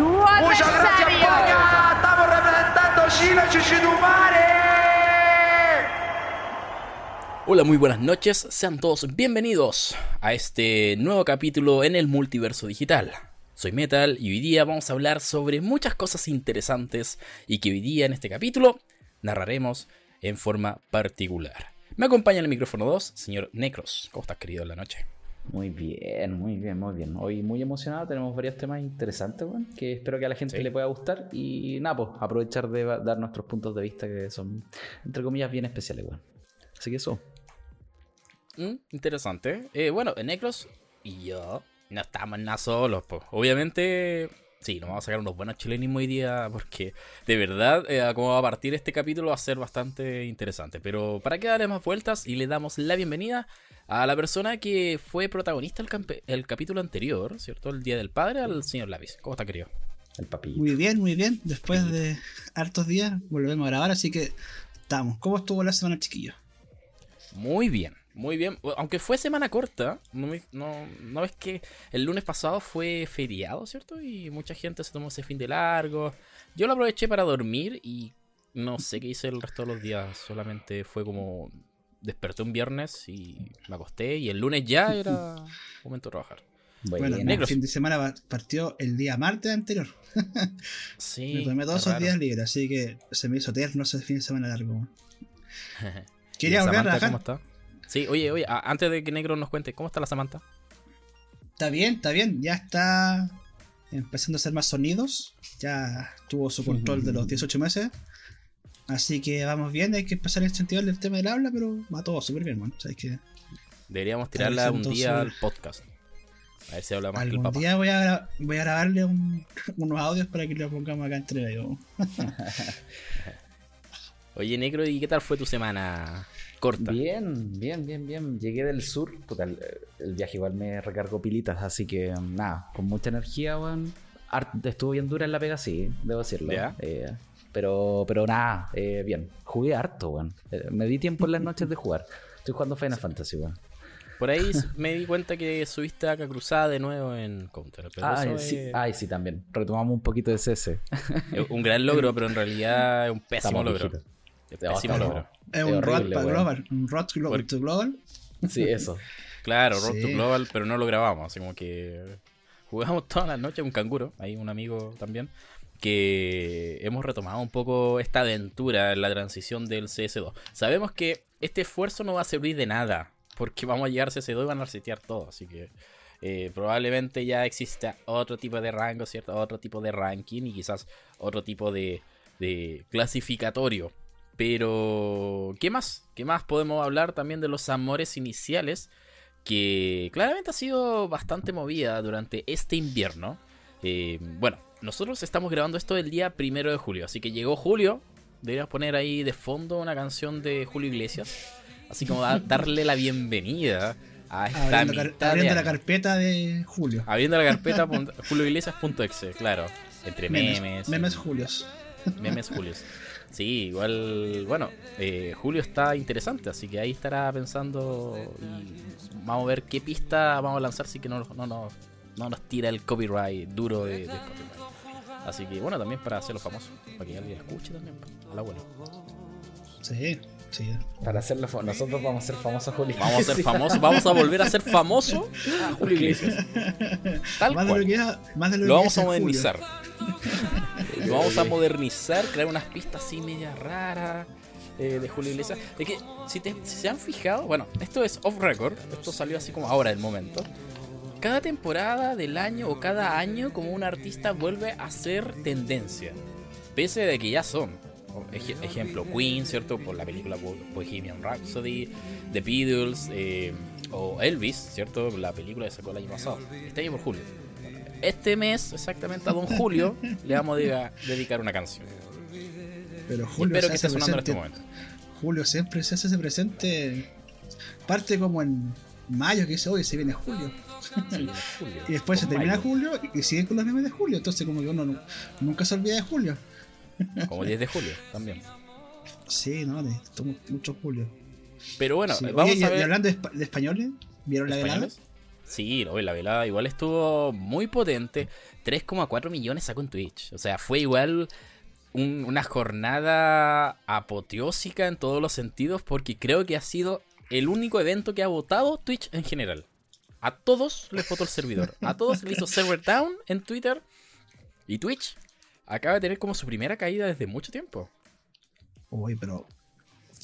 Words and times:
su 0.00 0.06
Muchas 0.06 0.72
gracias. 0.80 1.12
España. 1.12 1.92
Estamos 1.96 2.26
representando 2.34 3.02
Chile, 3.08 3.42
Chuchitumare. 3.50 4.60
Hola, 7.46 7.64
muy 7.64 7.76
buenas 7.76 7.98
noches, 8.00 8.46
sean 8.50 8.78
todos 8.78 9.14
bienvenidos 9.14 9.96
a 10.20 10.32
este 10.32 10.96
nuevo 10.98 11.24
capítulo 11.24 11.84
en 11.84 11.96
el 11.96 12.06
multiverso 12.06 12.66
digital. 12.66 13.12
Soy 13.54 13.72
Metal 13.72 14.16
y 14.18 14.30
hoy 14.30 14.40
día 14.40 14.64
vamos 14.64 14.88
a 14.88 14.94
hablar 14.94 15.20
sobre 15.20 15.60
muchas 15.60 15.94
cosas 15.94 16.28
interesantes 16.28 17.18
y 17.46 17.58
que 17.58 17.70
hoy 17.70 17.80
día 17.80 18.06
en 18.06 18.14
este 18.14 18.30
capítulo 18.30 18.78
narraremos 19.20 19.88
en 20.22 20.38
forma 20.38 20.78
particular. 20.90 21.72
Me 21.96 22.06
acompaña 22.06 22.38
en 22.38 22.46
el 22.46 22.50
micrófono 22.50 22.86
2, 22.86 23.12
señor 23.14 23.50
Necros. 23.52 24.08
¿Cómo 24.12 24.22
estás, 24.22 24.38
querido, 24.38 24.62
en 24.62 24.68
la 24.68 24.76
noche? 24.76 25.06
Muy 25.52 25.70
bien, 25.70 26.38
muy 26.38 26.56
bien, 26.58 26.78
muy 26.78 26.94
bien. 26.94 27.16
Hoy 27.18 27.42
muy 27.42 27.60
emocionado, 27.60 28.06
tenemos 28.06 28.34
varios 28.36 28.54
temas 28.54 28.80
interesantes, 28.80 29.42
weón, 29.48 29.66
que 29.76 29.94
espero 29.94 30.18
que 30.18 30.26
a 30.26 30.28
la 30.28 30.34
gente 30.36 30.56
Sí. 30.56 30.62
le 30.62 30.70
pueda 30.70 30.86
gustar 30.86 31.28
y 31.32 31.78
nada, 31.80 31.96
pues 31.96 32.08
aprovechar 32.20 32.68
de 32.68 32.84
dar 32.84 33.18
nuestros 33.18 33.46
puntos 33.46 33.74
de 33.74 33.82
vista 33.82 34.06
que 34.06 34.30
son, 34.30 34.62
entre 35.04 35.22
comillas, 35.24 35.50
bien 35.50 35.64
especiales, 35.64 36.04
weón. 36.04 36.20
Así 36.78 36.90
que 36.90 36.96
eso. 36.96 37.18
Mm, 38.56 38.74
interesante. 38.92 39.68
Eh, 39.74 39.90
bueno, 39.90 40.14
Necros 40.24 40.68
y 41.02 41.24
yo 41.24 41.62
no 41.90 42.00
estamos 42.00 42.38
nada 42.38 42.56
solos, 42.58 43.02
pues. 43.08 43.22
Obviamente, 43.32 44.28
sí, 44.60 44.78
nos 44.78 44.88
vamos 44.88 45.04
a 45.04 45.06
sacar 45.06 45.20
unos 45.20 45.36
buenos 45.36 45.56
chilenismos 45.56 46.00
hoy 46.00 46.06
día 46.06 46.48
porque 46.52 46.92
de 47.26 47.36
verdad, 47.36 47.84
eh, 47.88 48.12
como 48.14 48.28
va 48.28 48.38
a 48.38 48.42
partir 48.42 48.74
este 48.74 48.92
capítulo 48.92 49.28
va 49.28 49.34
a 49.34 49.38
ser 49.38 49.58
bastante 49.58 50.26
interesante. 50.26 50.80
Pero 50.80 51.20
para 51.22 51.38
que 51.38 51.48
darle 51.48 51.66
más 51.66 51.82
vueltas 51.82 52.26
y 52.26 52.36
le 52.36 52.46
damos 52.46 52.78
la 52.78 52.96
bienvenida 52.96 53.48
a 53.88 54.06
la 54.06 54.14
persona 54.14 54.58
que 54.58 55.00
fue 55.04 55.28
protagonista 55.28 55.82
el, 55.82 55.88
campe- 55.88 56.22
el 56.26 56.46
capítulo 56.46 56.80
anterior, 56.80 57.40
¿cierto? 57.40 57.70
El 57.70 57.82
Día 57.82 57.96
del 57.96 58.10
Padre, 58.10 58.40
al 58.40 58.62
señor 58.62 58.88
Lápiz. 58.88 59.16
¿Cómo 59.20 59.34
está, 59.34 59.44
querido? 59.44 59.68
El 60.18 60.26
papito. 60.26 60.58
Muy 60.58 60.74
bien, 60.74 60.98
muy 60.98 61.14
bien. 61.14 61.40
Después 61.44 61.90
de 61.90 62.18
hartos 62.54 62.86
días 62.86 63.14
volvemos 63.30 63.66
a 63.66 63.70
grabar, 63.70 63.90
así 63.90 64.10
que 64.10 64.32
estamos. 64.82 65.18
¿Cómo 65.18 65.38
estuvo 65.38 65.64
la 65.64 65.72
semana, 65.72 65.98
chiquillos? 65.98 66.34
Muy 67.32 67.68
bien, 67.68 67.94
muy 68.20 68.36
bien. 68.36 68.58
Aunque 68.76 68.98
fue 68.98 69.16
semana 69.18 69.48
corta, 69.48 69.98
no, 70.12 70.26
me- 70.26 70.42
no, 70.52 70.86
no 71.00 71.20
ves 71.22 71.32
que 71.32 71.62
el 71.90 72.04
lunes 72.04 72.22
pasado 72.24 72.60
fue 72.60 73.06
feriado, 73.10 73.66
¿cierto? 73.66 74.00
Y 74.00 74.30
mucha 74.30 74.54
gente 74.54 74.84
se 74.84 74.92
tomó 74.92 75.08
ese 75.08 75.22
fin 75.22 75.38
de 75.38 75.48
largo. 75.48 76.14
Yo 76.54 76.66
lo 76.66 76.74
aproveché 76.74 77.08
para 77.08 77.22
dormir 77.22 77.80
y 77.82 78.12
no 78.54 78.78
sé 78.78 79.00
qué 79.00 79.08
hice 79.08 79.28
el 79.28 79.40
resto 79.40 79.62
de 79.64 79.68
los 79.74 79.82
días. 79.82 80.16
Solamente 80.18 80.84
fue 80.84 81.04
como 81.04 81.50
desperté 82.02 82.42
un 82.42 82.52
viernes 82.52 83.08
y 83.08 83.52
me 83.68 83.74
acosté 83.76 84.16
y 84.16 84.28
el 84.30 84.38
lunes 84.38 84.64
ya 84.64 84.94
era 84.94 85.36
momento 85.84 86.08
de 86.08 86.12
trabajar. 86.12 86.42
Bueno, 86.82 87.16
el 87.16 87.46
fin 87.46 87.60
de 87.60 87.68
semana 87.68 88.14
partió 88.28 88.74
el 88.78 88.96
día 88.96 89.16
martes 89.16 89.52
anterior. 89.52 89.86
Sí. 90.98 91.34
Me 91.34 91.44
tomé 91.44 91.64
todos 91.64 91.76
es 91.76 91.82
esos 91.82 91.92
raro. 91.94 92.04
días 92.04 92.18
libres, 92.18 92.44
así 92.44 92.68
que 92.68 92.98
se 93.10 93.28
me 93.28 93.36
hizo 93.38 93.50
eterno 93.50 93.82
ese 93.82 94.00
fin 94.00 94.16
de 94.16 94.22
semana 94.22 94.48
largo. 94.48 94.72
weón. 94.74 94.90
¿Y 96.34 96.38
Quería 96.38 96.62
volver 96.62 96.78
a 96.78 96.82
Samantha 96.82 96.98
trabajar. 96.98 97.08
¿Cómo 97.10 97.18
está? 97.18 97.49
Sí, 97.90 98.06
oye, 98.06 98.30
oye, 98.30 98.44
antes 98.48 98.88
de 98.88 99.02
que 99.02 99.10
Negro 99.10 99.34
nos 99.34 99.48
cuente, 99.48 99.72
¿cómo 99.72 99.88
está 99.88 99.98
la 99.98 100.06
Samantha? 100.06 100.40
Está 101.52 101.70
bien, 101.70 101.94
está 101.94 102.12
bien. 102.12 102.40
Ya 102.40 102.54
está 102.54 103.28
empezando 103.90 104.36
a 104.36 104.38
hacer 104.38 104.52
más 104.52 104.66
sonidos. 104.66 105.34
Ya 105.58 106.14
tuvo 106.28 106.50
su 106.50 106.64
control 106.64 107.04
de 107.04 107.12
los 107.12 107.26
18 107.26 107.58
meses. 107.58 107.90
Así 108.86 109.20
que 109.20 109.44
vamos 109.44 109.72
bien. 109.72 109.92
Hay 109.96 110.04
que 110.06 110.14
empezar 110.14 110.44
a 110.44 110.46
incentivar 110.46 110.84
el 110.84 111.00
tema 111.00 111.16
del 111.16 111.26
habla, 111.26 111.50
pero 111.52 111.78
va 111.92 112.04
todo 112.04 112.20
súper 112.20 112.44
bien, 112.44 112.60
man. 112.60 112.72
O 112.76 112.80
sea, 112.80 112.92
es 112.92 112.96
que 112.96 113.18
Deberíamos 113.88 114.30
tirarla 114.30 114.70
un 114.70 114.82
día 114.82 115.18
al 115.20 115.32
podcast. 115.40 115.80
A 116.70 116.76
ver 116.76 116.84
si 116.84 116.94
habla 116.94 117.10
más 117.10 117.24
que 117.24 117.30
el 117.34 117.42
día 117.54 117.74
voy 117.74 117.88
a, 117.88 118.28
voy 118.38 118.56
a 118.58 118.62
grabarle 118.62 119.04
un- 119.04 119.44
unos 119.78 119.98
audios 119.98 120.28
para 120.28 120.46
que 120.46 120.54
lo 120.54 120.70
pongamos 120.70 121.04
acá 121.06 121.16
entre 121.16 121.42
medio. 121.42 121.76
Oye, 124.36 124.56
Negro, 124.56 124.86
¿y 124.86 125.00
qué 125.00 125.08
tal 125.08 125.20
fue 125.20 125.36
tu 125.36 125.44
semana 125.44 126.26
corta? 126.60 126.92
Bien, 126.92 127.58
bien, 127.58 127.84
bien, 127.86 128.06
bien. 128.06 128.38
Llegué 128.38 128.64
del 128.64 128.82
sur. 128.82 129.10
Puta, 129.26 129.44
el, 129.44 129.58
el 129.98 130.14
viaje 130.14 130.36
igual 130.36 130.54
me 130.54 130.80
recargó 130.80 131.20
pilitas, 131.20 131.62
así 131.62 131.86
que 131.86 132.14
nada, 132.20 132.70
con 132.74 132.86
mucha 132.86 133.10
energía, 133.10 133.58
weón. 133.58 133.92
Estuvo 134.62 134.92
bien 134.92 135.08
dura 135.08 135.24
en 135.24 135.32
la 135.32 135.40
pega, 135.40 135.56
sí, 135.56 135.90
debo 136.04 136.20
decirlo. 136.20 136.52
Eh, 136.78 137.10
pero, 137.52 138.04
pero 138.06 138.26
nada, 138.26 138.70
eh, 138.74 139.02
bien. 139.04 139.28
Jugué 139.44 139.74
harto, 139.74 140.10
weón. 140.10 140.32
Eh, 140.50 140.68
me 140.70 140.86
di 140.86 140.98
tiempo 140.98 141.26
en 141.26 141.32
las 141.32 141.42
noches 141.42 141.68
de 141.68 141.74
jugar. 141.74 142.06
Estoy 142.38 142.54
jugando 142.54 142.76
Final 142.76 142.98
Fantasy, 142.98 143.36
weón. 143.36 143.58
Por 144.18 144.28
ahí 144.28 144.50
me 144.76 144.94
di 144.94 145.06
cuenta 145.06 145.36
que 145.36 145.64
subiste 145.64 146.06
a 146.06 146.16
Cruzada 146.16 146.68
de 146.68 146.78
nuevo 146.78 147.16
en 147.16 147.48
Counter. 147.48 147.88
Pero 147.94 148.06
Ay 148.06 148.28
eso 148.28 148.38
sí, 148.38 148.56
es, 148.56 148.74
ay, 148.74 148.92
sí, 148.92 149.06
también. 149.06 149.44
Retomamos 149.50 149.94
un 149.94 150.02
poquito 150.02 150.30
de 150.30 150.36
CS. 150.36 150.72
un 151.48 151.62
gran 151.62 151.86
logro, 151.86 152.14
pero 152.14 152.26
en 152.26 152.34
realidad 152.34 153.06
es 153.06 153.12
un 153.12 153.20
pésimo 153.20 153.62
Estamos 153.62 153.64
logro. 153.64 154.00
Es 154.50 154.58
pésimo 154.58 154.98
logro. 154.98 155.26
Es 155.52 155.58
Es 155.60 155.64
un 155.64 155.74
horrible, 155.74 156.16
global. 156.22 156.64
Un 156.70 156.88
rot 156.88 157.12
glo- 157.12 157.28
Por- 157.28 157.46
to 157.46 157.58
global. 157.60 157.96
Sí, 158.48 158.62
eso. 158.64 158.96
Claro, 159.42 159.80
Road 159.80 160.00
to. 160.02 160.08
Global, 160.08 160.48
pero 160.52 160.66
no 160.66 160.76
lo 160.76 160.84
grabamos. 160.84 161.26
Así 161.26 161.40
como 161.40 161.54
que 161.54 162.18
jugamos 162.66 163.08
todas 163.08 163.26
las 163.26 163.38
noches 163.38 163.64
un 163.64 163.70
canguro. 163.70 164.12
Hay 164.18 164.36
un 164.36 164.50
amigo 164.50 164.94
también. 164.98 165.30
Que 165.80 166.78
hemos 166.82 167.02
retomado 167.04 167.40
un 167.40 167.48
poco 167.48 168.00
esta 168.00 168.20
aventura 168.20 168.92
en 168.92 169.00
la 169.00 169.10
transición 169.10 169.64
del 169.64 169.88
CS2. 169.88 170.32
Sabemos 170.52 170.92
que 170.92 171.24
este 171.40 171.62
esfuerzo 171.62 172.04
no 172.04 172.12
va 172.14 172.20
a 172.20 172.24
servir 172.24 172.54
de 172.56 172.66
nada. 172.66 173.12
Porque 173.38 173.64
vamos 173.64 173.86
a 173.86 173.88
llegar 173.88 174.08
a 174.08 174.10
CS2 174.10 174.42
y 174.42 174.46
van 174.46 174.60
a 174.60 174.64
resetear 174.66 175.00
todo. 175.00 175.30
Así 175.30 175.46
que 175.46 175.70
eh, 176.20 176.50
probablemente 176.54 177.24
ya 177.24 177.46
exista 177.46 177.96
otro 178.04 178.36
tipo 178.36 178.60
de 178.60 178.70
rango, 178.72 179.06
¿cierto? 179.06 179.34
Otro 179.34 179.58
tipo 179.58 179.80
de 179.80 179.90
ranking 179.90 180.42
y 180.42 180.52
quizás 180.52 180.86
otro 181.16 181.42
tipo 181.42 181.72
de, 181.72 182.02
de 182.38 182.84
clasificatorio. 182.90 183.90
Pero, 184.44 185.54
¿qué 185.60 185.68
más? 185.68 186.08
¿Qué 186.14 186.24
más 186.24 186.44
podemos 186.44 186.82
hablar 186.82 187.12
también 187.12 187.42
de 187.42 187.48
los 187.48 187.68
amores 187.68 188.16
iniciales? 188.16 188.88
Que 189.44 190.08
claramente 190.14 190.48
ha 190.48 190.54
sido 190.54 191.10
bastante 191.10 191.52
movida 191.52 192.00
durante 192.00 192.44
este 192.46 192.76
invierno. 192.76 193.36
Eh, 193.82 194.18
bueno, 194.38 194.56
nosotros 194.80 195.22
estamos 195.22 195.50
grabando 195.50 195.76
esto 195.76 195.94
el 195.98 196.08
día 196.08 196.36
primero 196.36 196.70
de 196.70 196.78
julio, 196.78 197.04
así 197.04 197.20
que 197.20 197.32
llegó 197.32 197.54
julio. 197.54 198.00
Deberías 198.40 198.66
poner 198.68 198.96
ahí 198.96 199.22
de 199.24 199.34
fondo 199.34 199.78
una 199.78 199.94
canción 199.94 200.40
de 200.40 200.64
Julio 200.64 200.88
Iglesias. 200.88 201.52
Así 201.90 202.06
como 202.06 202.22
da- 202.22 202.38
darle 202.38 202.86
la 202.86 202.94
bienvenida 202.94 203.94
a 204.30 204.46
esta 204.46 204.80
Abriendo, 204.80 204.94
car- 205.18 205.38
de 205.38 205.54
la 205.54 205.62
carpeta 205.64 206.16
de 206.16 206.64
Julio. 206.66 207.04
Abriendo 207.06 207.36
la 207.36 207.44
carpeta 207.50 207.86
julioiglesias.exe, 208.30 209.32
claro. 209.32 209.66
Entre 210.06 210.30
memes. 210.30 210.62
Memes, 210.62 210.88
memes 210.88 211.14
Julios. 211.16 211.66
Memes 212.18 212.48
Julios. 212.48 212.82
Sí, 213.30 213.68
igual, 213.68 214.44
bueno, 214.48 214.68
eh, 214.98 215.34
Julio 215.40 215.62
está 215.62 215.94
interesante, 215.94 216.50
así 216.50 216.66
que 216.66 216.80
ahí 216.80 216.90
estará 216.90 217.32
pensando 217.32 218.16
y 218.40 219.16
vamos 219.24 219.44
a 219.44 219.46
ver 219.46 219.62
qué 219.62 219.80
pista 219.80 220.40
vamos 220.40 220.56
a 220.56 220.60
lanzar 220.60 220.86
si 220.88 220.98
que 220.98 221.08
no, 221.08 221.20
no, 221.36 221.46
no, 221.46 221.68
no 222.16 222.30
nos 222.30 222.40
tira 222.42 222.68
el 222.68 222.82
copyright 222.82 223.48
duro 223.50 223.84
de, 223.84 223.98
de 223.98 224.14
Spotify. 224.14 224.60
Así 225.24 225.46
que 225.46 225.60
bueno, 225.60 225.78
también 225.78 226.00
para 226.02 226.18
hacerlo 226.18 226.40
famoso, 226.40 226.70
para 226.98 227.08
que 227.08 227.18
alguien 227.18 227.38
escuche 227.38 227.72
también, 227.72 227.94
pues, 228.00 228.12
al 228.32 228.38
abuelo. 228.40 228.60
Sí, 229.80 230.18
sí. 230.50 230.76
Para 231.04 231.20
hacerlo 231.20 231.48
fa- 231.48 231.62
nosotros 231.62 232.02
vamos 232.02 232.24
a 232.24 232.26
ser 232.26 232.36
famosos, 232.36 232.74
Juli. 232.74 232.94
Vamos 232.98 233.20
a 233.28 233.34
ser 233.34 233.42
famosos, 233.44 233.80
vamos 233.80 234.04
a 234.06 234.12
volver 234.12 234.42
a 234.42 234.50
ser 234.50 234.62
famosos 234.62 235.24
a 235.68 235.72
Julio 235.74 235.96
Iglesias. 235.96 236.44
Tal 237.38 237.54
Más 237.54 237.66
de 237.66 237.78
lo 237.78 237.86
que 237.86 237.94
era- 237.94 238.20
más 238.36 238.50
de 238.50 238.58
lo, 238.58 238.66
Lo 238.66 238.74
que 238.74 238.78
vamos 238.78 238.98
a 238.98 239.02
Julio. 239.02 239.20
modernizar. 239.20 239.60
Lo 241.06 241.14
vamos 241.18 241.38
a 241.38 241.44
modernizar, 241.44 242.24
crear 242.26 242.46
unas 242.48 242.64
pistas 242.64 243.02
así 243.04 243.20
media 243.20 243.54
raras 243.54 244.26
eh, 244.78 244.98
de 245.00 245.08
Julio 245.08 245.30
Iglesias. 245.32 245.58
Es 245.78 245.86
que, 245.86 245.98
si, 246.28 246.40
te- 246.40 246.54
si 246.64 246.76
se 246.76 246.88
han 246.88 246.98
fijado, 246.98 247.44
bueno, 247.44 247.66
esto 247.80 248.04
es 248.04 248.18
off 248.22 248.38
record, 248.38 248.74
esto 248.92 249.12
salió 249.12 249.38
así 249.38 249.52
como 249.52 249.68
ahora 249.68 249.90
el 249.90 249.98
momento. 249.98 250.42
Cada 251.20 251.40
temporada 251.40 252.16
del 252.16 252.38
año 252.38 252.68
o 252.68 252.80
cada 252.80 253.18
año, 253.18 253.52
como 253.52 253.72
un 253.72 253.82
artista 253.82 254.32
vuelve 254.32 254.72
a 254.72 254.90
ser 254.90 255.42
tendencia. 255.42 256.12
Pese 256.74 257.00
de 257.00 257.18
que 257.18 257.30
ya 257.30 257.42
son. 257.42 257.72
Ej- 258.32 258.56
ejemplo, 258.62 259.04
Queen, 259.04 259.46
¿cierto? 259.46 259.78
Por 259.78 259.96
la 259.96 260.04
película 260.04 260.36
Bo- 260.36 260.56
Bohemian 260.74 261.22
Rhapsody, 261.22 261.88
The 262.32 262.40
Beatles, 262.40 263.08
eh, 263.12 263.52
o 263.90 264.20
Elvis, 264.22 264.56
¿cierto? 264.56 265.16
La 265.16 265.32
película 265.32 265.66
que 265.66 265.72
sacó 265.72 265.90
el 265.92 265.98
año 265.98 266.08
pasado. 266.10 266.38
Este 266.66 266.80
año 266.82 266.92
por 266.92 267.00
julio. 267.00 267.22
Este 268.02 268.36
mes, 268.36 268.72
exactamente 268.72 269.28
a 269.28 269.32
Don 269.32 269.46
Julio, 269.46 269.94
le 270.26 270.34
vamos 270.34 270.56
a 270.56 270.60
dedica- 270.60 270.92
dedicar 271.06 271.40
una 271.40 271.52
canción. 271.52 271.84
Pero 273.08 273.26
Julio 273.26 273.56
espero 273.56 273.68
que 273.68 273.74
esté 273.76 273.88
sonando 273.88 274.14
en 274.14 274.18
este 274.20 274.32
presente- 274.32 274.58
momento. 274.60 274.60
Julio 275.20 275.44
siempre 275.44 275.82
se 275.82 275.94
hace 275.96 276.06
ese 276.06 276.16
presente. 276.18 277.10
Parte 277.86 278.18
como 278.18 278.40
en 278.40 278.72
mayo, 279.08 279.44
que 279.46 279.52
dice, 279.52 279.68
hoy 279.68 279.82
se 279.84 279.96
viene 279.96 280.12
Julio. 280.12 280.50
Sí, 280.80 281.28
Julio. 281.58 281.82
Y 281.88 281.92
después 281.92 282.20
se 282.20 282.26
termina 282.26 282.52
mayo, 282.56 282.62
julio 282.62 282.92
y 283.12 283.22
siguen 283.22 283.46
con 283.46 283.56
los 283.56 283.66
memes 283.66 283.84
de 283.84 283.90
julio. 283.90 284.16
Entonces, 284.16 284.46
como 284.46 284.60
que 284.62 284.68
uno 284.68 284.84
nu- 284.86 284.98
nunca 285.40 285.64
se 285.64 285.74
olvida 285.74 285.96
de 285.96 286.00
julio. 286.02 286.36
Como 287.28 287.44
10 287.44 287.60
de 287.60 287.66
julio 287.66 287.92
también. 288.12 288.42
Sí, 289.28 289.64
no, 289.64 289.82
de, 289.82 289.94
tomo 290.14 290.34
mucho 290.48 290.76
julio. 290.82 291.08
Pero 291.78 291.96
bueno, 291.96 292.14
Sí. 292.14 292.24
vamos 292.26 292.52
Oye, 292.52 292.60
y, 292.60 292.64
a 292.64 292.68
y 292.68 292.72
ver. 292.72 292.82
hablando 292.84 293.08
de, 293.08 293.20
espa- 293.20 293.32
de 293.32 293.44
españoles, 293.44 293.90
¿vieron 294.26 294.50
la 294.50 294.56
velada? 294.56 294.86
¿Españoles? 294.86 295.00
Sí, 295.44 295.84
no, 295.84 295.98
la 296.00 296.12
velada 296.12 296.46
igual 296.46 296.66
estuvo 296.66 297.32
muy 297.32 297.66
potente. 297.66 298.28
3,4 298.64 299.30
millones 299.30 299.64
sacó 299.64 299.80
en 299.80 299.88
Twitch. 299.88 300.32
O 300.32 300.38
sea, 300.38 300.58
fue 300.58 300.80
igual 300.80 301.28
un- 301.92 302.24
una 302.26 302.42
jornada 302.44 303.78
apoteósica 303.86 304.86
en 304.86 304.96
todos 304.96 305.20
los 305.20 305.32
sentidos 305.32 305.82
porque 305.82 306.16
creo 306.16 306.46
que 306.46 306.56
ha 306.56 306.60
sido 306.60 307.02
el 307.30 307.48
único 307.48 307.80
evento 307.80 308.14
que 308.14 308.22
ha 308.22 308.28
votado 308.28 308.78
Twitch 308.78 309.08
en 309.12 309.24
general. 309.24 309.66
A 310.20 310.36
todos 310.36 310.88
les 310.92 311.08
votó 311.08 311.22
el 311.24 311.28
servidor. 311.28 311.74
A 311.80 311.96
todos 311.96 312.22
le 312.22 312.32
hizo 312.32 312.46
server 312.46 312.82
down 312.82 313.12
en 313.26 313.40
Twitter. 313.42 313.82
Y 314.66 314.78
Twitch 314.78 315.16
acaba 315.70 315.94
de 315.94 316.00
tener 316.00 316.18
como 316.18 316.34
su 316.34 316.46
primera 316.46 316.76
caída 316.76 317.06
desde 317.06 317.26
mucho 317.26 317.52
tiempo. 317.52 317.88
Uy, 318.90 319.16
pero 319.16 319.46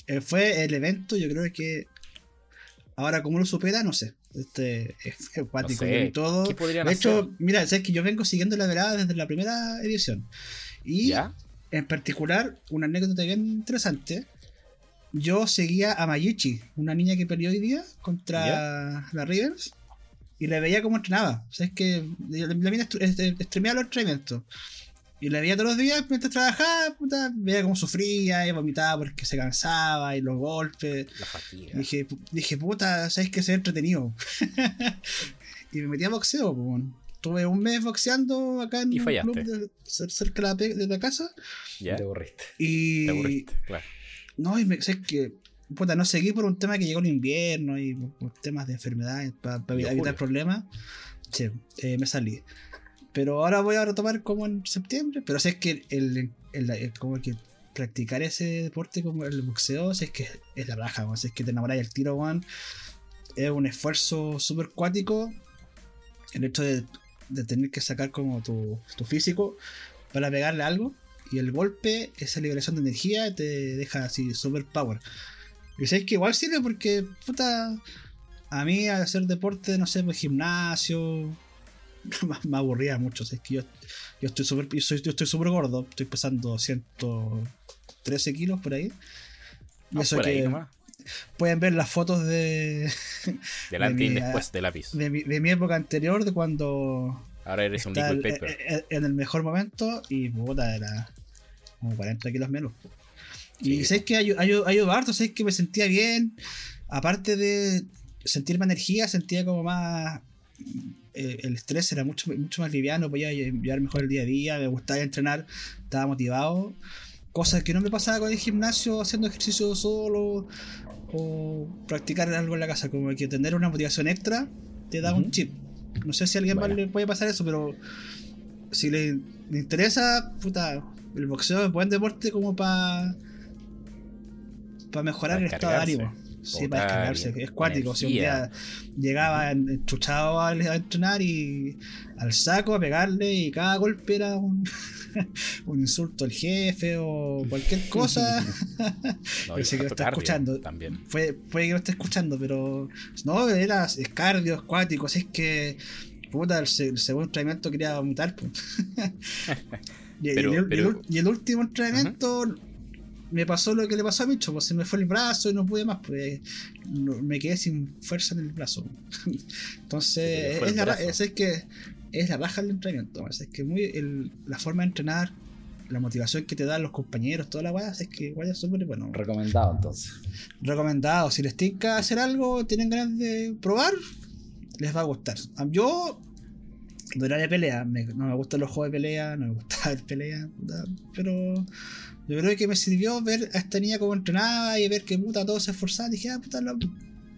eh, 0.08 0.20
fue 0.20 0.64
el 0.64 0.74
evento, 0.74 1.16
yo 1.16 1.28
creo 1.28 1.50
que 1.52 1.86
ahora 2.96 3.22
como 3.22 3.38
lo 3.38 3.46
supera, 3.46 3.82
no 3.82 3.92
sé. 3.92 4.14
Este 4.34 4.96
es 5.04 5.38
acuático 5.38 5.84
No 5.84 5.90
sé, 5.90 6.04
y 6.06 6.10
todo. 6.10 6.46
¿qué 6.46 6.54
podrían 6.54 6.86
de 6.86 6.92
hecho, 6.92 7.20
hacer? 7.20 7.30
mira, 7.38 7.66
sabes 7.66 7.84
que 7.84 7.92
yo 7.92 8.02
vengo 8.02 8.24
siguiendo 8.24 8.56
la 8.56 8.66
velada 8.66 8.96
desde 8.96 9.14
la 9.14 9.26
primera 9.26 9.80
edición. 9.82 10.26
Y 10.84 11.08
¿Ya? 11.08 11.32
en 11.70 11.86
particular, 11.86 12.58
una 12.70 12.86
anécdota 12.86 13.22
bien 13.22 13.46
interesante. 13.46 14.26
Yo 15.12 15.46
seguía 15.46 15.94
a 15.94 16.06
Mayichi, 16.06 16.60
una 16.74 16.94
niña 16.94 17.16
que 17.16 17.26
peleó 17.26 17.50
hoy 17.50 17.60
día 17.60 17.84
contra 18.02 19.06
la 19.12 19.24
Rivers. 19.24 19.72
Y 20.38 20.48
la 20.48 20.60
veía 20.60 20.82
como 20.82 20.96
entrenaba. 20.96 21.46
O 21.48 21.52
sea, 21.52 21.66
es 21.66 21.72
que 21.72 22.06
la, 22.28 22.52
mina 22.52 22.86
este, 23.00 23.34
streameaba 23.44 23.76
los 23.76 23.84
entrenamientos. 23.84 24.42
Y 25.20 25.30
la 25.30 25.40
veía 25.40 25.56
todos 25.56 25.70
los 25.70 25.78
días 25.78 26.04
mientras 26.10 26.30
trabajaba, 26.32 26.94
puta, 26.98 27.32
veía 27.34 27.62
cómo 27.62 27.74
sufría 27.74 28.46
y 28.46 28.52
vomitaba 28.52 28.98
porque 28.98 29.24
se 29.24 29.36
cansaba 29.36 30.14
y 30.16 30.20
los 30.20 30.36
golpes. 30.36 31.06
La 31.18 31.26
fatiga. 31.26 31.72
Y 31.74 31.78
dije, 31.78 32.06
dije, 32.32 32.56
puta, 32.58 33.08
sabes 33.08 33.30
que 33.30 33.42
se 33.42 33.54
entretenido. 33.54 34.14
y 35.72 35.78
me 35.80 35.88
metí 35.88 36.04
a 36.04 36.08
boxeo, 36.10 36.54
pues. 36.54 36.64
bueno. 36.66 37.00
Tuve 37.20 37.44
un 37.46 37.58
mes 37.60 37.82
boxeando 37.82 38.60
acá 38.60 38.82
en 38.82 38.92
Y 38.92 39.00
un 39.00 39.06
club 39.06 39.34
de- 39.42 39.70
cer- 39.84 40.10
cerca 40.10 40.54
de 40.54 40.68
la, 40.68 40.74
de 40.76 40.86
la 40.86 40.98
casa. 41.00 41.28
¿Ya? 41.80 41.96
Te 41.96 42.02
aburriste. 42.04 42.44
Y 42.58 43.06
Te 43.06 43.10
aburriste, 43.12 43.52
claro. 43.66 43.84
no, 44.36 44.58
y 44.60 44.64
me 44.64 44.80
sé 44.82 45.00
que 45.00 45.32
puta, 45.74 45.96
no 45.96 46.04
seguí 46.04 46.30
por 46.32 46.44
un 46.44 46.56
tema 46.58 46.78
que 46.78 46.84
llegó 46.84 47.00
el 47.00 47.06
invierno 47.06 47.76
y 47.78 47.94
por, 47.94 48.10
por 48.12 48.32
temas 48.34 48.68
de 48.68 48.74
enfermedades 48.74 49.32
para 49.40 49.64
Y 49.76 49.84
evitar 49.86 50.14
problemas. 50.14 50.62
Sí, 51.32 51.48
eh, 51.78 51.96
me 51.98 52.06
salí. 52.06 52.42
Pero 53.16 53.42
ahora 53.42 53.62
voy 53.62 53.76
a 53.76 53.84
retomar 53.86 54.22
como 54.22 54.44
en 54.44 54.62
septiembre. 54.66 55.22
Pero 55.24 55.38
sé 55.38 55.58
que 55.58 55.86
el, 55.88 56.30
el- 56.52 56.70
el- 56.70 56.92
como 56.98 57.18
que 57.22 57.34
practicar 57.74 58.20
ese 58.22 58.44
deporte 58.64 59.02
como 59.02 59.24
el 59.24 59.40
boxeo, 59.40 59.94
sé 59.94 60.10
que 60.10 60.28
es 60.54 60.68
la 60.68 60.76
raja, 60.76 61.04
weón. 61.04 61.16
sé 61.16 61.30
que 61.30 61.42
te 61.42 61.50
enamoras 61.52 61.78
del 61.78 61.88
tiro, 61.88 62.14
weón. 62.14 62.44
Es 63.34 63.50
un 63.50 63.64
esfuerzo 63.64 64.38
súper 64.38 64.68
cuático. 64.68 65.32
El 66.34 66.44
hecho 66.44 66.62
de, 66.62 66.84
de 67.30 67.44
tener 67.44 67.70
que 67.70 67.80
sacar 67.80 68.10
como 68.10 68.42
tu, 68.42 68.78
tu 68.98 69.06
físico 69.06 69.56
para 70.12 70.30
pegarle 70.30 70.62
algo. 70.62 70.92
Y 71.32 71.38
el 71.38 71.52
golpe, 71.52 72.12
esa 72.18 72.40
liberación 72.40 72.76
de 72.76 72.82
energía, 72.82 73.34
te 73.34 73.42
deja 73.76 74.04
así 74.04 74.34
super 74.34 74.66
power. 74.66 75.00
Y 75.78 75.86
sabes 75.86 76.04
que 76.04 76.16
igual 76.16 76.34
sirve 76.34 76.60
porque, 76.60 77.06
puta, 77.24 77.74
a 78.50 78.64
mí 78.66 78.88
al 78.88 79.00
hacer 79.00 79.22
deporte, 79.22 79.78
no 79.78 79.86
sé, 79.86 80.04
pues 80.04 80.18
gimnasio, 80.18 81.34
me, 82.44 82.56
aburría 82.58 82.98
mucho. 82.98 83.24
Es 83.24 83.40
que 83.40 83.54
yo, 83.54 83.62
yo 84.20 84.28
estoy 84.28 84.44
súper 84.44 84.68
yo 84.68 84.80
soy- 84.80 85.02
yo 85.02 85.10
estoy 85.10 85.26
súper 85.26 85.48
gordo, 85.50 85.86
estoy 85.88 86.06
pesando 86.06 86.58
113 86.58 88.32
kilos 88.34 88.60
por 88.60 88.74
ahí. 88.74 88.92
Y 89.90 89.98
Ah, 89.98 90.02
eso 90.02 90.16
por 90.16 90.26
ahí 90.26 90.36
que 90.38 90.42
nomás. 90.44 90.68
pueden 91.36 91.60
ver 91.60 91.72
las 91.74 91.88
fotos 91.90 92.24
de, 92.26 92.90
Delante 93.70 94.04
y 94.04 94.08
mi- 94.08 94.14
después 94.20 94.50
de 94.52 94.60
lápiz. 94.62 94.92
de, 94.92 95.10
mi, 95.10 95.22
de 95.22 95.40
mi 95.40 95.50
época 95.50 95.74
anterior, 95.76 96.24
de 96.24 96.32
cuando 96.32 97.22
Ahora 97.44 97.64
eres 97.64 97.86
un 97.86 97.94
liquid 97.94 98.22
paper. 98.22 98.50
eh, 98.68 98.84
en 98.90 99.04
el 99.04 99.14
mejor 99.14 99.42
momento 99.44 100.02
y 100.08 100.28
puta, 100.30 100.74
era 100.74 101.08
como 101.80 101.94
40 101.96 102.32
kilos 102.32 102.48
menos. 102.50 102.72
Y 103.60 103.78
Sí. 103.78 103.84
sabes 103.84 104.04
que 104.04 104.16
ayudó, 104.16 104.90
harto, 104.92 105.12
sabes 105.12 105.32
que 105.32 105.44
me 105.44 105.52
sentía 105.52 105.86
bien. 105.86 106.36
Aparte 106.88 107.36
de 107.36 107.84
sentir 108.24 108.58
más 108.58 108.66
energía, 108.66 109.06
sentía 109.08 109.44
como 109.44 109.62
más. 109.62 110.20
Eh, 111.14 111.38
el 111.42 111.54
estrés 111.54 111.90
era 111.92 112.04
mucho, 112.04 112.32
mucho 112.32 112.62
más 112.62 112.72
liviano, 112.72 113.10
podía 113.10 113.32
llevar 113.32 113.80
mejor 113.80 114.02
el 114.02 114.08
día 114.08 114.22
a 114.22 114.24
día, 114.26 114.58
me 114.58 114.66
gustaba 114.66 115.00
entrenar, 115.00 115.46
estaba 115.82 116.06
motivado. 116.06 116.74
Cosas 117.32 117.62
que 117.62 117.74
no 117.74 117.80
me 117.80 117.90
pasaba 117.90 118.18
con 118.20 118.32
el 118.32 118.38
gimnasio, 118.38 119.00
haciendo 119.00 119.28
ejercicio 119.28 119.74
solo 119.74 120.48
o 121.12 121.68
practicar 121.86 122.32
algo 122.32 122.54
en 122.54 122.60
la 122.60 122.66
casa, 122.66 122.88
como 122.88 123.14
que 123.14 123.28
tener 123.28 123.54
una 123.54 123.68
motivación 123.68 124.08
extra 124.08 124.48
te 124.90 125.00
da 125.00 125.14
un 125.14 125.30
chip. 125.30 125.50
No 126.04 126.12
sé 126.12 126.26
si 126.26 126.36
a 126.36 126.40
alguien 126.40 126.56
Bueno. 126.56 126.74
más 126.74 126.76
le 126.76 126.88
puede 126.88 127.06
pasar 127.06 127.28
eso, 127.28 127.44
pero 127.44 127.74
si 128.70 128.90
le, 128.90 129.18
le 129.50 129.58
interesa, 129.58 130.32
puta, 130.40 130.82
el 131.14 131.26
boxeo 131.26 131.64
es 131.64 131.72
buen 131.72 131.88
deporte 131.88 132.30
como 132.30 132.54
para 132.54 133.14
para 134.92 135.02
mejorar 135.02 135.40
el 135.40 135.46
estado 135.46 135.72
de 135.72 135.78
ánimo. 135.78 136.14
Sí, 136.46 136.68
para 136.68 136.82
descargarse, 136.84 137.34
es 137.36 137.50
cuático. 137.50 137.94
Si 137.94 138.06
un 138.06 138.12
día 138.12 138.50
llegaba 138.98 139.50
enchuchado 139.50 140.40
a, 140.40 140.52
entrenar 140.52 141.20
y 141.22 141.78
al 142.18 142.32
saco 142.32 142.74
a 142.74 142.80
pegarle 142.80 143.32
y 143.32 143.50
cada 143.50 143.76
golpe 143.76 144.14
era 144.16 144.36
un, 144.36 144.64
un 145.66 145.80
insulto 145.80 146.24
al 146.24 146.30
jefe 146.32 146.96
o 146.98 147.44
cualquier 147.48 147.88
cosa. 147.88 148.44
No, 149.48 149.54
que 149.56 149.76
lo 149.76 149.86
está 149.86 149.94
cardio 149.96 150.08
escuchando. 150.10 150.60
También. 150.60 150.98
Puede, 151.10 151.32
puede 151.32 151.66
que 151.66 151.72
lo 151.72 151.78
esté 151.78 151.90
escuchando, 151.92 152.38
pero 152.38 152.88
no, 153.24 153.48
era 153.48 153.84
es 153.84 154.08
cardio, 154.14 154.54
es 154.54 154.62
cuático, 154.62 155.06
así 155.06 155.20
es 155.20 155.24
que 155.32 155.76
puta, 156.30 156.58
el, 156.58 156.66
se- 156.66 156.88
el 156.88 156.98
segundo 156.98 157.26
entrenamiento 157.26 157.70
quería 157.70 157.96
vomitar. 157.98 158.34
pues. 158.36 158.50
y 160.22 160.28
el- 160.30 160.66
pero- 160.68 161.00
y 161.08 161.18
el 161.18 161.26
último 161.28 161.62
entrenamiento 161.62 162.44
me 163.30 163.44
pasó 163.46 163.74
lo 163.74 163.88
que 163.88 163.96
le 163.96 164.04
pasó 164.04 164.22
a 164.22 164.26
Micho, 164.26 164.52
pues 164.52 164.64
se 164.66 164.74
me 164.74 164.84
fue 164.84 165.00
el 165.00 165.04
brazo 165.06 165.50
y 165.50 165.54
no 165.54 165.66
pude 165.66 165.84
más, 165.84 165.98
pues 166.06 166.40
no- 166.88 167.20
me 167.22 167.38
quedé 167.38 167.56
sin 167.56 167.94
fuerza 168.00 168.34
en 168.34 168.40
el 168.40 168.52
brazo. 168.52 168.84
Entonces, 169.82 170.56
es 170.56 170.68
el 170.70 170.76
la, 170.76 170.94
es, 171.10 171.20
es 171.20 171.32
que 171.32 171.64
es 172.12 172.28
la 172.28 172.36
raja 172.36 172.62
del 172.62 172.70
entrenamiento, 172.72 173.26
es 173.28 173.46
que 173.52 173.64
muy 173.64 173.82
el- 173.84 174.30
la 174.46 174.58
forma 174.58 174.82
de 174.82 174.88
entrenar, 174.88 175.32
la 175.88 176.00
motivación 176.00 176.44
que 176.44 176.56
te 176.56 176.64
dan 176.64 176.82
los 176.82 176.90
compañeros, 176.90 177.48
toda 177.48 177.62
la 177.62 177.72
weá, 177.72 177.90
es 177.90 178.08
que 178.08 178.34
es 178.36 178.58
súper 178.58 178.84
bueno. 178.86 179.10
Recomendado 179.12 179.72
entonces. 179.76 180.14
Recomendado. 180.60 181.30
Si 181.30 181.42
les 181.42 181.54
tinca 181.56 181.96
hacer 181.98 182.18
algo, 182.18 182.66
tienen 182.66 182.90
ganas 182.90 183.16
de 183.18 183.54
probar, 183.60 183.92
les 184.78 184.94
va 184.96 185.00
a 185.00 185.04
gustar. 185.04 185.36
Yo 185.70 186.20
no 187.14 187.24
era 187.24 187.36
de 187.38 187.48
pelea, 187.48 187.84
me- 187.84 188.04
no 188.04 188.26
me 188.26 188.34
gustan 188.34 188.60
los 188.60 188.70
juegos 188.70 188.88
de 188.90 188.96
pelea, 188.98 189.36
no 189.36 189.46
me 189.46 189.54
gusta 189.54 189.76
ver 189.90 190.02
pelea, 190.02 190.48
pero 191.14 191.64
yo 192.28 192.38
creo 192.38 192.56
que 192.56 192.66
me 192.66 192.74
sirvió 192.74 193.20
ver 193.22 193.50
a 193.54 193.58
esta 193.58 193.78
niña 193.78 193.98
cómo 193.98 194.14
entrenaba 194.14 194.78
y 194.80 194.88
ver 194.88 195.04
que 195.04 195.18
puta 195.18 195.46
todos 195.46 195.64
se 195.64 195.70
esforzaban. 195.70 196.10
Dije, 196.10 196.30
ah, 196.30 196.40
puta, 196.42 196.60
lo, 196.60 196.76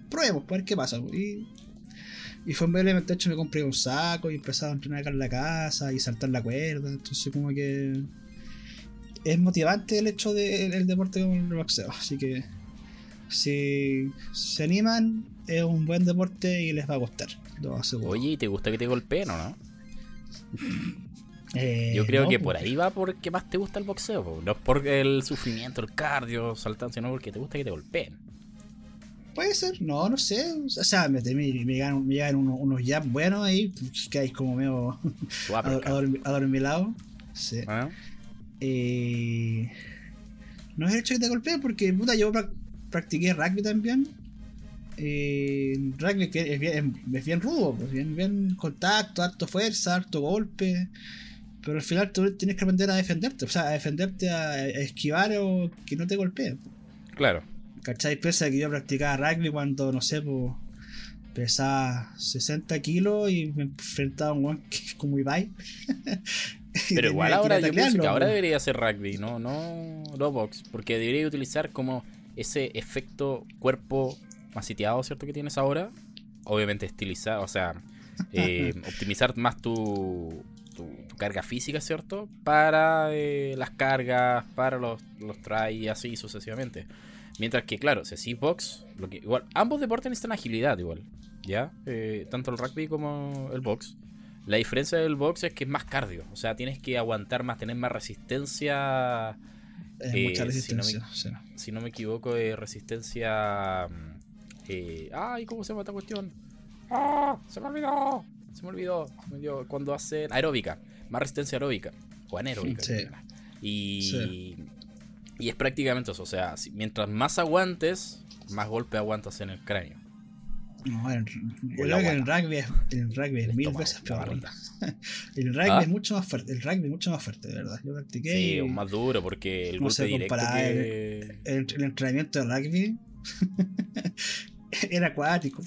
probemos, 0.08 0.44
para 0.44 0.58
ver 0.58 0.64
qué 0.64 0.76
pasa. 0.76 0.98
Y, 1.12 1.46
fue 2.54 2.66
en 2.66 2.72
vez 2.72 3.06
de 3.06 3.14
hecho 3.14 3.28
me 3.28 3.36
compré 3.36 3.62
un 3.62 3.74
saco 3.74 4.30
y 4.30 4.36
empezaba 4.36 4.72
a 4.72 4.74
entrenar 4.74 5.00
acá 5.00 5.10
en 5.10 5.18
la 5.18 5.28
casa 5.28 5.92
y 5.92 5.98
saltar 5.98 6.30
la 6.30 6.42
cuerda. 6.42 6.88
Entonces, 6.88 7.30
como 7.30 7.48
que 7.50 8.02
es 9.24 9.38
motivante 9.38 9.98
el 9.98 10.06
hecho 10.06 10.32
del 10.32 10.72
el 10.72 10.86
deporte 10.86 11.20
como 11.20 11.34
el 11.34 11.54
boxeo. 11.54 11.90
Así 11.90 12.16
que 12.16 12.44
si 13.28 14.10
se 14.32 14.64
animan, 14.64 15.26
es 15.46 15.62
un 15.62 15.84
buen 15.84 16.06
deporte 16.06 16.62
y 16.62 16.72
les 16.72 16.88
va 16.88 16.94
a 16.94 16.98
gustar. 16.98 17.28
Lo. 17.60 17.78
Oye, 18.08 18.30
¿y 18.30 18.36
te 18.38 18.46
gusta 18.46 18.70
que 18.70 18.78
te 18.78 18.86
golpeen 18.86 19.28
o 19.28 19.36
no? 19.36 19.56
Eh, 21.54 21.92
Yo 21.94 22.04
creo 22.06 22.24
no, 22.24 22.28
que 22.28 22.38
por 22.38 22.56
ahí 22.56 22.76
va 22.76 22.90
porque 22.90 23.30
más 23.30 23.48
te 23.48 23.56
gusta 23.56 23.78
el 23.78 23.84
boxeo. 23.86 24.22
po. 24.22 24.42
No 24.44 24.52
es 24.52 24.58
por 24.58 24.86
el 24.86 25.22
sufrimiento, 25.22 25.80
el 25.80 25.92
cardio, 25.94 26.54
saltando, 26.54 26.92
sino 26.92 27.10
porque 27.10 27.32
te 27.32 27.38
gusta 27.38 27.56
que 27.58 27.64
te 27.64 27.70
golpeen. 27.70 28.14
Puede 29.34 29.54
ser, 29.54 29.80
no, 29.80 30.08
no 30.08 30.16
sé. 30.16 30.44
O 30.64 30.68
sea, 30.68 31.08
me, 31.08 31.20
me, 31.22 31.34
me 31.34 31.46
llegan, 31.74 32.06
me 32.06 32.14
llegan 32.14 32.34
unos, 32.36 32.56
unos 32.60 32.82
jabs 32.84 33.10
buenos 33.10 33.44
ahí, 33.46 33.68
pues, 33.68 34.08
que 34.08 34.18
hay 34.18 34.30
como 34.30 34.54
medio 34.56 34.98
adormilado. 36.24 36.94
Sí. 37.34 37.60
¿ah? 37.68 37.88
Eh, 38.60 39.70
no 40.76 40.88
es 40.88 40.94
el 40.94 40.98
hecho 41.00 41.14
que 41.14 41.20
te 41.20 41.28
golpeen 41.28 41.60
porque 41.60 41.92
puta, 41.92 42.16
yo 42.16 42.32
prac- 42.32 42.50
practiqué 42.90 43.32
rugby 43.32 43.62
también. 43.62 44.08
Eh, 44.96 45.92
rugby 45.98 46.30
que 46.30 46.52
es 46.54 46.58
bien, 46.58 47.00
es 47.12 47.24
bien 47.24 47.40
rudo, 47.40 47.74
pues 47.76 47.92
bien, 47.92 48.16
bien 48.16 48.56
contacto, 48.56 49.22
harto 49.22 49.46
fuerza, 49.46 49.94
harto 49.94 50.20
golpe. 50.20 50.88
Pero 51.64 51.76
al 51.76 51.82
final 51.82 52.12
tú 52.12 52.36
tienes 52.36 52.56
que 52.56 52.64
aprender 52.64 52.90
a 52.90 52.94
defenderte, 52.94 53.44
o 53.44 53.48
sea, 53.48 53.68
a 53.68 53.70
defenderte, 53.70 54.30
a, 54.30 54.66
esquivar 54.66 55.32
o 55.38 55.70
que 55.86 55.96
no 55.96 56.06
te 56.06 56.16
golpeen. 56.16 56.58
Claro. 57.14 57.42
¿Cachai? 57.82 58.16
Pese 58.16 58.50
que 58.50 58.58
yo 58.58 58.68
practicaba 58.68 59.16
rugby 59.16 59.50
cuando, 59.50 59.92
no 59.92 60.00
sé, 60.00 60.22
pues, 60.22 60.52
pesaba 61.34 62.12
60 62.16 62.80
kilos 62.80 63.30
y 63.30 63.52
me 63.52 63.64
enfrentaba 63.64 64.30
a 64.30 64.34
un 64.34 64.62
es 64.70 64.94
como 64.94 65.18
Ibai. 65.18 65.50
Pero 66.94 67.10
igual 67.10 67.32
ahora 67.32 67.60
yo 67.60 67.70
pienso 67.70 67.98
que 67.98 68.06
ahora 68.06 68.26
debería 68.26 68.58
ser 68.60 68.76
rugby, 68.76 69.18
no, 69.18 69.38
no, 69.38 70.02
no 70.16 70.32
box. 70.32 70.62
Porque 70.70 70.98
debería 70.98 71.26
utilizar 71.26 71.70
como 71.70 72.04
ese 72.36 72.70
efecto 72.74 73.46
cuerpo 73.58 74.16
masiteado, 74.54 75.02
¿cierto? 75.02 75.26
Que 75.26 75.32
tienes 75.32 75.58
ahora. 75.58 75.90
obviamente 76.44 76.86
estilizar, 76.86 77.38
o 77.38 77.48
sea, 77.48 77.74
eh, 78.32 78.74
optimizar 78.86 79.36
más 79.36 79.56
tu 79.60 80.42
carga 81.18 81.42
física, 81.42 81.80
¿cierto? 81.80 82.28
Para 82.44 83.08
eh, 83.12 83.54
las 83.58 83.70
cargas, 83.70 84.44
para 84.54 84.78
los, 84.78 85.02
los 85.20 85.36
try 85.42 85.74
y 85.74 85.88
así 85.88 86.16
sucesivamente. 86.16 86.86
Mientras 87.38 87.64
que, 87.64 87.78
claro, 87.78 88.04
si 88.04 88.34
box, 88.34 88.84
lo 88.96 89.08
que, 89.10 89.18
igual, 89.18 89.44
ambos 89.54 89.80
deportes 89.80 90.10
necesitan 90.10 90.32
agilidad 90.32 90.78
igual, 90.78 91.02
¿ya? 91.42 91.70
Eh, 91.86 92.26
tanto 92.30 92.50
el 92.50 92.58
rugby 92.58 92.88
como 92.88 93.50
el 93.52 93.60
box. 93.60 93.96
La 94.46 94.56
diferencia 94.56 94.96
del 94.98 95.14
box 95.14 95.44
es 95.44 95.52
que 95.52 95.64
es 95.64 95.70
más 95.70 95.84
cardio, 95.84 96.24
o 96.32 96.36
sea, 96.36 96.56
tienes 96.56 96.78
que 96.78 96.96
aguantar 96.98 97.42
más, 97.42 97.58
tener 97.58 97.76
más 97.76 97.92
resistencia 97.92 99.36
Es 100.00 100.14
Eh, 100.14 100.24
mucha 100.28 100.34
si 100.50 100.72
no 100.74 100.82
me- 100.84 100.92
resistencia. 100.92 101.08
sí. 101.12 101.30
si 101.56 101.72
no 101.72 101.80
me 101.80 101.88
equivoco, 101.90 102.34
resistencia. 102.56 103.88
mm, 103.88 104.18
eh, 104.68 105.10
ay, 105.12 105.44
¿cómo 105.46 105.64
se 105.64 105.68
llama 105.72 105.82
esta 105.82 105.92
cuestión? 105.92 106.32
¡Ah! 106.90 107.36
Se 107.48 107.60
me 107.60 107.66
olvidó. 107.68 108.24
Se 108.52 108.62
me 108.62 108.68
olvidó. 108.70 109.06
Se 109.06 109.28
me 109.30 109.36
olvidó. 109.36 109.66
Cuando 109.68 109.92
hacen 109.94 110.32
aeróbica. 110.32 110.78
Más 111.10 111.20
resistencia 111.20 111.56
aeróbica. 111.56 111.92
O 112.30 112.38
anaeróbica. 112.38 112.82
Sí. 112.82 113.06
Y, 113.62 114.02
Sí. 114.10 114.56
y 115.38 115.48
es 115.48 115.54
prácticamente 115.54 116.12
eso. 116.12 116.22
O 116.22 116.26
sea, 116.26 116.54
mientras 116.72 117.08
más 117.08 117.38
aguantes, 117.38 118.22
más 118.50 118.68
golpe 118.68 118.96
aguantas 118.98 119.40
en 119.40 119.50
el 119.50 119.60
cráneo. 119.64 119.96
No, 120.84 121.10
en- 121.10 121.26
yo 121.76 121.84
la 121.86 121.98
creo 121.98 122.10
que 122.10 122.16
el 122.16 122.24
rugby 122.26 122.56
es, 122.58 122.66
el 122.92 123.14
rugby 123.14 123.40
es 123.40 123.48
El 123.48 123.54
mil 123.56 123.72
veces 123.72 124.00
peor. 124.00 124.30
El 125.36 125.52
rugby 125.54 125.68
¿Ah? 125.70 125.80
es 125.82 125.88
mucho 125.88 126.14
más 126.14 126.26
fuerte. 126.26 126.52
El 126.52 126.62
rugby 126.62 126.84
es 126.84 126.90
mucho 126.90 127.10
más 127.10 127.22
fuerte, 127.22 127.48
de 127.48 127.54
verdad. 127.56 127.80
Yo 127.84 127.94
practiqué 127.94 128.30
Sí, 128.32 128.38
y 128.54 128.58
es 128.58 128.70
más 128.70 128.88
duro 128.90 129.20
porque 129.20 129.70
el 129.70 129.76
no 129.76 129.80
golpe 129.82 129.94
se 129.94 130.04
directo 130.04 130.36
compara 130.36 130.56
que... 130.56 131.18
el, 131.44 131.66
el 131.74 131.82
entrenamiento 131.82 132.38
de 132.38 132.44
rugby 132.58 132.96
era 134.90 135.08
acuático. 135.08 135.62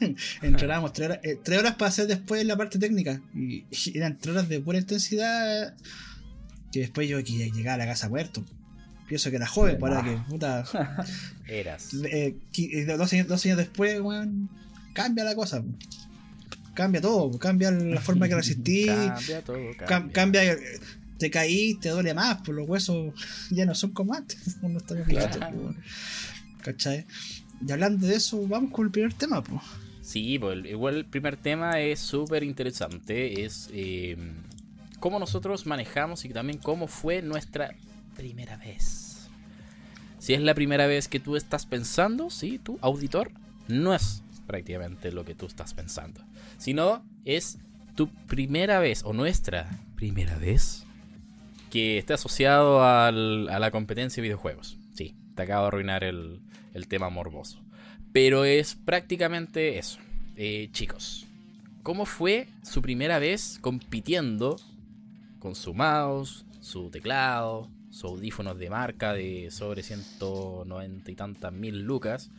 Entrenábamos 0.42 0.92
tres 0.92 1.08
horas, 1.10 1.20
eh, 1.22 1.38
tres 1.42 1.58
horas 1.58 1.74
para 1.74 1.88
hacer 1.88 2.06
después 2.06 2.44
la 2.44 2.56
parte 2.56 2.78
técnica. 2.78 3.20
Y, 3.34 3.64
y 3.70 3.96
eran 3.98 4.16
tres 4.18 4.34
horas 4.34 4.48
de 4.48 4.60
pura 4.60 4.78
intensidad. 4.78 5.74
Que 6.72 6.80
después 6.80 7.08
yo 7.08 7.22
que 7.22 7.50
llegaba 7.50 7.74
a 7.74 7.78
la 7.78 7.86
casa 7.86 8.08
muerto. 8.08 8.44
Pienso 9.08 9.30
que 9.30 9.36
era 9.36 9.46
joven, 9.46 9.78
para 9.78 10.02
que 10.02 10.16
puta. 10.28 10.64
Eras. 11.46 11.94
eh, 12.04 12.36
qui- 12.52 12.70
eh, 12.72 12.84
dos, 12.96 13.12
años, 13.12 13.28
dos 13.28 13.44
años 13.46 13.56
después, 13.58 14.00
weón, 14.00 14.50
cambia 14.94 15.22
la 15.24 15.34
cosa. 15.36 15.62
Cambia 16.74 17.00
todo, 17.00 17.38
cambia 17.38 17.70
la 17.70 18.00
forma 18.00 18.28
que 18.28 18.34
resistís. 18.34 18.86
Cambia 18.88 19.42
todo, 19.42 19.56
Cam- 19.78 20.10
cambia. 20.10 20.12
cambia, 20.12 20.52
eh, 20.52 20.58
te 21.18 21.30
caí, 21.30 21.74
te 21.80 21.88
duele 21.90 22.12
más, 22.14 22.42
por 22.42 22.54
los 22.54 22.68
huesos 22.68 23.14
ya 23.50 23.64
no 23.64 23.74
son 23.74 23.92
como 23.92 24.12
antes. 24.12 24.60
No 24.60 24.76
estamos 24.78 25.06
Claro. 25.06 25.74
¿Cachai? 26.62 27.06
Y 27.64 27.72
hablando 27.72 28.06
de 28.06 28.16
eso, 28.16 28.46
vamos 28.46 28.70
con 28.70 28.86
el 28.86 28.92
primer 28.92 29.14
tema, 29.14 29.42
pues. 29.42 29.62
Sí, 30.02 30.38
pues, 30.38 30.64
igual 30.66 30.96
el 30.96 31.04
primer 31.04 31.36
tema 31.36 31.80
es 31.80 31.98
súper 31.98 32.42
interesante. 32.42 33.44
Es 33.44 33.68
eh, 33.72 34.16
cómo 35.00 35.18
nosotros 35.18 35.66
manejamos 35.66 36.24
y 36.24 36.28
también 36.28 36.58
cómo 36.58 36.86
fue 36.86 37.22
nuestra 37.22 37.74
primera 38.14 38.56
vez. 38.56 39.28
Si 40.18 40.34
es 40.34 40.40
la 40.40 40.54
primera 40.54 40.86
vez 40.86 41.08
que 41.08 41.20
tú 41.20 41.36
estás 41.36 41.66
pensando, 41.66 42.30
sí, 42.30 42.60
tú, 42.62 42.78
auditor, 42.82 43.32
no 43.68 43.94
es 43.94 44.22
prácticamente 44.46 45.12
lo 45.12 45.24
que 45.24 45.34
tú 45.34 45.46
estás 45.46 45.74
pensando. 45.74 46.20
Sino 46.56 47.04
es 47.24 47.58
tu 47.96 48.08
primera 48.26 48.78
vez 48.78 49.02
o 49.04 49.12
nuestra 49.12 49.68
primera 49.96 50.36
vez 50.36 50.84
que 51.70 51.98
esté 51.98 52.14
asociado 52.14 52.84
a 52.84 53.10
la 53.10 53.70
competencia 53.70 54.20
de 54.20 54.28
videojuegos. 54.28 54.78
Sí, 54.94 55.16
te 55.34 55.42
acabo 55.42 55.62
de 55.62 55.68
arruinar 55.68 56.04
el, 56.04 56.40
el 56.76 56.88
tema 56.88 57.08
morboso. 57.08 57.60
Pero 58.12 58.44
es 58.44 58.74
prácticamente 58.74 59.78
eso. 59.78 59.98
Eh, 60.36 60.68
chicos, 60.72 61.26
¿cómo 61.82 62.04
fue 62.04 62.48
su 62.62 62.82
primera 62.82 63.18
vez 63.18 63.58
compitiendo 63.60 64.56
con 65.38 65.54
su 65.54 65.72
mouse, 65.74 66.44
su 66.60 66.90
teclado, 66.90 67.70
sus 67.90 68.04
audífonos 68.04 68.58
de 68.58 68.68
marca 68.68 69.14
de 69.14 69.50
sobre 69.50 69.82
190 69.82 71.10
y 71.10 71.14
tantas 71.14 71.52
mil 71.52 71.80
lucas? 71.82 72.30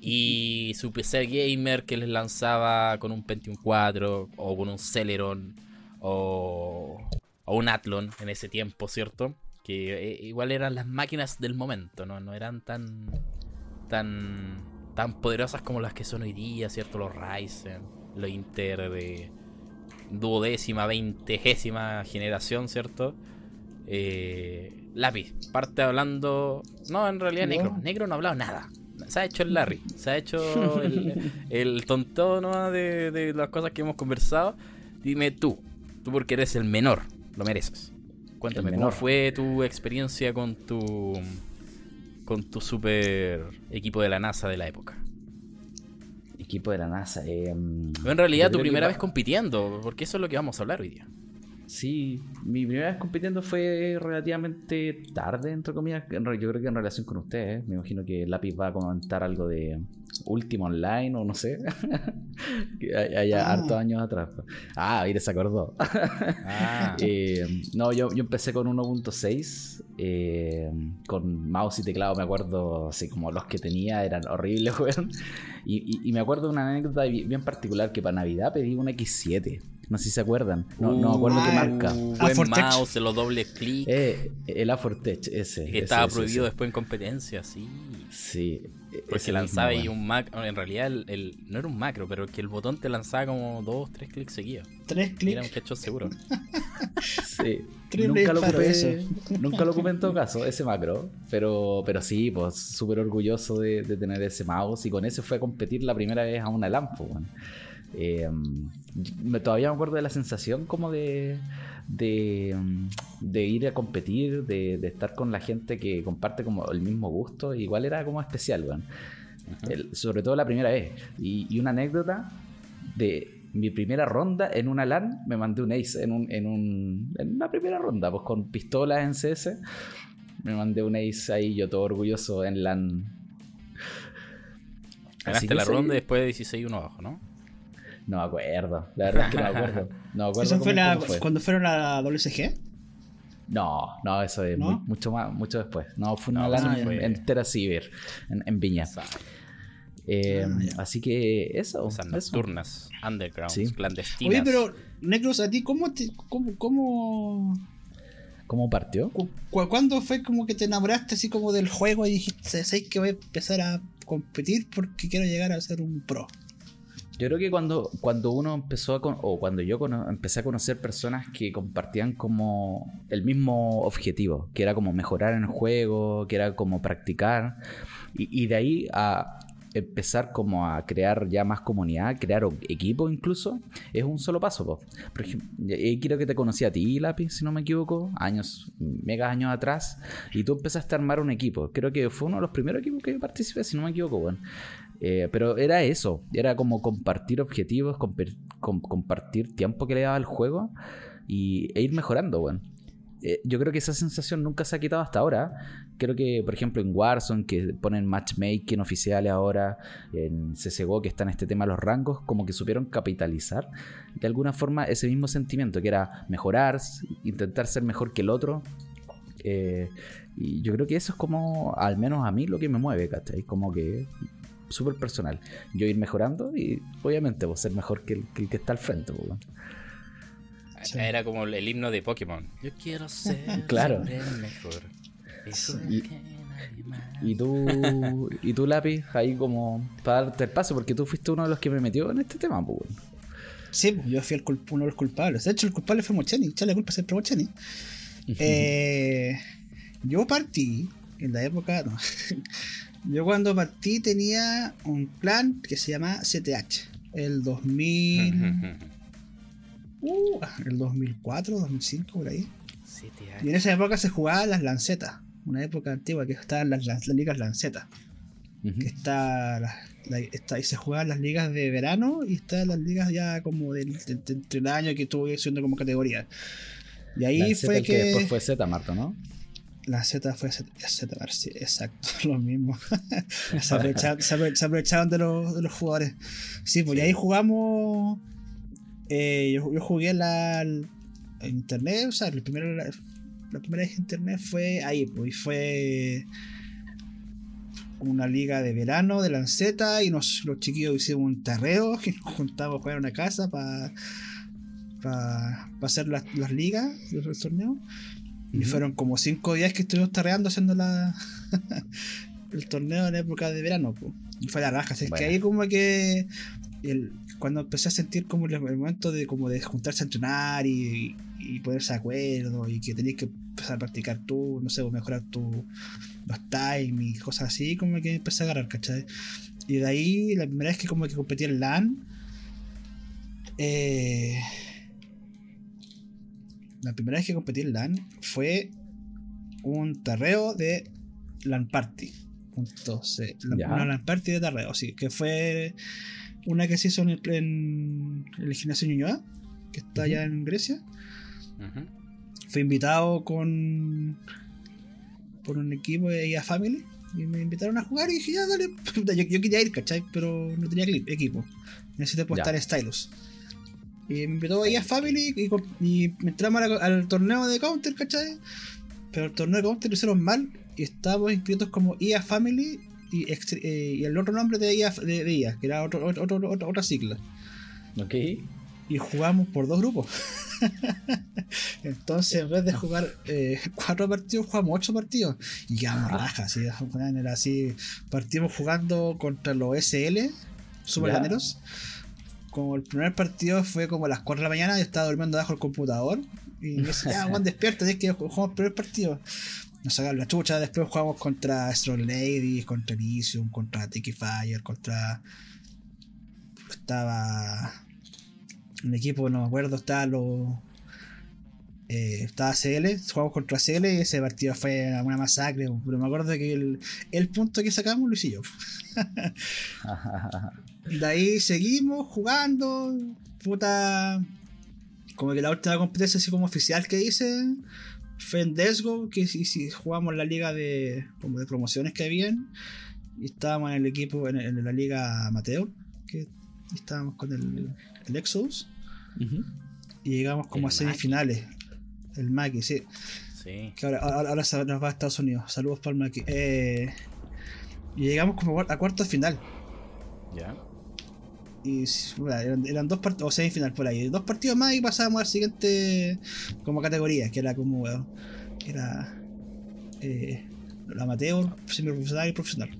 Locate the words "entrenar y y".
320.06-321.60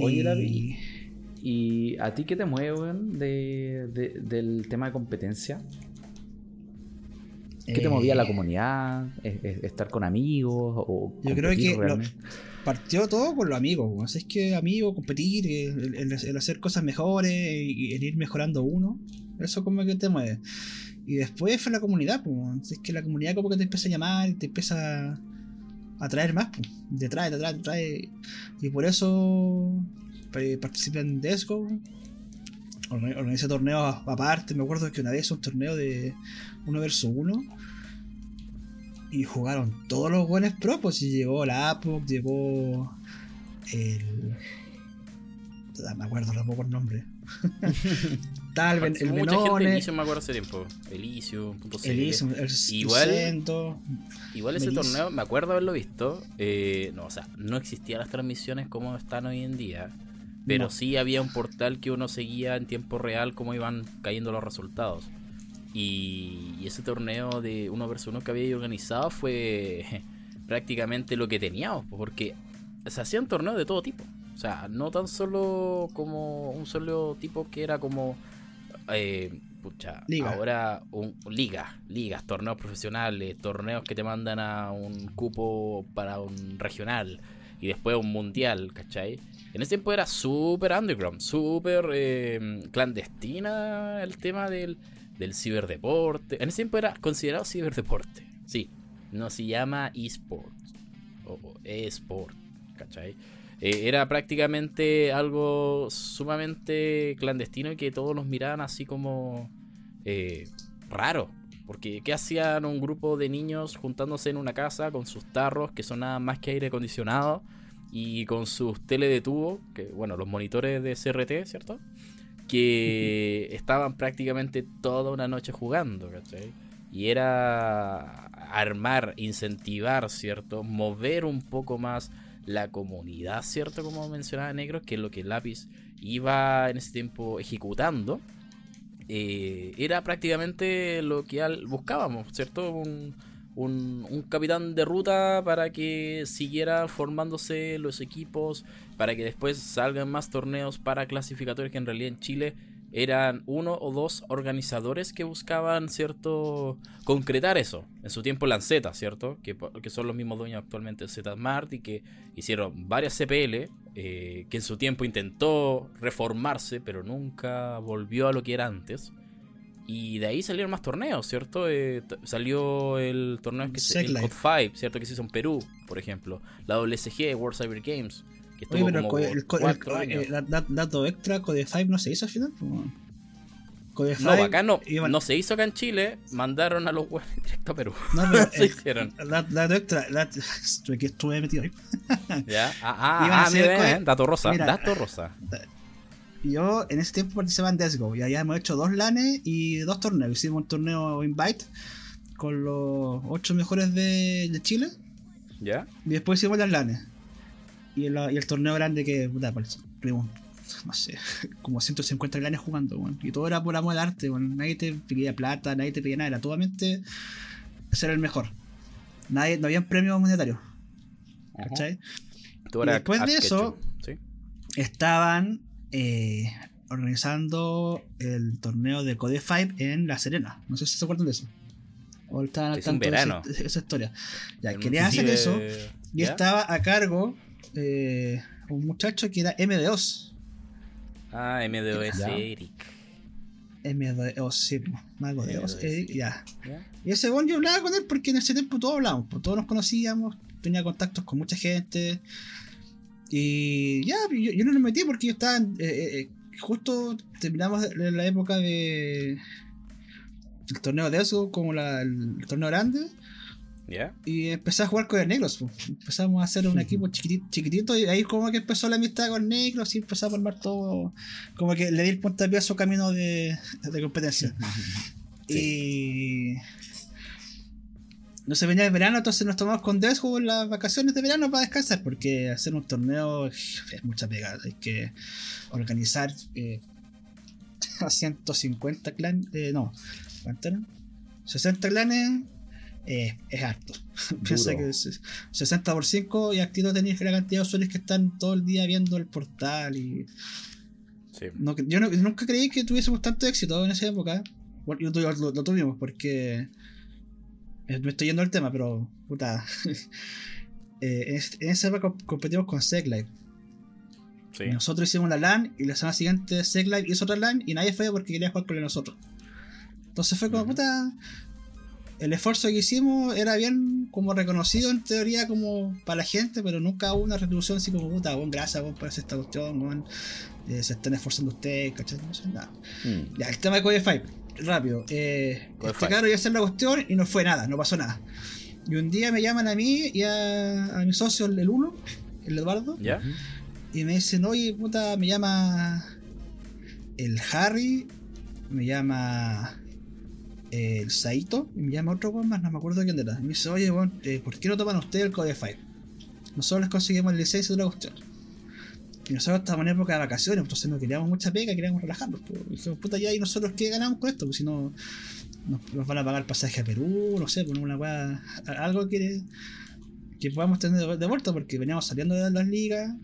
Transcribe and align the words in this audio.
Oye, 0.00 0.20
y, 0.20 0.22
David. 0.22 0.74
¿Y 1.42 1.96
a 1.98 2.14
ti 2.14 2.24
qué 2.24 2.36
te 2.36 2.46
mueve, 2.46 2.72
weón, 2.72 3.18
de, 3.18 3.88
de- 3.92 4.20
del 4.22 4.66
tema 4.68 4.86
de 4.86 4.92
competencia? 4.92 5.60
¿Qué 7.66 7.80
te 7.80 7.88
movía 7.88 8.14
la 8.14 8.24
Eh, 8.24 8.26
comunidad? 8.26 9.08
¿Es- 9.22 9.44
es- 9.44 9.64
¿Estar 9.64 9.88
con 9.88 10.04
amigos? 10.04 10.74
O 10.76 11.12
Yo 11.22 11.34
creo 11.34 11.50
que 11.54 11.74
lo-? 11.76 11.98
Partió 12.64 13.06
todo 13.08 13.34
con 13.36 13.48
los 13.48 13.56
amigos, 13.58 13.88
weón. 13.90 14.04
Así 14.06 14.18
es 14.18 14.24
que 14.24 14.54
amigos, 14.54 14.94
competir, 14.94 15.46
eh, 15.46 15.66
el, 15.66 16.36
hacer 16.36 16.60
cosas 16.60 16.82
mejores 16.84 17.32
y 17.32 17.92
el 17.94 18.02
ir 18.02 18.16
mejorando 18.16 18.62
uno, 18.62 18.98
eso 19.40 19.62
como 19.64 19.84
que 19.84 19.94
te 19.96 20.08
mueve. 20.08 20.40
Y 21.06 21.16
después 21.16 21.60
fue 21.60 21.70
la 21.72 21.80
comunidad, 21.80 22.22
pues, 22.22 22.72
es 22.72 22.78
que 22.78 22.92
la 22.92 23.02
comunidad 23.02 23.34
como 23.34 23.50
que 23.50 23.56
te 23.58 23.64
empieza 23.64 23.88
a 23.88 23.90
llamar 23.90 24.28
y 24.30 24.34
te 24.34 24.46
empieza 24.46 25.12
a 25.12 25.20
atraer 26.00 26.32
más, 26.32 26.48
pues. 26.56 26.68
Te 26.98 27.08
trae, 27.08 27.30
te 27.30 27.36
trae, 27.38 27.54
te 27.54 27.60
trae. 27.60 28.08
Y 28.62 28.70
por 28.70 28.84
eso 28.84 29.70
eh, 30.34 30.56
participé 30.58 31.00
en 31.00 31.20
Desgo. 31.20 31.68
Orga- 32.90 33.16
Organicé 33.16 33.48
torneos 33.48 33.96
aparte. 34.06 34.54
Me 34.54 34.62
acuerdo 34.62 34.90
que 34.92 35.00
una 35.00 35.10
vez 35.10 35.30
un 35.30 35.40
torneo 35.40 35.76
de 35.76 36.14
uno 36.66 36.80
versus 36.80 37.10
uno. 37.14 37.42
Y 39.14 39.22
jugaron 39.22 39.72
todos 39.88 40.10
los 40.10 40.26
buenos 40.26 40.54
pro, 40.54 40.80
pues 40.80 41.00
y 41.02 41.10
llegó 41.10 41.46
la 41.46 41.70
Apoc, 41.70 42.04
llegó 42.04 42.92
el. 43.72 44.36
Me 45.96 46.04
acuerdo 46.04 46.32
tampoco 46.32 46.62
el 46.62 46.70
nombre. 46.70 47.04
Tal, 48.54 48.78
el, 48.78 48.96
el 49.00 49.10
Mucha 49.10 49.32
gente 49.36 49.44
Menone, 49.50 49.72
Elysium 49.72 49.96
me 49.96 50.02
acuerdo 50.02 50.18
hace 50.18 50.32
tiempo. 50.32 50.66
Elysium, 50.90 51.58
punto 51.58 51.78
CL. 51.78 51.90
el 51.90 52.50
Igual-. 52.70 53.44
Igual 54.34 54.56
ese 54.56 54.72
torneo, 54.72 55.10
me 55.10 55.22
acuerdo 55.22 55.52
haberlo 55.52 55.72
visto. 55.72 56.22
eh, 56.38 56.92
no, 56.94 57.06
o 57.06 57.10
sea, 57.10 57.28
no 57.38 57.56
existían 57.56 58.00
las 58.00 58.08
transmisiones 58.10 58.66
como 58.68 58.96
están 58.96 59.26
hoy 59.26 59.40
en 59.42 59.56
día. 59.56 59.90
Pero 60.46 60.64
No. 60.64 60.70
sí 60.70 60.96
había 60.96 61.22
un 61.22 61.32
portal 61.32 61.78
que 61.80 61.90
uno 61.90 62.06
seguía 62.08 62.56
en 62.56 62.66
tiempo 62.66 62.98
real 62.98 63.34
cómo 63.34 63.54
iban 63.54 63.84
cayendo 64.02 64.30
los 64.32 64.42
resultados. 64.44 65.04
Y, 65.74 66.54
y 66.60 66.66
ese 66.66 66.82
torneo 66.82 67.42
de 67.42 67.68
uno 67.68 67.86
versus 67.88 68.06
uno 68.06 68.20
que 68.22 68.30
había 68.30 68.54
organizado 68.56 69.10
fue 69.10 70.02
prácticamente 70.46 71.16
lo 71.16 71.28
que 71.28 71.38
teníamos. 71.38 71.84
Porque 71.90 72.34
se 72.86 73.00
hacían 73.00 73.26
torneos 73.26 73.56
de 73.58 73.66
todo 73.66 73.82
tipo. 73.82 74.04
O 74.34 74.38
sea, 74.38 74.68
no 74.70 74.90
tan 74.90 75.06
solo 75.08 75.88
como 75.92 76.52
un 76.52 76.64
solo 76.64 77.16
tipo 77.20 77.48
que 77.50 77.62
era 77.64 77.78
como... 77.78 78.16
eh, 78.92 79.32
pucha, 79.62 80.04
Liga. 80.08 80.34
ahora 80.34 80.82
un, 80.92 81.14
liga, 81.28 81.78
ligas, 81.88 82.24
torneos 82.24 82.56
profesionales, 82.58 83.36
torneos 83.40 83.82
que 83.82 83.94
te 83.94 84.02
mandan 84.04 84.38
a 84.38 84.72
un 84.72 85.06
cupo 85.14 85.86
para 85.94 86.20
un 86.20 86.58
regional 86.58 87.20
y 87.60 87.68
después 87.68 87.96
un 87.96 88.12
mundial, 88.12 88.72
¿cachai? 88.74 89.18
En 89.54 89.62
ese 89.62 89.70
tiempo 89.70 89.92
era 89.92 90.04
súper 90.04 90.72
underground, 90.72 91.20
súper 91.20 91.86
eh, 91.94 92.62
clandestina 92.72 94.02
el 94.02 94.18
tema 94.18 94.50
del, 94.50 94.76
del 95.18 95.34
ciberdeporte. 95.34 96.42
En 96.42 96.48
ese 96.48 96.56
tiempo 96.56 96.78
era 96.78 96.94
considerado 97.00 97.44
ciberdeporte, 97.44 98.26
sí. 98.46 98.70
No 99.12 99.30
se 99.30 99.46
llama 99.46 99.92
eSport 99.94 100.52
o 101.26 101.38
eSport, 101.64 102.34
¿cachai? 102.76 103.14
Eh, 103.60 103.88
era 103.88 104.08
prácticamente 104.08 105.12
algo 105.12 105.88
sumamente 105.90 107.16
clandestino 107.18 107.72
y 107.72 107.76
que 107.76 107.92
todos 107.92 108.14
nos 108.14 108.26
miraban 108.26 108.60
así 108.60 108.84
como 108.84 109.48
eh, 110.04 110.48
raro. 110.90 111.30
Porque 111.66 112.02
¿qué 112.02 112.12
hacían 112.12 112.64
un 112.66 112.80
grupo 112.80 113.16
de 113.16 113.28
niños 113.28 113.76
juntándose 113.76 114.30
en 114.30 114.36
una 114.36 114.52
casa 114.52 114.90
con 114.90 115.06
sus 115.06 115.24
tarros 115.32 115.72
que 115.72 115.82
son 115.82 116.00
nada 116.00 116.18
más 116.18 116.38
que 116.38 116.50
aire 116.50 116.66
acondicionado 116.66 117.42
y 117.90 118.26
con 118.26 118.46
sus 118.46 118.80
tele 118.80 119.08
de 119.08 119.20
tubo, 119.20 119.60
que 119.72 119.84
bueno, 119.84 120.16
los 120.16 120.26
monitores 120.26 120.82
de 120.82 120.94
CRT, 120.94 121.46
¿cierto? 121.46 121.78
Que 122.48 123.48
estaban 123.52 123.94
prácticamente 123.94 124.64
toda 124.80 125.10
una 125.10 125.28
noche 125.28 125.52
jugando, 125.52 126.10
¿cachai? 126.10 126.52
Y 126.92 127.06
era 127.08 128.26
armar, 128.52 129.14
incentivar, 129.16 130.10
¿cierto? 130.10 130.62
Mover 130.62 131.24
un 131.24 131.42
poco 131.42 131.78
más 131.78 132.10
la 132.46 132.68
comunidad, 132.68 133.42
¿cierto? 133.42 133.82
Como 133.82 134.08
mencionaba 134.08 134.52
Negro, 134.52 134.82
que 134.82 134.94
es 134.96 135.00
lo 135.00 135.10
que 135.10 135.24
Lápiz 135.24 135.68
iba 136.00 136.70
en 136.70 136.76
ese 136.76 136.92
tiempo 136.92 137.40
ejecutando. 137.40 138.20
eh, 139.08 139.74
era 139.76 140.02
prácticamente 140.02 141.02
lo 141.02 141.24
que 141.24 141.42
buscábamos, 141.66 142.26
¿cierto? 142.32 142.82
Un- 143.56 144.24
capitán 144.28 144.74
de 144.74 144.84
ruta 144.84 145.42
para 145.44 145.70
que 145.70 146.24
siguiera 146.26 146.88
formándose 146.88 147.78
los 147.78 148.00
equipos, 148.00 148.64
para 148.96 149.14
que 149.16 149.24
después 149.24 149.58
salgan 149.58 150.10
más 150.10 150.30
torneos 150.30 150.78
para 150.78 151.06
clasificatorios 151.06 151.70
que 151.72 151.78
en 151.78 151.86
realidad 151.86 152.08
en 152.08 152.20
Chile 152.20 152.54
eran 152.96 153.42
uno 153.46 153.76
o 153.80 153.92
dos 153.92 154.22
organizadores 154.28 155.12
que 155.12 155.24
buscaban, 155.24 155.88
¿cierto? 155.88 156.78
Concretar 157.04 157.58
eso. 157.58 157.84
En 158.04 158.10
su 158.10 158.22
tiempo 158.22 158.46
Lanceta, 158.46 158.94
¿cierto? 158.94 159.36
Que, 159.42 159.56
que 159.82 159.90
son 159.90 160.06
los 160.06 160.14
mismos 160.14 160.38
dueños 160.38 160.62
actualmente 160.62 161.04
de 161.04 161.08
Z-Smart 161.08 161.72
y 161.72 161.80
que 161.80 162.04
hicieron 162.36 162.88
varias 162.88 163.14
CPL, 163.18 163.68
eh, 163.96 164.46
que 164.48 164.56
en 164.58 164.62
su 164.62 164.76
tiempo 164.76 165.04
intentó 165.04 165.90
reformarse, 166.00 166.80
pero 166.80 167.02
nunca 167.02 167.78
volvió 167.78 168.28
a 168.28 168.32
lo 168.32 168.44
que 168.44 168.54
era 168.54 168.66
antes. 168.66 169.12
Y 169.86 170.18
de 170.18 170.26
ahí 170.28 170.42
salieron 170.42 170.70
más 170.70 170.80
torneos, 170.80 171.26
¿cierto? 171.26 171.68
Eh, 171.68 172.02
salió 172.22 172.98
el 172.98 173.38
torneo 173.42 173.70
que 173.70 173.80
se, 173.80 174.00
el. 174.00 174.14
COD 174.18 174.30
5, 174.30 174.76
¿cierto? 174.76 174.98
Que 174.98 175.04
se 175.06 175.12
hizo 175.12 175.22
en 175.22 175.28
Perú, 175.28 175.62
por 175.86 175.98
ejemplo. 175.98 176.40
La 176.66 176.78
WSG, 176.80 177.34
World 177.36 177.56
Cyber 177.56 177.80
Games, 177.82 178.24
que 178.58 178.64
estuvo 178.64 178.82
Oye, 178.82 178.84
pero 178.86 178.98
el, 179.00 179.04
como 179.04 179.08
co- 179.10 179.18
el, 179.18 179.38
el- 179.38 179.46
cuatro 179.46 179.96
eh, 179.96 180.00
años. 180.00 180.28
da- 180.30 180.40
da- 180.40 180.64
dato 180.66 181.04
extra, 181.04 181.40
Code 181.42 181.66
5 181.66 181.84
no 181.90 181.98
se 181.98 182.10
hizo 182.12 182.24
al 182.24 182.30
final. 182.30 182.52
Code 183.92 184.16
No, 184.20 184.32
5 184.32 184.42
acá 184.44 184.62
no, 184.62 184.80
iban- 184.86 185.10
no 185.12 185.20
se 185.20 185.36
hizo 185.36 185.52
acá 185.54 185.64
en 185.64 185.72
Chile, 185.74 186.18
mandaron 186.32 186.88
a 186.88 186.92
los 186.92 187.04
huevos 187.10 187.28
directo 187.44 187.72
a 187.72 187.74
Perú. 187.74 187.92
No, 188.14 188.22
pero, 188.32 188.50
se 188.52 188.62
eh, 188.64 188.66
hicieron. 188.66 189.12
da- 189.18 189.42
Dato 189.42 189.74
extra, 189.74 190.08
dat- 190.08 190.34
estuve 190.36 190.96
que 190.96 191.06
estuve 191.06 191.40
metido 191.42 191.62
ahí. 191.62 191.70
¿Ya? 192.46 192.72
Ah, 192.82 192.96
ah, 192.98 193.44
ah, 193.46 193.50
mira, 193.52 193.98
eh, 193.98 194.00
dato 194.02 194.24
rosa, 194.26 194.50
mira. 194.50 194.64
dato 194.64 194.94
rosa. 194.94 195.36
Yo 196.44 196.86
en 196.90 197.00
ese 197.00 197.12
tiempo 197.14 197.34
participaba 197.36 197.70
en 197.70 197.78
Desgo 197.78 198.14
y 198.14 198.22
allá 198.22 198.40
hemos 198.40 198.56
hecho 198.58 198.76
dos 198.76 198.92
LANes 198.92 199.40
y 199.44 199.78
dos 199.78 199.98
torneos. 200.00 200.32
Hicimos 200.32 200.62
un 200.62 200.68
torneo 200.68 201.24
Invite 201.24 201.64
con 202.36 202.64
los 202.64 203.22
ocho 203.28 203.54
mejores 203.54 203.94
de, 203.94 204.48
de 204.52 204.60
Chile 204.62 204.88
¿Ya? 205.60 205.86
y 206.04 206.10
después 206.10 206.38
hicimos 206.38 206.58
las 206.58 206.70
LANes. 206.70 207.00
Y 207.96 208.06
el, 208.06 208.16
y 208.32 208.36
el 208.36 208.46
torneo 208.46 208.74
grande 208.74 209.04
que, 209.04 209.28
puta, 209.30 209.52
pues, 209.52 209.78
tuvimos, 210.00 210.26
no 210.84 210.92
sé, 210.92 211.16
como 211.62 211.80
150 211.80 212.38
LANes 212.40 212.60
jugando, 212.60 212.98
weón. 212.98 213.18
Y 213.22 213.30
todo 213.32 213.46
era 213.46 213.62
por 213.62 213.74
amor 213.76 213.92
al 213.92 214.00
arte, 214.00 214.28
weón. 214.28 214.56
Nadie 214.56 214.74
te 214.74 214.92
pedía 214.92 215.34
plata, 215.34 215.74
nadie 215.74 215.92
te 215.92 216.02
pedía 216.02 216.16
nada, 216.18 216.28
era 216.28 216.40
totalmente 216.40 217.02
ser 217.92 218.10
el 218.10 218.18
mejor. 218.18 218.50
Nadie, 219.30 219.56
no 219.58 219.66
había 219.68 219.88
premios 219.88 220.20
monetarios, 220.20 220.58
¿cachai? 221.56 221.92
Y 221.92 222.86
después 222.94 223.20
de 223.26 223.36
eso- 223.46 223.78
¿sí? 224.04 224.18
estaban 224.76 225.60
eh, 225.96 226.52
organizando 226.90 228.02
el 228.18 228.58
torneo 228.58 229.04
de 229.04 229.16
Code 229.16 229.40
5 229.40 229.74
en 229.78 230.06
La 230.08 230.18
Serena. 230.18 230.60
No 230.68 230.76
sé 230.76 230.86
si 230.86 230.96
se 230.98 231.04
acuerdan 231.04 231.26
de 231.26 231.30
eso. 231.30 231.46
O 232.28 232.40
al 232.40 232.46
Es 232.46 232.52
tanto 232.52 232.90
de 232.90 232.98
verano. 232.98 233.42
esa, 233.48 233.62
esa 233.62 233.78
historia. 233.78 234.12
Ya, 234.60 234.74
querían 234.74 235.06
hacer 235.06 235.26
eso. 235.28 235.56
Y 236.12 236.22
¿Ya? 236.22 236.30
estaba 236.30 236.66
a 236.72 236.82
cargo 236.82 237.36
eh, 237.74 238.42
un 238.68 238.86
muchacho 238.86 239.30
que 239.30 239.40
era 239.40 239.56
MD2. 239.56 240.32
Ah, 241.32 241.60
MDOS. 241.68 242.20
Eric. 242.28 242.72
MD2, 243.84 244.50
sí, 244.52 244.80
mago 245.18 245.44
de 245.44 245.58
Oz, 245.58 245.76
MD2. 245.78 245.84
eh, 245.84 246.06
ya. 246.14 246.44
¿Ya? 246.66 246.86
Y 247.04 247.10
ese 247.12 247.28
bueno 247.30 247.48
yo 247.48 247.56
hablaba 247.56 247.82
con 247.82 247.94
él 247.94 248.04
porque 248.08 248.30
en 248.30 248.38
ese 248.38 248.54
tiempo 248.54 248.78
todos 248.78 248.94
hablábamos, 248.96 249.26
pues, 249.28 249.42
todos 249.42 249.56
nos 249.58 249.66
conocíamos, 249.66 250.36
tenía 250.62 250.82
contactos 250.82 251.22
con 251.24 251.38
mucha 251.38 251.54
gente. 251.56 252.20
Y 253.36 254.06
ya, 254.06 254.14
yo, 254.30 254.52
yo 254.52 254.64
no 254.64 254.72
me 254.74 254.78
metí 254.78 255.02
porque 255.04 255.26
yo 255.26 255.32
estaba. 255.32 255.56
eh, 255.58 255.64
eh, 255.80 256.18
eh, 256.20 256.28
justo 256.60 257.16
terminamos 257.40 257.84
la 257.96 258.24
época 258.26 258.56
de. 258.58 259.38
El 260.70 260.80
torneo 260.80 261.10
de 261.10 261.20
eso, 261.20 261.50
como 261.50 261.72
la- 261.72 262.02
el, 262.02 262.36
torneo 262.46 262.68
grande. 262.68 263.00
¿Ya? 263.88 264.14
Y 264.24 264.50
empecé 264.50 264.84
a 264.84 264.86
jugar 264.86 265.08
con 265.08 265.18
el 265.18 265.26
Negros. 265.26 265.56
pues. 265.58 265.72
Empezamos 265.88 266.40
a 266.42 266.44
hacer 266.44 266.68
un 266.68 266.78
equipo 266.78 267.08
chiquitito, 267.08 267.46
chiquitito. 267.50 267.98
Y 267.98 268.04
ahí, 268.04 268.22
como 268.22 268.52
que 268.52 268.58
empezó 268.58 268.88
la 268.88 268.94
amistad 268.96 269.28
con 269.30 269.48
Negros. 269.48 269.92
Y 269.96 269.98
empezamos 269.98 270.32
a 270.32 270.36
formar 270.36 270.60
todo. 270.60 271.12
Como 271.56 271.74
que 271.74 271.90
le 271.90 272.04
di 272.04 272.10
el 272.10 272.20
puntapié 272.20 272.58
a 272.58 272.62
su 272.62 272.76
camino 272.76 273.10
de, 273.10 273.58
de 273.82 274.00
competencia. 274.00 274.54
Y. 275.48 276.54
No 278.46 278.54
se 278.54 278.66
venía 278.66 278.84
el 278.84 278.92
verano, 278.92 279.16
entonces 279.18 279.46
nos 279.46 279.56
tomamos 279.56 279.80
con 279.80 280.00
en 280.04 280.46
las 280.46 280.68
vacaciones 280.68 281.14
de 281.14 281.22
verano 281.22 281.50
para 281.50 281.62
descansar, 281.62 282.02
porque 282.02 282.50
hacer 282.50 282.74
un 282.74 282.86
torneo 282.86 283.46
es 283.46 283.82
mucha 284.02 284.28
pegada. 284.28 284.58
Hay 284.64 284.72
que 284.74 285.12
organizar 285.70 286.32
eh, 286.54 286.80
a 288.00 288.10
150 288.10 289.12
clanes. 289.12 289.46
Eh, 289.54 289.70
no, 289.72 289.92
¿cuánto 290.42 290.68
eran? 290.68 290.86
60 291.46 291.88
clanes 291.88 292.42
eh, 293.06 293.38
es 293.48 293.62
harto. 293.62 293.94
Piensa 294.42 294.76
que 294.76 294.90
es 294.90 295.20
60 295.50 295.94
por 295.94 296.04
5 296.04 296.54
y 296.54 296.60
activo 296.60 296.92
tenéis 296.92 297.20
la 297.22 297.32
cantidad 297.32 297.60
de 297.62 297.66
usuarios 297.66 297.90
que 297.90 297.98
están 297.98 298.38
todo 298.38 298.54
el 298.54 298.64
día 298.66 298.86
viendo 298.86 299.16
el 299.16 299.26
portal 299.26 299.96
y. 299.96 300.26
Sí. 301.38 301.46
No, 301.56 301.74
yo 301.76 301.98
no- 301.98 302.10
nunca 302.10 302.46
creí 302.46 302.68
que 302.68 302.84
tuviésemos 302.84 303.20
tanto 303.22 303.46
éxito 303.46 303.84
en 303.84 303.90
esa 303.90 304.06
época. 304.06 304.42
Bueno, 304.84 305.10
lo 305.10 305.64
tuvimos 305.64 305.96
porque. 305.98 306.68
Eh, 307.88 307.98
Me 308.00 308.10
estoy 308.10 308.28
yendo 308.28 308.42
al 308.42 308.50
tema, 308.50 308.70
pero. 308.72 309.08
Puta. 309.28 309.64
Eh, 311.00 311.24
en, 311.30 311.34
es- 311.36 311.58
en 311.60 311.68
esa 311.70 311.88
época 311.88 312.08
comp- 312.08 312.24
competimos 312.24 312.66
con 312.66 312.80
Live 312.80 313.26
Sí. 314.52 314.64
Nosotros 314.72 315.08
hicimos 315.08 315.28
la 315.28 315.36
LAN 315.36 315.74
y 315.76 315.84
la 315.84 315.96
semana 315.96 316.12
siguiente 316.14 316.62
Live 316.74 317.04
hizo 317.08 317.24
otra 317.24 317.36
LAN 317.36 317.62
y 317.66 317.74
nadie 317.74 317.92
fue 317.92 318.10
porque 318.10 318.32
quería 318.32 318.50
jugar 318.50 318.64
con 318.66 318.80
nosotros. 318.80 319.16
Entonces 320.06 320.38
fue 320.38 320.48
como, 320.50 320.62
Ujú. 320.62 320.70
puta. 320.70 321.12
El 322.20 322.32
esfuerzo 322.32 322.68
que 322.68 322.78
hicimos 322.78 323.36
era 323.36 323.56
bien 323.56 324.06
como 324.12 324.32
reconocido 324.32 324.90
en 324.92 325.02
teoría 325.02 325.48
como 325.48 325.94
para 326.06 326.18
la 326.18 326.24
gente, 326.24 326.62
pero 326.62 326.78
nunca 326.78 327.12
hubo 327.12 327.24
una 327.24 327.36
retribución 327.36 327.78
así 327.78 327.90
como, 327.90 328.08
puta, 328.08 328.34
bueno, 328.36 328.52
gracias 328.52 328.82
weón, 328.82 328.94
por 328.94 329.08
hacer 329.08 329.24
esta 329.24 329.36
cuestión. 329.36 330.04
Eh, 330.68 330.82
se 330.84 330.92
están 330.94 331.12
esforzando 331.14 331.50
ustedes, 331.50 331.92
¿cachai? 331.92 332.18
No 332.24 332.32
sé, 332.32 332.46
nada. 332.48 332.70
Mm. 333.04 333.36
Ya, 333.36 333.48
el 333.48 333.58
tema 333.58 333.76
de 333.76 333.82
Code 333.82 334.00
5, 334.00 334.24
rápido. 334.56 335.04
Eh, 335.08 335.68
este 335.82 336.08
cabro 336.08 336.26
iba 336.26 336.34
a 336.34 336.38
hacer 336.38 336.52
la 336.52 336.60
cuestión 336.60 337.04
y 337.08 337.16
no 337.16 337.26
fue 337.26 337.44
nada, 337.44 337.66
no 337.66 337.76
pasó 337.76 337.96
nada. 337.96 338.20
Y 338.88 338.96
un 338.96 339.10
día 339.10 339.32
me 339.32 339.40
llaman 339.40 339.68
a 339.68 339.74
mí 339.74 340.10
y 340.12 340.22
a, 340.22 341.00
a 341.00 341.04
mi 341.04 341.12
socio, 341.12 341.46
el 341.46 341.68
1, 341.68 341.94
el 342.46 342.58
Eduardo, 342.58 342.98
¿Ya? 343.00 343.20
y 343.92 344.04
me 344.04 344.14
dicen, 344.14 344.44
oye, 344.44 344.74
puta, 344.74 345.16
me 345.16 345.26
llama 345.26 346.04
el 347.16 347.40
Harry, 347.52 348.06
me 348.70 348.84
llama 348.84 349.80
eh, 350.70 351.00
el 351.02 351.10
Saito, 351.10 351.70
y 351.74 351.80
me 351.80 351.92
llama 351.92 352.12
otro 352.12 352.30
weón 352.30 352.48
más, 352.48 352.62
no 352.62 352.70
me 352.70 352.78
acuerdo 352.78 353.02
quién 353.04 353.18
era. 353.18 353.38
Y 353.38 353.42
me 353.42 353.48
dice, 353.50 353.68
oye, 353.70 353.90
weón, 353.90 354.20
eh, 354.22 354.40
¿por 354.44 354.58
qué 354.58 354.68
no 354.68 354.76
toman 354.76 354.96
ustedes 354.96 355.26
el 355.26 355.32
Code 355.32 355.54
5? 355.54 355.80
Nosotros 356.56 356.82
les 356.82 356.90
conseguimos 356.90 357.32
el 357.32 357.38
licencia 357.38 357.74
de 357.74 357.82
la 357.82 357.88
cuestión. 357.88 358.14
Y 359.28 359.32
nosotros 359.32 359.60
estábamos 359.60 359.86
en 359.86 359.92
época 359.94 360.14
de 360.14 360.18
vacaciones, 360.18 360.62
entonces 360.62 360.90
no 360.90 360.98
queríamos 360.98 361.28
mucha 361.28 361.52
pega, 361.52 361.74
queríamos 361.74 362.02
relajarnos. 362.02 362.40
Pues. 362.46 362.60
Dijimos, 362.68 362.98
puta, 362.98 363.18
ya, 363.18 363.32
¿y 363.32 363.38
nosotros 363.38 363.72
qué 363.76 363.90
ganamos 363.90 364.18
con 364.18 364.30
esto? 364.30 364.46
Pues 364.46 364.58
si 364.58 364.64
no, 364.64 364.92
nos, 365.66 365.94
nos 365.94 366.06
van 366.06 366.18
a 366.18 366.24
pagar 366.24 366.46
pasaje 366.46 366.80
a 366.80 366.84
Perú, 366.84 367.36
no 367.38 367.48
sé, 367.48 367.64
por 367.64 367.78
una 367.78 367.96
weá, 367.96 368.42
algo 368.78 369.08
que, 369.08 369.42
que 370.40 370.50
podamos 370.50 370.78
tener 370.78 371.18
de, 371.18 371.26
vuelta, 371.26 371.52
porque 371.52 371.78
veníamos 371.78 372.06
saliendo 372.06 372.34
de 372.34 372.50
las 372.50 372.66
ligas. 372.66 373.14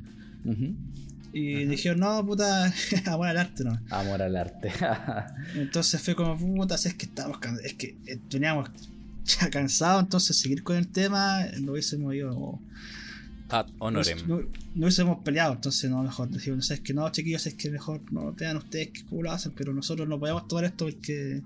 Y 1.33 1.65
dijeron, 1.67 2.01
no, 2.01 2.27
puta, 2.27 2.73
amor 3.07 3.29
al 3.29 3.39
arte, 3.39 3.65
no. 3.65 3.79
Amor 3.91 4.23
al 4.23 4.37
arte. 4.37 4.73
Entonces 5.55 6.01
fue 6.01 6.15
como, 6.15 6.37
puta, 6.37 6.75
es 6.75 6.95
que 6.95 7.07
estábamos 7.07 7.39
es 7.63 7.75
que 7.75 7.97
eh, 8.07 8.19
teníamos 8.29 8.71
ya 9.25 9.51
cansados, 9.51 10.03
entonces 10.03 10.37
seguir 10.37 10.63
con 10.63 10.77
el 10.77 10.89
tema, 10.89 11.45
no 11.61 11.73
hubiésemos 11.73 12.15
ido, 12.15 12.59
Ad 13.51 13.67
no, 13.69 13.75
honorem. 13.79 14.19
no- 14.29 14.41
no 14.41 14.87
hubiésemos 14.87 15.19
peleado, 15.25 15.55
entonces 15.55 15.91
no, 15.91 16.03
mejor 16.03 16.29
decimos, 16.31 16.57
no 16.59 16.63
sé, 16.63 16.75
es 16.75 16.81
que 16.81 16.95
no, 16.95 17.11
chiquillos, 17.11 17.47
es 17.47 17.55
que 17.55 17.71
mejor 17.71 18.01
no 18.13 18.33
vean 18.33 18.57
ustedes 18.57 18.91
que 18.91 19.05
cómo 19.05 19.23
lo 19.23 19.33
hacen, 19.33 19.53
pero 19.57 19.73
nosotros 19.73 20.09
no 20.09 20.19
podemos 20.19 20.47
tomar 20.49 20.65
esto 20.65 20.85
porque 20.87 21.43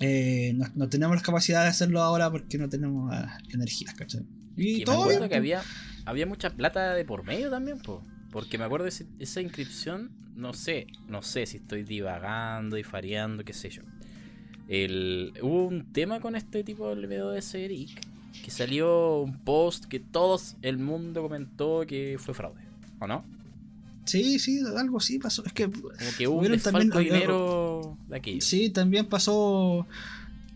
eh, 0.00 0.52
no, 0.56 0.66
no 0.74 0.88
tenemos 0.88 1.16
la 1.16 1.22
capacidad 1.22 1.62
de 1.62 1.68
hacerlo 1.68 2.02
ahora 2.02 2.30
porque 2.30 2.58
no 2.58 2.68
tenemos 2.68 3.12
ah, 3.12 3.38
energías, 3.52 3.94
¿cachai? 3.94 4.22
Y 4.56 4.74
Que 4.74 4.78
me 4.80 4.84
todo 4.84 4.94
acuerdo 5.02 5.18
bien, 5.20 5.30
que 5.30 5.36
había, 5.36 5.62
había 6.04 6.26
mucha 6.26 6.50
plata 6.50 6.94
de 6.94 7.04
por 7.04 7.24
medio 7.24 7.50
también, 7.50 7.78
po. 7.80 8.02
Porque 8.30 8.58
me 8.58 8.64
acuerdo 8.64 8.84
de 8.84 8.88
ese- 8.90 9.06
esa 9.20 9.40
inscripción, 9.40 10.10
no 10.36 10.52
sé, 10.54 10.88
no 11.08 11.22
sé 11.22 11.46
si 11.46 11.58
estoy 11.58 11.84
divagando 11.84 12.76
y 12.76 12.82
fareando, 12.82 13.44
qué 13.44 13.52
sé 13.52 13.70
yo. 13.70 13.82
El, 14.66 15.32
hubo 15.42 15.66
un 15.68 15.92
tema 15.92 16.20
con 16.20 16.34
este 16.34 16.64
tipo 16.64 16.88
del 16.90 17.06
video 17.06 17.30
de 17.30 17.42
Eric, 17.54 18.00
que 18.42 18.50
salió 18.50 19.20
un 19.20 19.38
post 19.38 19.84
que 19.86 20.00
todo 20.00 20.40
el 20.62 20.78
mundo 20.78 21.22
comentó 21.22 21.84
que 21.86 22.16
fue 22.18 22.34
fraude, 22.34 22.60
¿o 23.00 23.06
no? 23.06 23.24
Sí, 24.04 24.38
sí, 24.38 24.60
algo 24.76 25.00
sí 25.00 25.18
pasó. 25.18 25.44
Es 25.46 25.52
que 25.52 25.70
Como 25.70 25.88
que 26.18 26.28
hubo 26.28 26.38
un 26.40 26.58
también- 26.60 26.90
dinero 26.90 27.96
de 28.08 28.16
aquello. 28.16 28.40
Sí, 28.42 28.68
también 28.70 29.06
pasó. 29.06 29.86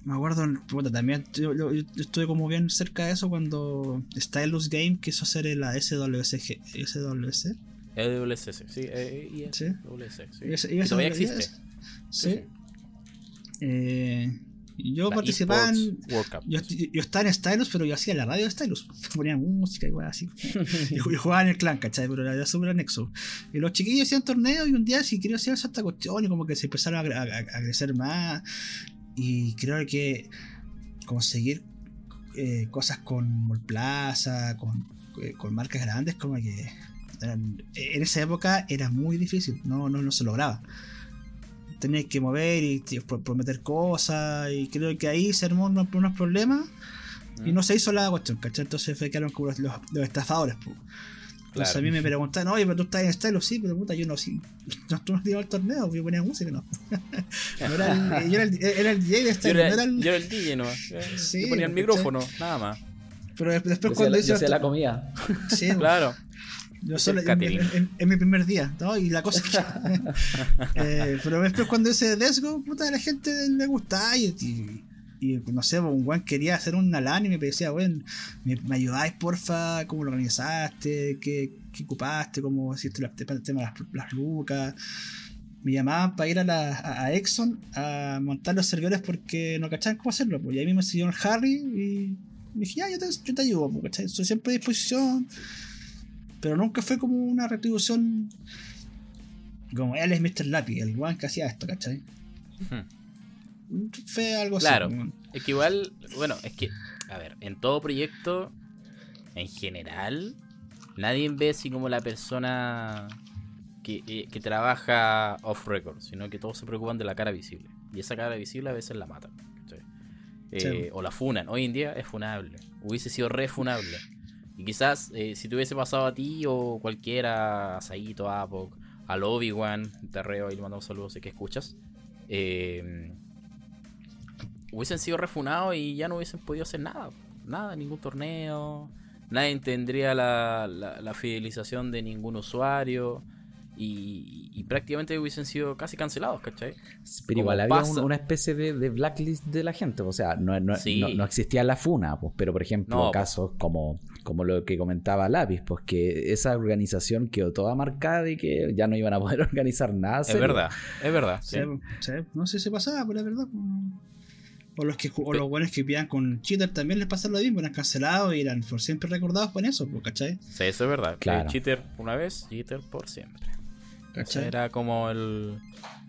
Me 0.05 0.15
acuerdo, 0.15 0.45
puta, 0.67 0.91
también 0.91 1.25
yo, 1.35 1.55
yo- 1.55 1.73
yo 1.73 1.83
estuve 1.97 2.27
como 2.27 2.47
bien 2.49 2.69
cerca 2.71 3.07
de 3.07 3.13
eso 3.13 3.29
cuando 3.29 4.03
Stylus 4.17 4.69
Game 4.71 4.99
quiso 5.01 5.25
hacer 5.25 5.45
la 5.57 5.75
SWC. 5.77 6.61
SWC. 6.75 7.57
EWSC, 7.97 8.53
sí, 8.69 8.81
eh, 8.85 9.29
y 9.33 9.47
Sí. 9.53 9.65
EWSC, 9.65 10.29
sí. 10.33 10.39
Que 10.41 10.47
iba 10.47 10.55
a 10.55 10.59
ser- 10.59 10.89
todavía 10.89 11.09
existe. 11.09 11.43
ser- 11.43 11.61
Sí. 12.11 12.41
Eh, 13.61 14.39
y 14.41 14.48
yo 14.79 15.11
La 15.11 15.17
participaba 15.17 15.69
en. 15.69 15.75
eSports 15.75 16.13
World 16.13 16.31
Cup. 16.31 16.41
Yo, 16.47 16.61
yo- 16.63 16.87
yo 16.93 17.01
estaba 17.01 17.27
en 17.29 17.35
Stylus, 17.35 17.69
pero 17.71 17.85
yo 17.85 17.95
hacía 17.95 18.15
la 18.15 18.25
radio 18.27 18.45
de 18.45 18.51
Stylus. 18.51 18.87
Ponía 19.15 19.37
música 19.37 19.87
y 19.89 19.91
así. 20.07 20.29
y 20.91 20.99
ju- 20.99 21.13
y 21.13 21.17
jugaba 21.17 21.43
en 21.43 21.49
el 21.49 21.57
clan, 21.59 21.79
¿cachai? 21.79 22.09
Pero 22.09 22.31
era 22.31 22.47
súper 22.47 22.71
anexo. 22.71 23.11
Y 23.53 23.59
los 23.59 23.73
chiquillos 23.73 24.07
hacían 24.07 24.23
torneos 24.23 24.69
y 24.69 24.73
un 24.73 24.85
día 24.85 25.03
si 25.03 25.19
quería 25.21 25.37
hacer 25.37 25.55
esta 25.55 25.83
cuestión 25.83 26.25
y 26.25 26.29
como 26.29 26.47
que 26.47 26.55
se 26.57 26.67
empezaron 26.67 26.99
a, 27.13 27.19
a- 27.21 27.23
a- 27.39 27.61
crecer 27.63 27.95
más. 27.95 28.43
Y 29.17 29.55
creo 29.55 29.85
que 29.87 30.29
conseguir 31.07 31.63
eh, 32.37 32.69
cosas 32.71 32.99
con 32.99 33.29
Mall 33.49 33.61
Plaza, 33.61 34.57
con, 34.59 34.87
eh, 35.23 35.33
con 35.37 35.55
marcas 35.55 35.83
grandes, 35.83 36.15
como 36.15 36.37
que 36.37 36.71
eran- 37.21 37.63
en 37.75 38.03
esa 38.03 38.21
época 38.23 38.65
era 38.69 38.91
muy 38.91 39.17
difícil, 39.17 39.61
no, 39.65 39.89
no, 39.89 40.03
no 40.03 40.13
se 40.13 40.23
lograba. 40.23 40.63
Tenías 41.79 42.07
que 42.07 42.21
mover 42.21 42.63
y 42.65 42.83
prometer 43.25 43.61
cosas, 43.61 44.51
y 44.53 44.67
creo 44.69 44.97
que 44.99 45.09
ahí 45.09 45.33
se 45.33 45.47
armó 45.47 45.67
unos, 45.67 45.87
unos 45.93 46.17
problemas 46.17 46.61
y 47.45 47.53
Mm. 47.53 47.55
no 47.55 47.63
se 47.63 47.77
hizo 47.77 47.93
la 47.93 48.11
cuestión, 48.11 48.37
¿cachai? 48.39 48.65
Entonces 48.65 48.99
fue 48.99 49.11
quedaron 49.11 49.31
como 49.31 49.49
los, 49.49 49.59
los, 49.61 49.73
los 49.93 50.03
estafadores, 50.05 50.57
po. 50.57 50.71
Entonces 50.73 51.73
Claro. 51.73 51.79
a 51.79 51.83
mí 51.83 51.91
me 51.93 52.03
preguntaban, 52.03 52.49
oye, 52.53 52.65
pero 52.67 52.77
tú 52.77 52.83
estás 52.83 53.03
en 53.05 53.13
Stylus, 53.13 53.47
sí, 53.47 53.59
pero 53.61 53.77
puta, 53.77 53.95
yo 53.95 54.07
no, 54.07 54.17
sí. 54.17 54.41
No, 54.91 55.01
tú 55.03 55.13
no 55.15 55.23
ibas 55.25 55.45
al 55.45 55.49
torneo, 55.49 55.95
yo 55.95 56.03
ponía 56.03 56.23
música, 56.23 56.51
no. 56.51 56.65
No 57.61 57.75
era 57.75 58.19
el, 58.23 58.31
yo 58.31 58.41
era 58.41 58.43
el, 58.43 58.65
era 58.65 58.91
el 58.91 59.05
DJ 59.07 59.25
de 59.25 59.33
Yo 59.35 59.55
no 59.55 59.61
era, 59.61 59.69
era 59.75 59.83
el. 59.85 60.01
yo 60.03 60.09
era 60.11 60.17
el 60.17 60.29
DJ, 60.29 60.57
¿no? 60.57 60.65
Sí, 61.17 61.43
yo 61.43 61.49
ponía 61.49 61.67
el 61.67 61.73
¿cachai? 61.73 61.75
micrófono, 61.75 62.19
nada 62.41 62.59
más. 62.59 62.79
Pero 63.37 63.53
después 63.53 63.79
Yo 63.81 63.93
cuando 63.95 64.11
la- 64.11 64.19
hice 64.19 64.29
yo 64.31 64.35
hacía 64.35 64.47
el- 64.47 64.51
la 64.51 64.61
comida. 64.61 65.15
Sí, 65.51 65.69
Claro. 65.79 66.15
Yo 66.83 66.97
Es 66.97 67.03
solo 67.03 67.21
en 67.21 68.09
mi 68.09 68.17
primer 68.17 68.47
día, 68.47 68.75
¿no? 68.81 68.97
Y 68.97 69.11
la 69.11 69.23
cosa 69.23 69.41
es 69.41 69.51
que. 69.51 69.59
eh, 70.77 71.19
pero 71.23 71.41
después 71.43 71.67
cuando 71.67 71.91
hice 71.91 72.17
Desgo, 72.17 72.63
puta, 72.63 72.87
a 72.87 72.91
la 72.91 72.99
gente 72.99 73.31
le 73.49 73.67
gustaba 73.67 74.17
y, 74.17 74.27
y, 74.41 74.85
y, 75.21 75.43
no 75.53 75.63
sé, 75.63 75.81
un 75.81 76.07
weón 76.07 76.23
quería 76.25 76.55
hacer 76.55 76.75
una 76.75 77.01
LAN 77.01 77.27
y 77.27 77.31
me 77.31 77.39
decía, 77.39 77.73
weón, 77.73 78.05
¿me, 78.45 78.57
me 78.57 78.77
ayudáis 78.77 79.15
porfa? 79.15 79.87
¿Cómo 79.87 80.05
lo 80.05 80.11
organizaste? 80.11 81.19
¿Qué, 81.21 81.53
qué 81.73 81.85
ocupaste? 81.85 82.41
¿Cómo 82.43 82.75
hiciste 82.75 83.05
el 83.05 83.11
tema 83.13 83.35
de 83.35 83.55
las, 83.55 83.75
las 83.93 84.13
lucas? 84.13 84.75
Me 85.63 85.73
llamaban 85.73 86.15
para 86.15 86.31
ir 86.31 86.39
a, 86.39 86.45
la, 86.45 87.03
a, 87.03 87.13
Exxon 87.13 87.59
a 87.75 88.21
montar 88.23 88.55
los 88.55 88.67
servidores 88.67 89.03
porque 89.03 89.59
no 89.61 89.69
cachaban 89.69 89.97
cómo 89.97 90.11
hacerlo. 90.11 90.41
Pues. 90.41 90.55
Y 90.55 90.61
ahí 90.61 90.67
me 90.67 90.73
enseñó 90.73 91.09
el 91.09 91.15
Harry 91.23 91.55
y 91.55 92.17
me 92.55 92.61
dije, 92.61 92.75
ya, 92.77 92.91
yo 92.91 92.99
te, 92.99 93.07
yo 93.25 93.35
te 93.35 93.43
ayudo, 93.43 93.69
pues, 93.71 93.85
¿cachai? 93.85 94.05
Estoy 94.07 94.25
siempre 94.25 94.53
a 94.53 94.57
disposición. 94.57 95.27
Pero 96.41 96.57
nunca 96.57 96.83
fue 96.83 96.99
como 96.99 97.17
una 97.17 97.49
retribución 97.49 98.29
como 99.77 99.97
él 99.97 100.13
es 100.13 100.21
Mr. 100.21 100.47
Lapi, 100.47 100.81
el 100.81 100.97
guan 100.97 101.19
que 101.19 101.27
hacía 101.27 101.47
esto, 101.47 101.67
¿cachai? 101.67 102.01
Hmm. 102.71 103.81
Fue 104.07 104.35
algo 104.37 104.59
Claro. 104.59 104.87
así. 104.87 104.97
como- 104.97 105.13
Es 105.35 105.45
que 105.45 105.51
igual, 105.51 105.93
bueno, 106.17 106.37
es 106.43 106.53
que, 106.55 106.71
a 107.11 107.19
ver, 107.19 107.37
en 107.41 107.55
todo 107.61 107.81
proyecto, 107.83 108.51
en 109.35 109.47
general, 109.47 110.35
nadie 110.97 111.29
ve 111.29 111.51
así 111.51 111.71
como 111.71 111.89
la 111.91 112.01
persona 112.01 113.09
que, 113.83 114.03
eh, 114.07 114.27
que 114.31 114.41
trabaja 114.41 115.37
off 115.43 115.67
record, 115.69 116.01
sino 116.01 116.31
que 116.31 116.39
todos 116.39 116.57
se 116.57 116.65
preocupan 116.65 116.97
de 116.97 117.05
la 117.05 117.15
cara 117.15 117.31
visible. 117.31 117.69
Y 117.95 118.01
esa 118.01 118.17
cara 118.17 118.35
visible 118.37 118.71
a 118.71 118.73
veces 118.73 118.97
la 118.97 119.07
matan. 119.07 119.33
Eh, 120.51 120.61
Sí. 120.61 120.89
O 120.93 121.03
la 121.03 121.11
funan. 121.11 121.47
Hoy 121.51 121.67
en 121.67 121.75
día 121.75 121.93
es 121.93 122.07
funable. 122.07 122.57
Hubiese 122.83 123.11
sido 123.11 123.29
re 123.29 123.49
funable. 123.49 123.99
Y 124.59 124.65
quizás 124.65 125.11
eh, 125.15 125.37
si 125.37 125.49
te 125.49 125.55
hubiese 125.55 125.75
pasado 125.77 126.05
a 126.05 126.13
ti 126.15 126.45
o 126.47 126.79
cualquiera, 126.83 127.77
a 127.77 127.81
Saito, 127.81 128.29
a 128.29 128.43
Apok, 128.43 128.77
al 129.07 129.23
Obi-Wan, 129.23 129.91
Terreo, 130.11 130.51
y 130.51 130.57
le 130.57 130.63
mandamos 130.63 130.85
saludos 130.85 131.13
si 131.15 131.21
que 131.21 131.29
escuchas. 131.31 131.77
Eh, 132.29 133.13
hubiesen 134.73 134.99
sido 134.99 135.17
refunados 135.17 135.75
y 135.77 135.95
ya 135.95 136.09
no 136.09 136.17
hubiesen 136.17 136.41
podido 136.41 136.65
hacer 136.65 136.81
nada. 136.81 137.11
Nada, 137.47 137.77
ningún 137.77 137.99
torneo. 137.99 138.91
Nadie 139.31 139.59
tendría 139.61 140.15
la- 140.15 140.67
la 140.67 141.15
fidelización 141.15 141.91
de 141.91 142.03
ningún 142.03 142.37
usuario. 142.37 143.23
Y, 143.81 144.51
y 144.53 144.65
prácticamente 144.65 145.17
hubiesen 145.21 145.47
sido 145.47 145.77
casi 145.77 145.97
cancelados, 145.97 146.41
¿cachai? 146.41 146.75
Pero 147.29 147.41
igual 147.41 147.61
había 147.61 147.83
un- 147.85 148.01
una 148.01 148.17
especie 148.17 148.55
de, 148.57 148.73
de 148.73 148.91
blacklist 148.91 149.45
de 149.47 149.63
la 149.63 149.73
gente. 149.73 150.03
O 150.03 150.11
sea, 150.13 150.35
no, 150.35 150.59
no, 150.59 150.75
Sí. 150.75 151.01
no, 151.01 151.09
no 151.11 151.25
existía 151.25 151.63
la 151.63 151.77
FUNA, 151.77 152.19
pues, 152.19 152.33
pero 152.37 152.53
por 152.53 152.61
ejemplo, 152.63 152.97
No, 152.97 153.03
pues. 153.03 153.13
casos 153.13 153.53
como, 153.57 154.01
como 154.25 154.43
lo 154.43 154.65
que 154.65 154.77
comentaba 154.77 155.29
Lápiz, 155.29 155.63
pues 155.65 155.85
que 155.87 156.33
esa 156.33 156.57
organización 156.57 157.29
quedó 157.29 157.53
toda 157.53 157.77
marcada 157.77 158.29
y 158.29 158.37
que 158.37 158.73
ya 158.77 158.89
no 158.89 158.97
iban 158.97 159.15
a 159.15 159.21
poder 159.21 159.41
organizar 159.53 159.95
nada. 159.95 160.23
Es 160.23 160.27
serio. 160.27 160.41
verdad, 160.43 160.71
es 161.05 161.13
verdad. 161.13 161.39
Sí, 161.43 161.59
sí. 162.01 162.13
sí, 162.13 162.13
no 162.35 162.47
sé 162.49 162.59
si 162.59 162.71
pasaba, 162.71 163.07
pero 163.07 163.21
es 163.21 163.25
verdad. 163.27 163.47
O 164.81 164.85
los, 164.85 164.97
que, 164.97 165.11
o 165.17 165.35
los 165.35 165.49
buenos 165.49 165.73
que 165.73 165.85
pillan 165.85 166.07
con 166.07 166.41
cheater 166.41 166.73
también 166.73 167.01
les 167.01 167.09
pasa 167.09 167.29
lo 167.29 167.39
mismo, 167.39 167.59
eran 167.59 167.73
cancelados 167.73 168.33
y 168.35 168.41
eran 168.41 168.61
por 168.63 168.81
siempre 168.81 169.09
recordados 169.11 169.51
por 169.51 169.65
eso, 169.65 169.89
pues, 169.89 170.03
¿cachai? 170.05 170.39
Sí, 170.51 170.65
eso 170.65 170.85
es 170.85 170.91
verdad. 170.91 171.17
Claro. 171.19 171.49
Cheater 171.51 171.83
una 171.99 172.15
vez, 172.15 172.47
cheater 172.49 172.81
por 172.89 173.09
siempre. 173.09 173.45
Era 174.47 174.69
como 174.69 175.11
el. 175.11 175.59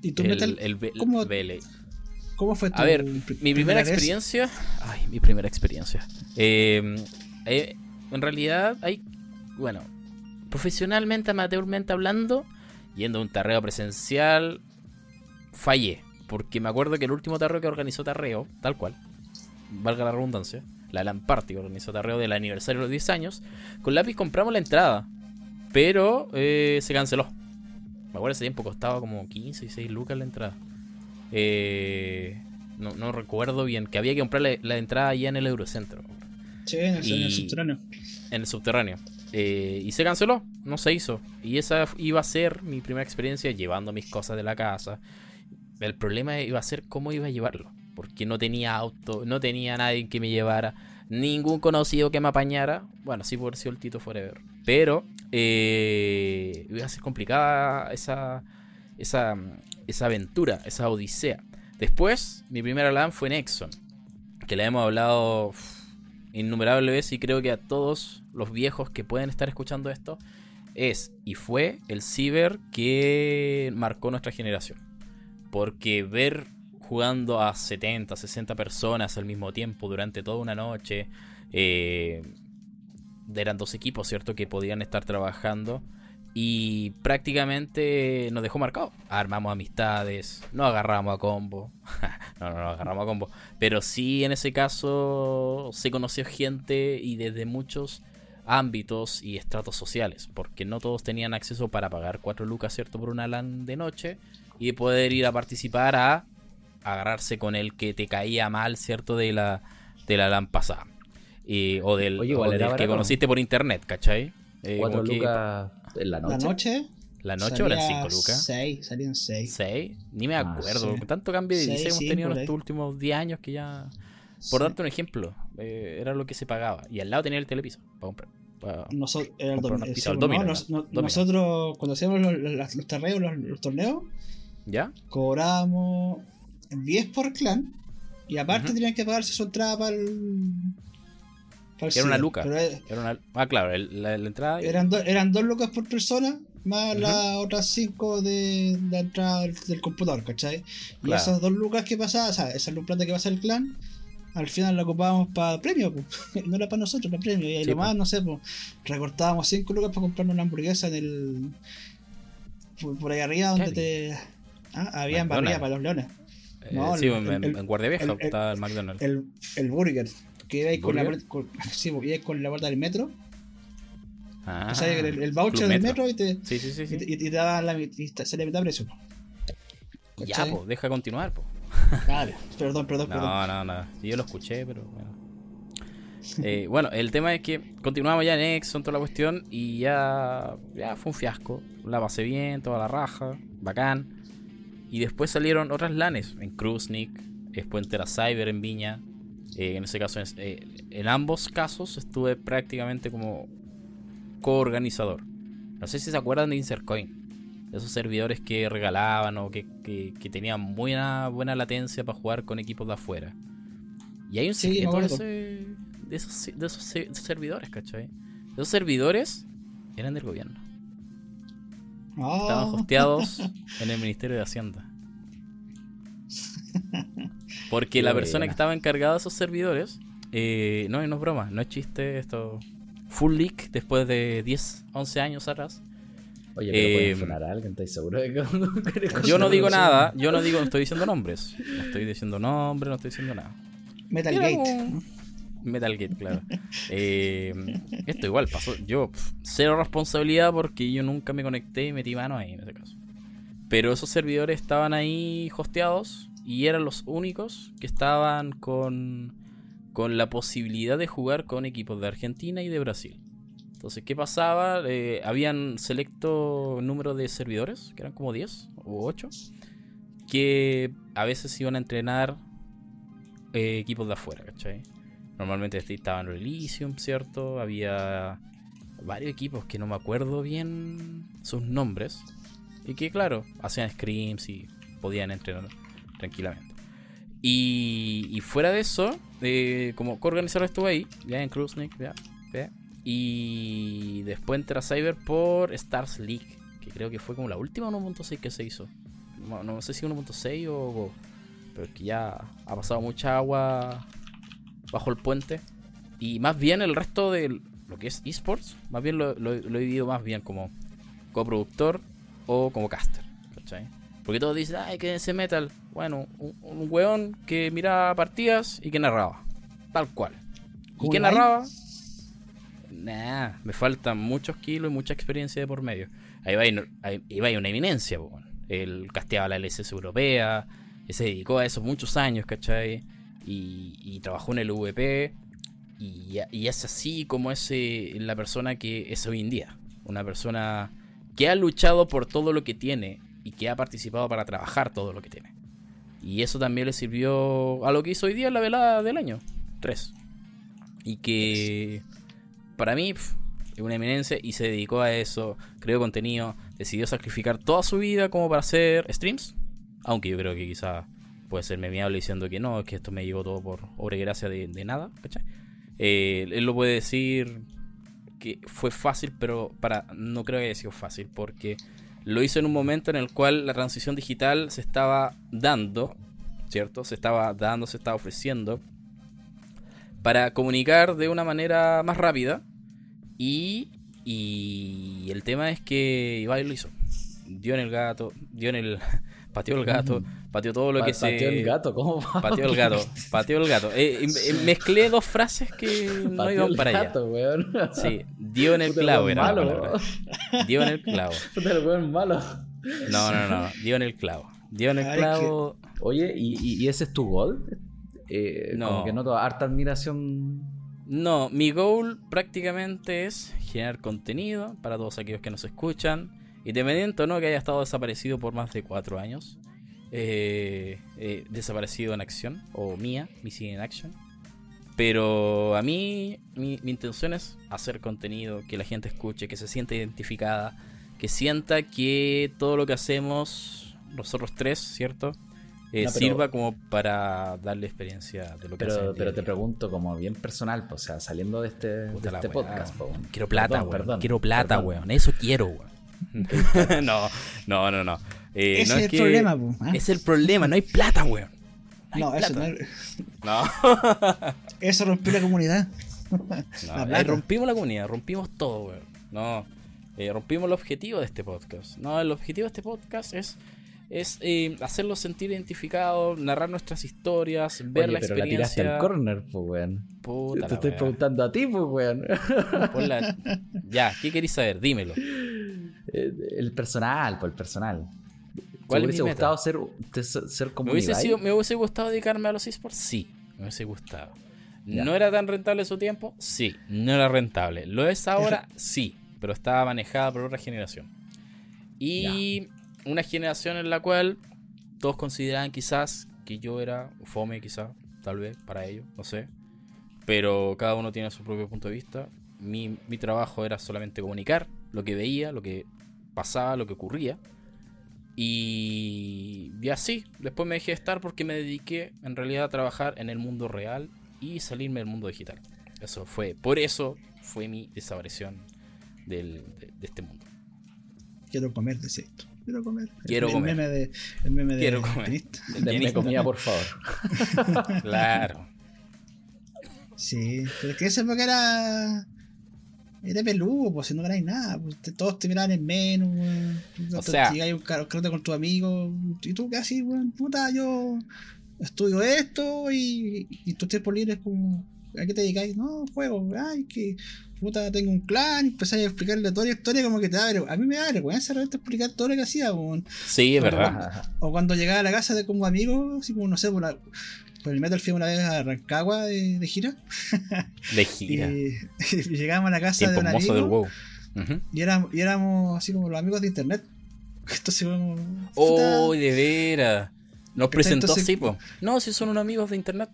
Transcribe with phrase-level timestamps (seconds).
[0.01, 4.49] ¿Y tú, el, Metal, el cómo- fue tu A ver, mi primera experiencia.
[4.81, 6.07] Ay, mi primera experiencia.
[6.37, 6.95] Eh,
[7.45, 7.75] eh,
[8.11, 9.03] en realidad, hay.
[9.57, 9.81] Bueno,
[10.49, 12.45] profesionalmente, amateurmente hablando,
[12.95, 14.61] yendo a un tarreo presencial,
[15.51, 16.01] fallé.
[16.27, 18.95] Porque me acuerdo que el último tarreo que organizó Tarreo, tal cual,
[19.71, 23.41] valga la redundancia, la LAN Party que organizó Tarreo del aniversario de los 10 años,
[23.81, 25.07] con lápiz compramos la entrada,
[25.73, 27.31] pero eh, se canceló.
[28.11, 30.55] Me acuerdo ese tiempo costaba como 15 y 6 lucas la entrada.
[31.31, 32.41] Eh,
[32.77, 36.01] no, no recuerdo bien, que había que comprar la, la entrada allá en el Eurocentro,
[36.65, 37.77] Sí, en el, en el y- subterráneo.
[38.31, 38.97] en el subterráneo.
[39.31, 41.21] Eh, y se canceló, no se hizo.
[41.43, 44.99] Y esa iba a ser mi primera experiencia llevando mis cosas de la casa.
[45.79, 47.69] El problema iba a ser cómo iba a llevarlo.
[47.95, 50.73] Porque no tenía auto, no tenía nadie que me llevara,
[51.09, 52.83] ningún conocido que me apañara.
[53.03, 54.39] Bueno, sí por si el Tito Forever.
[54.65, 58.43] Pero eh, a ser complicada esa,
[58.97, 59.35] esa,
[59.87, 61.43] esa aventura, esa odisea.
[61.77, 63.69] Después, mi primera LAN fue en Exxon.
[64.47, 65.53] Que le hemos hablado
[66.33, 70.17] innumerables veces y creo que a todos los viejos que pueden estar escuchando esto
[70.75, 74.79] es y fue el ciber que marcó nuestra generación.
[75.51, 76.47] Porque ver
[76.79, 81.07] jugando a 70, 60 personas al mismo tiempo durante toda una noche,
[81.51, 82.21] eh,
[83.35, 84.35] eran dos equipos, ¿cierto?
[84.35, 85.81] Que podían estar trabajando
[86.33, 88.91] y prácticamente nos dejó marcado.
[89.09, 91.71] Armamos amistades, no agarramos a combo.
[92.39, 93.29] no, no, no agarramos a combo.
[93.57, 98.03] Pero sí, en ese caso, se conoció gente y desde muchos
[98.45, 100.29] ámbitos y estratos sociales.
[100.33, 102.99] Porque no todos tenían acceso para pagar 4 lucas, ¿cierto?
[102.99, 104.17] Por una LAN de noche
[104.59, 106.25] y poder ir a participar a
[106.83, 109.15] agarrarse con el que te caía mal, ¿cierto?
[109.15, 109.61] De la,
[110.07, 110.87] de la LAN pasada.
[111.51, 114.31] Y- o del, Oye, o igual del era que conociste por internet, ¿cachai?
[114.61, 116.37] Eh, Cuatro que- lucas en la noche.
[116.37, 116.85] La noche.
[117.23, 118.45] ¿La noche o eran salía 5 lucas?
[118.45, 119.53] Seis, salían seis.
[119.59, 119.97] ¿6?
[120.13, 120.95] Ni me Ah, acuerdo.
[120.95, 121.01] sí.
[121.05, 123.89] Tanto cambio de Seis, diseño hemos tenido en estos últimos 10 años que ya.
[124.51, 124.63] Por Sí.
[124.63, 126.83] darte un ejemplo, eh, era lo que se pagaba.
[126.89, 128.29] Y al lado tenía el telepiso para comprar.
[128.61, 129.93] para- Nosotros, era el dom- eh,
[130.91, 134.03] nosotros cuando hacíamos los, los, los torneos, los, los torneos,
[134.65, 134.91] ¿Ya?
[135.09, 136.19] cobrábamos
[136.69, 137.73] 10 por clan
[138.27, 138.75] y aparte Ujú.
[138.75, 140.53] tenían que pagarse su entrada para el.
[141.87, 142.43] El Era una luca.
[142.43, 143.19] Pero Era una...
[143.33, 144.59] Ah, claro, el- la, la entrada.
[144.61, 149.55] eran, do- eran dos lucas por persona más las otras 5 de la entrada del,
[149.67, 150.63] del computador, ¿cachai?
[151.03, 153.77] Y esas dos lucas que pasaban, o sea, esa luz plata que pasa el clan,
[154.35, 155.93] al final la ocupábamos para premio,
[156.45, 157.49] no era para nosotros, para premio.
[157.49, 158.39] Y ahí Sí, lo no sé, pues
[158.85, 161.49] recortábamos 5 lucas para comprarnos una hamburguesa en el.
[162.81, 164.13] Por, por ahí arriba donde ¿Qué te.
[164.73, 165.29] Ah, había McDonald's.
[165.29, 166.05] barriga para los leones.
[166.61, 169.01] eh, sí, el- en, en- Guardia Vieja el- estaba el McDonald's.
[169.01, 170.07] El, el burger.
[170.49, 173.09] Que iba ahí con la, con, sí, iba ahí con la puerta del metro.
[174.45, 176.03] Ah, o sea, el, el voucher del Metro.
[176.05, 176.87] metro y te, Sí, sí, sí.
[176.87, 176.95] sí.
[176.95, 178.85] y, te- y te daban la, y te a mitad precio.
[180.17, 181.45] Ya, pues, deja continuar, pues.
[182.07, 183.25] Dale, perdón, perdón, perdón.
[183.25, 183.85] No, no, no.
[184.01, 185.09] Yo lo escuché, pero bueno.
[186.43, 190.57] Eh, bueno, el tema es que continuamos ya en Exxon, toda la cuestión, y ya,
[190.75, 191.63] ya fue un fiasco.
[191.85, 194.21] La pasé bien, toda la raja, bacán.
[194.91, 197.09] Y después salieron otras lanes en Kruznik,
[197.51, 198.99] después en Cyber en Viña.
[199.57, 203.47] Eh, en ese caso, eh, en ambos casos estuve prácticamente como
[204.41, 205.23] coorganizador.
[205.25, 207.15] No sé si se acuerdan de Insercoin.
[207.71, 212.57] Esos servidores que regalaban o que, que- que tenían buena, buena latencia para jugar con
[212.59, 213.35] equipos de afuera.
[214.31, 215.67] Y hay un Sí, secreto de, ese-
[216.07, 218.09] de esos, de esos se- servidores, ¿cachai?
[218.53, 219.45] Esos servidores
[219.97, 220.59] eran del gobierno.
[222.17, 223.39] Ah, Estaban hosteados
[223.81, 224.85] en el Ministerio de Hacienda.
[227.69, 229.99] Porque la persona que estaba encargada de esos servidores,
[230.31, 232.59] eh, no, no es broma, no es chiste esto.
[233.09, 235.81] Full leak después de 10, 11 años atrás.
[236.55, 238.43] Oye, pero pueden Eh, funar a alguien, ¿estáis seguro de que
[239.27, 241.55] Yo no digo nada, yo no digo, no estoy diciendo nombres.
[241.77, 243.55] No estoy diciendo nombres, no estoy diciendo nada.
[244.09, 244.57] Metal Gate.
[244.81, 245.03] un-
[245.63, 246.41] Metal Gate, claro.
[246.89, 247.53] Eh,
[248.07, 248.75] esto igual pasó.
[248.85, 252.95] Yo, cero responsabilidad porque yo nunca me conecté y metí mano ahí en ese caso.
[253.69, 259.33] Pero esos servidores estaban ahí hosteados y eran los únicos que estaban con,
[259.93, 263.19] con la posibilidad de jugar con equipos de Argentina y de Brasil.
[263.73, 264.81] Entonces, ¿qué pasaba?
[264.85, 269.29] Eh, habían selecto número de servidores, que eran como 10 o 8,
[270.29, 272.37] que a veces iban a entrenar
[273.53, 274.83] eh, equipos de afuera, ¿cachai?
[275.37, 277.61] Normalmente este estaban en Elysium, ¿cierto?
[277.61, 278.39] Había
[279.01, 282.21] varios equipos que no me acuerdo bien sus nombres.
[282.85, 284.67] Y que, claro, hacían scrims y
[284.99, 285.69] podían entrenar
[286.19, 286.75] tranquilamente.
[287.41, 292.13] Y, fuera de eso, eh, como coorganizador estuve ahí, ya en Kruznik, ya,
[292.53, 292.69] ya.
[293.03, 297.89] Y después entré a Cyber por Stars League, que creo que fue como la última
[297.89, 298.87] 1.6 que se hizo.
[299.47, 301.11] No, no sé si 1.6 o,
[301.73, 304.05] Pero es que ya ha pasado mucha agua
[304.91, 305.61] bajo el puente.
[306.19, 310.05] Y más bien el resto de lo que es esports, más bien lo he vivido
[310.05, 310.69] más bien como
[311.31, 312.01] coproductor
[312.47, 313.23] o como caster.
[313.55, 313.87] ¿cachai?
[314.25, 315.71] Porque todos dicen, ay, que ese metal.
[315.91, 319.43] Bueno, un, un weón que miraba partidas y que narraba.
[319.91, 320.33] Tal cual.
[320.87, 321.65] ¿Y ¿Como que narraba?
[322.91, 326.09] Nah, me faltan muchos kilos y mucha experiencia de por medio.
[326.43, 328.39] Ahí va, ahí, ahí va una eminencia, po.
[328.67, 330.67] Él casteaba la LCS europea,
[331.09, 333.03] se dedicó a eso muchos años, ¿cachai?
[333.45, 335.33] Y, y trabajó en el VP,
[335.99, 339.77] y, y es así como es eh, la persona que es hoy en día.
[340.05, 340.91] Una persona
[341.35, 345.13] que ha luchado por todo lo que tiene y que ha participado para trabajar todo
[345.13, 345.53] lo que tiene.
[346.21, 349.17] Y eso también le sirvió a lo que hizo hoy día en la velada del
[349.17, 349.39] año
[349.79, 350.13] 3.
[351.05, 352.01] Y que
[352.75, 353.35] para mí es
[353.79, 358.49] una eminencia y se dedicó a eso, creó contenido, decidió sacrificar toda su vida como
[358.49, 359.55] para hacer streams.
[360.03, 361.07] Aunque yo creo que quizá
[361.49, 364.49] puede ser memeable diciendo que no, que esto me llegó todo por obra y gracia
[364.49, 365.11] de, nada.
[365.97, 367.63] Eh, él lo puede decir
[368.39, 371.77] que fue fácil, pero para no creo que haya sido fácil, porque
[372.29, 376.15] lo hizo en un momento en el cual la transición digital se estaba dando,
[376.69, 377.03] ¿cierto?
[377.03, 378.79] Se estaba dando, se estaba ofreciendo
[380.21, 382.61] para comunicar de una manera más rápida
[383.39, 383.89] y,
[384.25, 386.89] y el tema es que Ibai lo hizo.
[387.47, 388.99] Dio en el gato, dio en el...
[389.53, 390.21] pateó el gato,
[390.51, 391.31] pateó todo lo Pa- que se...
[391.31, 392.19] pateó el gato, ¿cómo?
[392.41, 392.97] Pateó el gato,
[393.31, 393.91] pateó el gato.
[393.93, 397.03] Eh, eh, mezclé dos frases que no Pateó iban el para allá.
[397.05, 397.71] gato, weón.
[397.93, 399.67] Sí, dio en el Puta, clavo era la malo.
[399.81, 400.01] palabra.
[400.67, 401.33] Dio en el clavo.
[401.55, 402.39] Puta, el weón malo.
[403.11, 404.49] No, no, no, dio en el clavo.
[404.71, 405.75] Dio en el Ay, clavo.
[406.01, 407.65] Oye, ¿y, y, y ese es tu gol?
[408.29, 408.87] Eh, No.
[408.89, 410.61] Como que noto harta admiración.
[411.07, 416.38] No, mi goal prácticamente es generar contenido para todos aquellos que nos escuchan.
[416.65, 419.57] Independiente o no que haya estado desaparecido por más de cuatro años.
[420.11, 422.63] Eh, eh, desaparecido en acción.
[422.73, 424.11] O mía, Missing in Action.
[424.95, 429.67] Pero a mí, mi, mi intención es hacer contenido, que la gente escuche, que se
[429.67, 430.75] sienta identificada,
[431.17, 435.31] que sienta que todo lo que hacemos, nosotros tres, ¿cierto?
[435.93, 439.89] Eh, No, pero- sirva como para darle experiencia de lo que Pero, pero te pregunto
[439.89, 442.93] como bien personal, o sea, saliendo de este, de este podcast.
[442.97, 443.09] po.
[443.31, 443.91] Quiero plata, Perdón, weón.
[444.01, 444.85] perdón, Quiero plata, perdón.
[444.85, 445.11] weón.
[445.11, 445.88] Eso quiero, weón.
[447.03, 447.29] no,
[447.67, 448.19] no, no, no.
[448.55, 449.91] Eh, Ese no es el que- problema, po, ¿ah?
[449.93, 451.49] Es el problema, no hay plata, weón.
[452.15, 452.73] No, eso, plata.
[453.43, 455.87] no, No, eso rompió la comunidad.
[456.31, 459.01] no, La eh, rompimos la comunidad, rompimos todo, weón.
[459.31, 459.65] No,
[460.17, 461.97] eh, rompimos el objetivo de este podcast.
[461.97, 463.57] No, el objetivo de este podcast es,
[464.09, 468.95] es eh, hacerlos sentir identificados, narrar nuestras historias, ver Oye, la pero la tiraste experiencia.
[468.95, 470.03] al corner, pues, weón.
[470.21, 472.25] Puta Te estoy preguntando a ti, pues, weón.
[473.89, 474.79] Ya, ¿qué queréis saber?
[474.79, 475.13] Dímelo.
[475.15, 478.07] Eh, el personal, pues, el personal.
[478.87, 479.77] ¿Cuál ¿Te mi hubiese gustado ser,
[480.47, 481.21] ser como ¿Me hubiese, Ibai?
[481.21, 482.97] sido- ¿Me hubiese gustado dedicarme a los esports?
[482.97, 484.33] Sí, me hubiese gustado.
[484.87, 485.05] Ya.
[485.05, 486.33] ¿No era tan rentable su tiempo?
[486.39, 487.85] Sí, no era rentable.
[487.85, 488.67] ¿Lo es ahora?
[488.75, 491.07] Sí, pero estaba manejada por otra generación.
[491.99, 492.69] Y
[493.11, 494.37] una generación en la cual
[494.99, 497.91] todos consideraban quizás que yo era fome, quizás,
[498.23, 499.47] tal vez, para ellos, no sé.
[500.25, 502.29] Pero cada uno tiene su propio punto de vista.
[502.59, 505.85] Mi, mi trabajo era solamente comunicar lo que veía, lo que
[506.33, 507.37] pasaba, lo que ocurría.
[508.41, 513.29] Y, así, después me dejé de estar porque me dediqué en realidad a trabajar en
[513.29, 515.59] el mundo real y salirme del mundo digital.
[516.01, 518.65] Eso fue, por eso fue mi desaparición
[519.25, 520.45] del- de, este mundo.
[521.51, 522.45] Quiero comer, decía esto.
[522.69, 523.09] Quiero comer.
[523.25, 523.75] Quiero el, comer.
[523.75, 524.11] Meme de,
[524.43, 525.43] el meme de Quiero comer.
[525.81, 526.85] Denme comida, por favor.
[528.03, 528.67] Claro.
[530.15, 532.27] Sí, pero es que esa época era.
[533.23, 536.81] Era peludo, pues si no ganáis nada, pues, te- todos te miraban en menos, weón.
[537.15, 540.69] O te- sea- llegáis un car- carrete con tu amigo, y tú casi, weón, puta,
[540.71, 541.17] yo
[541.79, 544.85] estudio esto y, y tus tiempos libres, como,
[545.17, 545.75] ¿a qué te dedicáis?
[545.77, 547.17] No, juego, ay, que
[547.59, 550.45] puta, tengo un clan, y empezáis a explicarle toda la historia, como que te da
[550.45, 550.73] vergüenza.
[550.73, 553.05] A mí me da vergüenza realmente explicar todo lo que hacía, weón.
[553.25, 554.31] Sí, es verdad.
[554.39, 556.97] O cuando llegaba a la casa de como amigo, así como, no sé, por, la,
[557.63, 559.95] por el Metal fui una vez a Rancagua de, de gira.
[560.95, 561.49] De gira.
[561.51, 561.77] y
[562.29, 563.87] llegábamos a la casa de un del amigo
[564.71, 566.83] y, éramos, y éramos así como los amigos de internet.
[567.49, 568.15] Entonces, como,
[568.55, 570.11] Oh, puta, de veras.
[570.55, 571.57] Nos ¿Qué presentó así, po.
[571.81, 573.09] No, si son unos amigos de internet.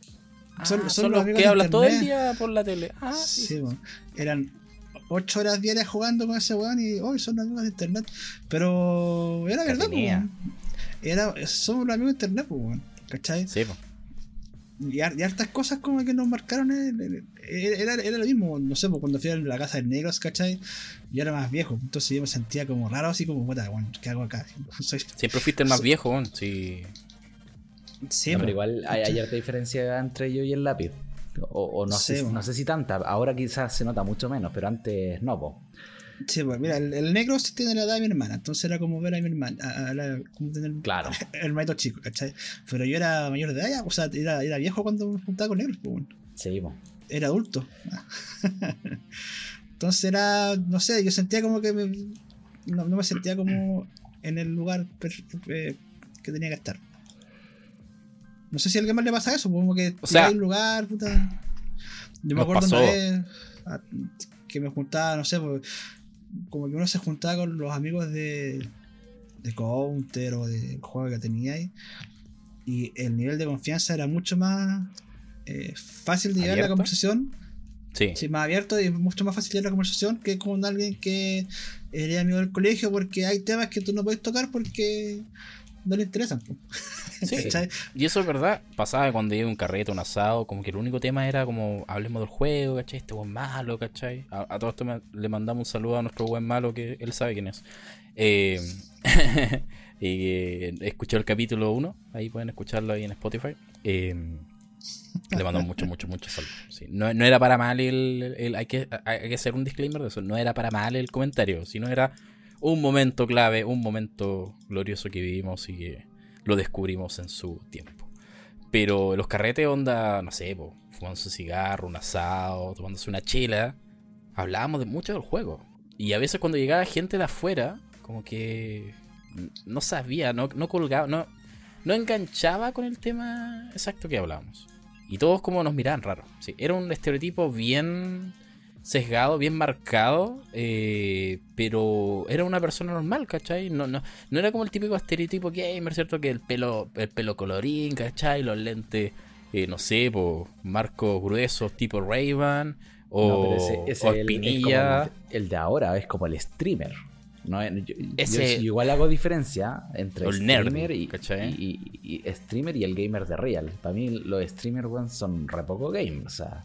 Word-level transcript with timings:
Ah, 0.58 0.66
Son- 0.66 0.80
son, 0.82 0.90
son 0.90 1.12
los 1.12 1.26
los 1.26 1.36
que 1.38 1.46
hablan 1.48 1.70
todo 1.70 1.84
el 1.84 2.00
día 2.00 2.34
por 2.38 2.50
la 2.50 2.64
tele. 2.64 2.92
Ah, 3.02 3.14
sí. 3.14 3.46
sí, 3.48 3.60
bueno, 3.60 3.78
eran 4.16 4.52
ocho 5.10 5.40
horas 5.42 5.62
diarias 5.62 5.88
jugando 5.88 6.26
con 6.28 6.38
ese 6.38 6.56
weón 6.56 6.80
y 6.80 7.00
hoy 7.00 7.20
son 7.20 7.40
amigos 7.40 7.64
de 7.64 7.70
internet. 7.70 8.06
Pero 8.50 9.48
era 9.50 9.64
verdad, 9.66 9.88
tenía. 9.90 10.18
weón. 10.18 10.32
Era, 11.02 11.34
somos 11.48 11.86
los 11.86 11.94
amigos 11.94 12.14
de 12.14 12.26
internet, 12.26 12.46
pues, 12.48 12.62
weón. 12.62 12.82
¿Cachai? 13.10 13.48
Sí, 13.48 13.66
po. 13.66 13.76
y, 14.80 14.98
y 14.98 15.02
hartas 15.02 15.48
cosas 15.50 15.80
como 15.80 16.04
que 16.04 16.14
nos 16.14 16.28
marcaron. 16.28 16.72
eh, 16.72 17.22
eh, 17.48 17.76
Era, 17.78 17.94
era 17.96 18.18
lo 18.18 18.26
mismo, 18.26 18.58
no 18.58 18.76
sé, 18.76 18.90
pues, 18.90 19.00
cuando 19.02 19.20
fui 19.20 19.30
a 19.30 19.36
la 19.36 19.58
casa 19.58 19.78
de 19.78 19.84
negros, 19.84 20.20
¿cachai? 20.20 20.60
Yo 21.12 21.22
era 21.22 21.32
más 21.32 21.52
viejo, 21.52 21.78
entonces 21.82 22.10
yo 22.16 22.22
me 22.22 22.28
sentía 22.28 22.66
como 22.66 22.90
raro, 22.90 23.10
así 23.10 23.26
como, 23.26 23.46
puta, 23.46 23.70
bueno, 23.70 23.90
¿qué 24.02 24.10
hago 24.10 24.24
acá? 24.24 24.46
Soy, 24.80 25.00
Siempre 25.16 25.40
fuiste 25.40 25.64
el 25.64 25.70
más 25.70 25.82
viejo, 25.82 26.10
weón. 26.10 26.26
Sí. 26.34 26.82
Sí, 28.10 28.32
No, 28.32 28.38
pues, 28.38 28.42
pero 28.42 28.52
igual 28.52 28.86
hay, 28.88 29.02
hay 29.04 29.20
harta 29.20 29.36
diferencia 29.36 30.00
entre 30.00 30.34
yo 30.34 30.44
y 30.44 30.54
el 30.54 30.64
lápiz. 30.64 30.92
O, 31.50 31.64
o 31.66 31.86
no, 31.86 31.98
Sí, 31.98 32.16
sé, 32.16 32.22
bueno. 32.24 32.40
no 32.40 32.44
sé 32.44 32.54
si 32.54 32.64
tanta. 32.66 32.96
Ahora 32.96 33.36
quizás 33.36 33.76
se 33.76 33.84
nota 33.86 34.04
mucho 34.04 34.30
menos, 34.30 34.52
pero 34.54 34.68
antes 34.70 35.22
no, 35.22 35.38
po. 35.40 35.62
sí, 36.28 36.44
pues, 36.44 36.60
mira, 36.62 36.78
el, 36.78 36.94
el 36.94 37.12
negro 37.14 37.38
sí 37.40 37.54
tiene 37.54 37.76
la 37.76 37.84
edad 37.84 37.96
de 37.96 38.00
mi 38.02 38.06
hermana, 38.08 38.36
entonces 38.36 38.64
era 38.64 38.80
como 38.80 39.02
ver 39.02 39.16
a 39.16 39.20
mi 39.22 39.28
hermana, 39.28 39.58
a, 39.62 39.90
a 39.90 39.94
la- 39.94 40.20
como 40.38 40.52
tener 40.52 40.72
Claro. 40.82 41.10
hermanito 41.34 41.74
chico, 41.74 42.00
¿cachai? 42.02 42.34
Pero 42.70 42.86
yo 42.86 42.96
era 42.96 43.30
mayor 43.30 43.54
de 43.54 43.60
edad, 43.60 43.70
ya, 43.70 43.84
o 43.84 43.90
sea, 43.92 44.06
era, 44.14 44.42
era 44.44 44.58
viejo 44.58 44.82
cuando 44.82 45.10
me 45.10 45.22
juntaba 45.26 45.50
con 45.50 45.58
negros, 45.58 45.78
pues, 45.84 45.92
bueno. 45.94 46.08
Sí, 46.36 46.62
po. 46.62 46.74
era 47.10 47.28
adulto. 47.28 47.68
Entonces 49.74 50.04
era, 50.06 50.56
no 50.56 50.80
sé, 50.80 51.04
yo 51.04 51.12
sentía 51.12 51.42
como 51.42 51.60
que 51.62 51.74
me, 51.74 51.86
no, 52.68 52.86
no 52.86 52.96
me 52.96 53.04
sentía 53.04 53.36
como 53.36 53.88
en 54.24 54.38
el 54.38 54.50
lugar 54.56 54.86
per- 55.00 55.12
eh, 55.50 55.76
que 56.24 56.32
tenía 56.32 56.48
que 56.50 56.56
estar. 56.56 56.78
No 58.56 58.60
sé 58.60 58.70
si 58.70 58.78
a 58.78 58.80
alguien 58.80 58.96
más 58.96 59.04
le 59.04 59.12
pasa 59.12 59.36
eso, 59.36 59.52
como 59.52 59.76
que 59.76 59.96
O 60.00 60.08
sea, 60.08 60.28
hay 60.28 60.34
un 60.34 60.40
lugar, 60.40 60.88
puta. 60.88 61.40
Yo 62.24 62.36
me 62.38 62.42
acuerdo 62.42 62.62
pasó. 62.62 62.78
una 62.78 62.86
vez 62.86 63.22
a- 63.66 63.82
que 64.48 64.60
me 64.62 64.70
juntaba, 64.70 65.18
no 65.18 65.26
sé, 65.26 65.42
pues, 65.42 65.62
como 66.50 66.70
que 66.70 66.76
uno 66.78 66.88
se 66.88 66.98
juntaba 66.98 67.36
con 67.36 67.58
los 67.58 67.70
amigos 67.74 68.10
de, 68.14 68.66
de 69.44 69.54
Counter 69.54 70.36
o 70.36 70.48
de 70.48 70.80
juego 70.82 71.10
que 71.10 71.20
tenía 71.20 71.56
ahí. 71.56 71.70
Y 72.66 72.94
el 72.96 73.18
nivel 73.18 73.38
de 73.38 73.46
confianza 73.46 73.94
era 73.94 74.08
mucho 74.08 74.38
más 74.38 74.88
eh, 75.46 75.74
fácil 75.76 76.34
de 76.34 76.40
llevar 76.44 76.58
la 76.60 76.70
conversación. 76.70 77.36
Sí. 77.92 78.14
Sí, 78.16 78.30
más 78.30 78.46
abierto 78.46 78.80
y 78.80 78.90
mucho 78.90 79.26
más 79.26 79.36
fácil 79.36 79.52
llevar 79.52 79.66
la 79.66 79.70
conversación 79.72 80.18
que 80.22 80.38
con 80.38 80.64
alguien 80.64 80.96
que 80.96 81.46
era 81.92 82.22
amigo 82.22 82.38
del 82.38 82.54
colegio 82.54 82.90
porque 82.92 83.26
hay 83.26 83.40
temas 83.40 83.68
que 83.68 83.82
tú 83.82 83.92
no 83.92 84.04
puedes 84.06 84.22
tocar 84.22 84.50
porque 84.52 85.22
no 85.86 85.96
le 85.96 86.04
interesan. 86.04 86.42
Y 87.96 88.06
eso 88.06 88.20
es 88.20 88.26
verdad. 88.26 88.62
Pasaba 88.76 89.12
cuando 89.12 89.36
iba 89.36 89.46
a 89.46 89.50
un 89.50 89.56
carrete, 89.56 89.92
un 89.92 90.00
asado, 90.00 90.46
como 90.46 90.62
que 90.64 90.72
el 90.72 90.76
único 90.76 91.00
tema 91.00 91.28
era 91.28 91.46
como 91.46 91.86
hablemos 91.88 92.22
del 92.22 92.30
juego, 92.30 92.76
¿cachai? 92.76 92.98
Este 93.00 93.14
buen 93.14 93.32
malo, 93.32 93.80
¿cachai? 93.80 94.26
A, 94.32 94.46
a 94.54 94.60
todo 94.60 94.70
esto 94.72 94.84
me- 94.86 95.02
le 95.14 95.30
mandamos 95.30 95.68
un 95.68 95.72
saludo 95.72 95.98
a 95.98 96.02
nuestro 96.02 96.26
buen 96.26 96.46
malo 96.46 96.74
que 96.74 96.98
él 97.00 97.14
sabe 97.14 97.34
quién 97.34 97.48
es. 97.48 97.64
Eh, 98.16 98.60
y 100.00 100.84
escuchó 100.86 101.18
el 101.18 101.26
capítulo 101.26 101.72
1, 101.72 101.96
ahí 102.14 102.30
pueden 102.30 102.50
escucharlo 102.50 102.94
ahí 102.94 103.04
en 103.04 103.12
Spotify. 103.12 103.56
Eh, 103.84 104.14
le 105.32 105.44
mandamos 105.44 105.66
mucho, 105.68 105.86
mucho, 105.86 106.08
mucho 106.08 106.30
saludos. 106.30 106.54
Sí, 106.70 106.86
no, 106.90 107.14
no 107.14 107.26
era 107.26 107.40
para 107.40 107.58
mal 107.58 107.80
el, 107.80 108.36
el- 108.38 108.56
hay, 108.56 108.66
que, 108.66 108.88
hay 109.06 109.30
que 109.30 109.36
hacer 109.36 109.54
un 109.56 109.64
disclaimer 109.64 110.02
de 110.02 110.10
eso. 110.10 110.22
No 110.22 110.38
era 110.38 110.54
para 110.54 110.70
mal 110.72 110.96
el 110.96 111.10
comentario, 111.12 111.66
sino 111.66 111.88
era 111.88 112.12
un 112.72 112.82
momento 112.82 113.28
clave, 113.28 113.64
un 113.64 113.80
momento 113.80 114.56
glorioso 114.68 115.12
que 115.12 115.22
vivimos 115.22 115.70
y 115.70 115.78
que 115.78 116.08
lo 116.46 116.56
descubrimos 116.56 117.20
en 117.20 117.30
su 117.30 117.62
tiempo. 117.70 118.10
Pero 118.72 119.16
los 119.16 119.28
carretes, 119.28 119.68
onda, 119.68 120.24
no 120.24 120.32
sé, 120.32 120.56
po, 120.56 120.76
fumándose 120.90 121.30
un 121.30 121.32
cigarro, 121.32 121.88
un 121.88 121.96
asado, 121.96 122.74
tomándose 122.74 123.08
una 123.08 123.22
chela, 123.22 123.76
hablábamos 124.34 124.80
de 124.80 124.88
mucho 124.88 125.14
del 125.14 125.22
juego. 125.22 125.64
Y 126.00 126.14
a 126.14 126.18
veces 126.18 126.40
cuando 126.40 126.58
llegaba 126.58 126.84
gente 126.86 127.20
de 127.20 127.26
afuera, 127.26 127.80
como 128.02 128.24
que 128.24 128.96
no 129.68 129.80
sabía, 129.80 130.34
no, 130.34 130.50
no 130.56 130.68
colgaba, 130.68 131.06
no, 131.06 131.28
no 131.84 131.94
enganchaba 131.94 132.72
con 132.72 132.86
el 132.86 132.98
tema 132.98 133.70
exacto 133.74 134.10
que 134.10 134.18
hablábamos. 134.18 134.68
Y 135.08 135.20
todos 135.20 135.44
como 135.44 135.64
nos 135.64 135.76
miraban 135.76 136.02
raro. 136.02 136.24
Era 136.58 136.74
un 136.74 136.92
estereotipo 136.92 137.52
bien 137.52 138.34
sesgado, 138.86 139.40
bien 139.40 139.58
marcado, 139.58 140.38
eh, 140.54 141.40
pero 141.56 142.26
era 142.30 142.44
una 142.44 142.60
persona 142.60 142.94
normal, 142.94 143.26
¿cachai? 143.26 143.72
No, 143.72 143.88
no, 143.88 144.04
no 144.30 144.40
era 144.40 144.52
como 144.52 144.64
el 144.64 144.70
típico 144.70 144.96
estereotipo 144.96 145.50
gamer, 145.52 145.92
¿cierto? 145.96 146.22
Que 146.22 146.30
el 146.30 146.40
pelo, 146.40 146.90
el 146.94 147.10
pelo 147.10 147.36
colorín, 147.36 147.96
¿cachai? 147.96 148.44
Los 148.44 148.58
lentes, 148.58 149.12
eh, 149.54 149.66
no 149.66 149.80
sé, 149.80 150.12
po, 150.14 150.48
marcos 150.62 151.20
gruesos 151.24 151.72
tipo 151.76 152.00
Ray-Ban 152.00 152.78
o, 153.10 153.28
No, 153.28 153.42
pero 153.42 153.56
ese, 153.56 153.80
ese 153.88 154.08
o 154.08 154.12
es 154.14 154.20
el- 154.20 154.28
el, 155.32 155.42
el 155.44 155.50
de 155.50 155.56
ahora, 155.56 155.98
es 155.98 156.06
como 156.06 156.28
el 156.28 156.40
streamer. 156.40 156.94
No, 157.48 157.68
yo, 157.68 157.80
yo- 157.86 157.96
Ese- 158.18 158.58
yo 158.58 158.64
igual 158.64 158.90
hago 158.90 159.08
diferencia 159.08 159.84
entre 159.94 160.28
el 160.28 160.46
nerd, 160.46 160.68
streamer 160.68 160.92
y, 160.92 161.08
¿cachai? 161.08 161.50
y- 161.54 161.80
y- 162.04 162.22
y 162.28 162.34
streamer 162.34 162.76
y 162.76 162.84
el 162.84 162.96
gamer 162.96 163.26
de 163.26 163.38
real. 163.38 163.72
Para 163.82 163.94
mí 163.94 164.10
los 164.10 164.48
streamers 164.50 165.14
son 165.14 165.48
re 165.48 165.64
poco 165.64 165.90
game. 165.92 166.24
O 166.26 166.30
sea, 166.30 166.64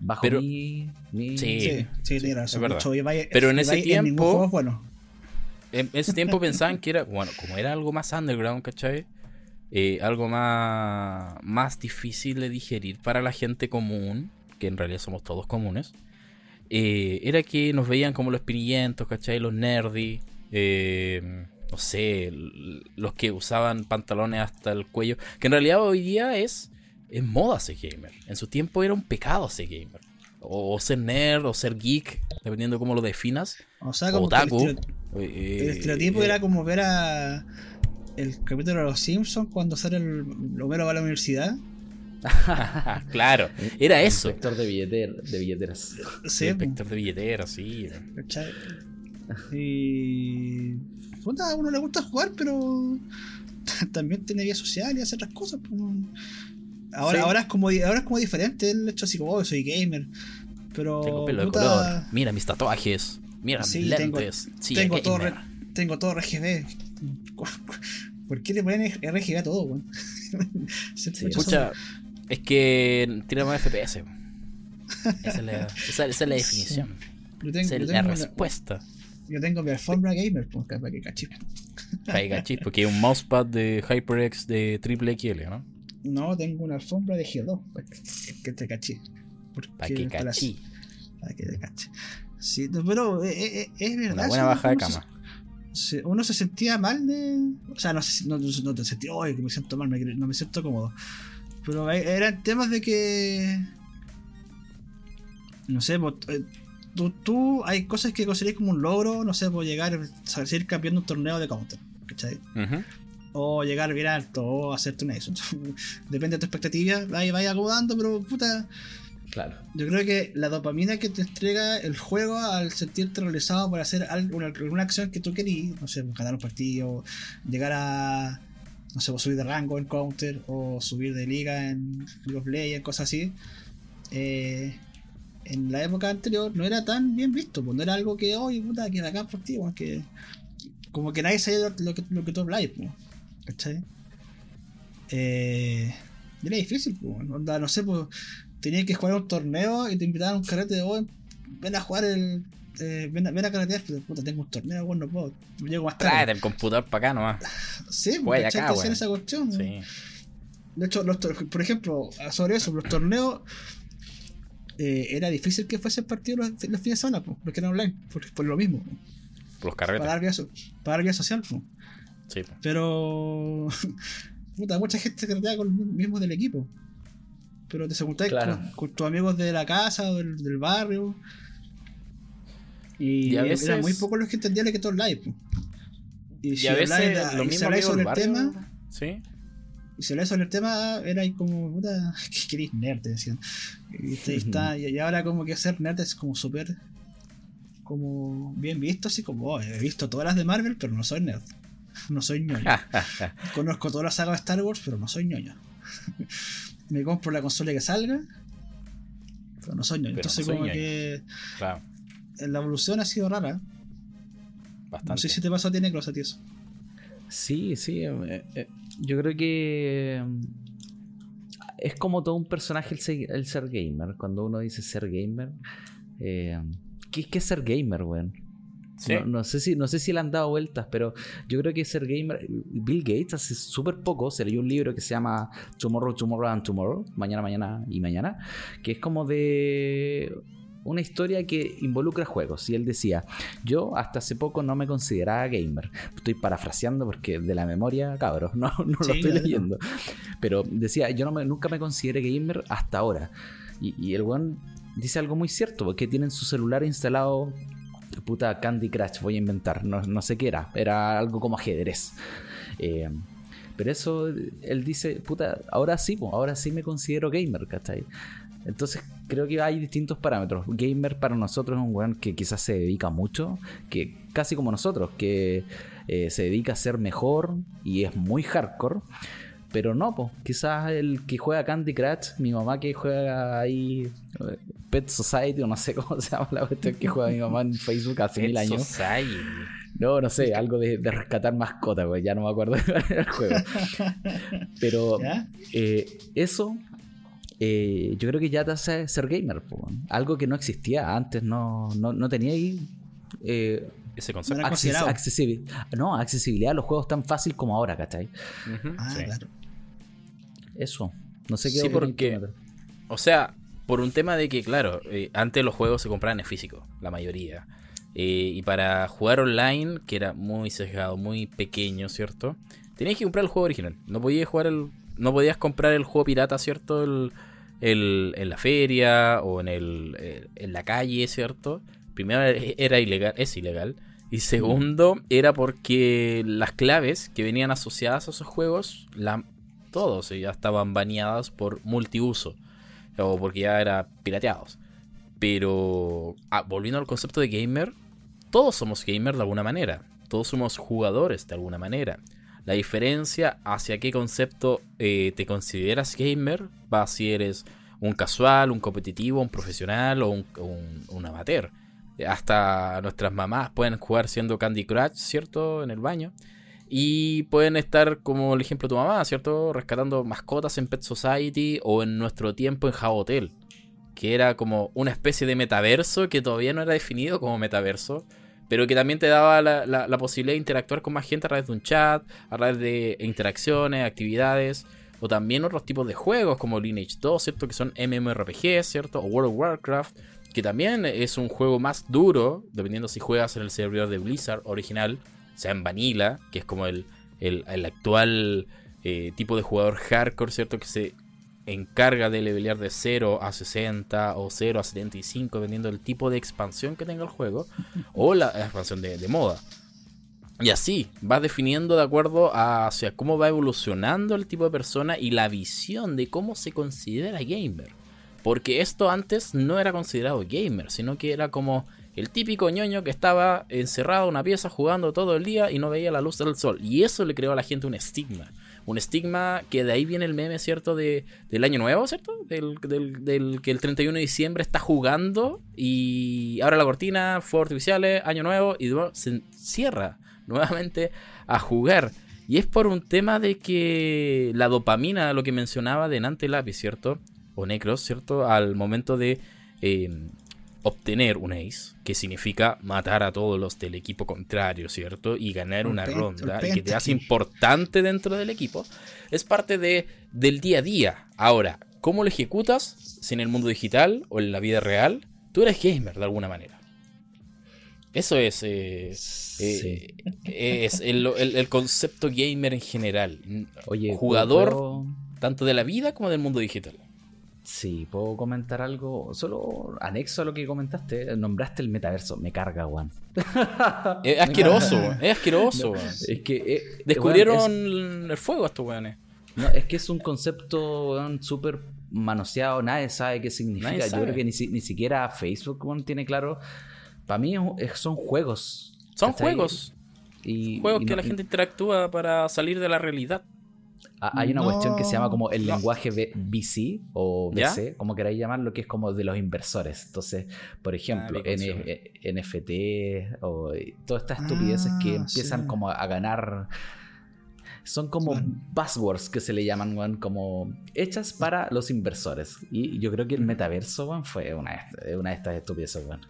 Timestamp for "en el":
329.60-330.16, 365.82-365.98, 393.56-393.70, 463.34-463.48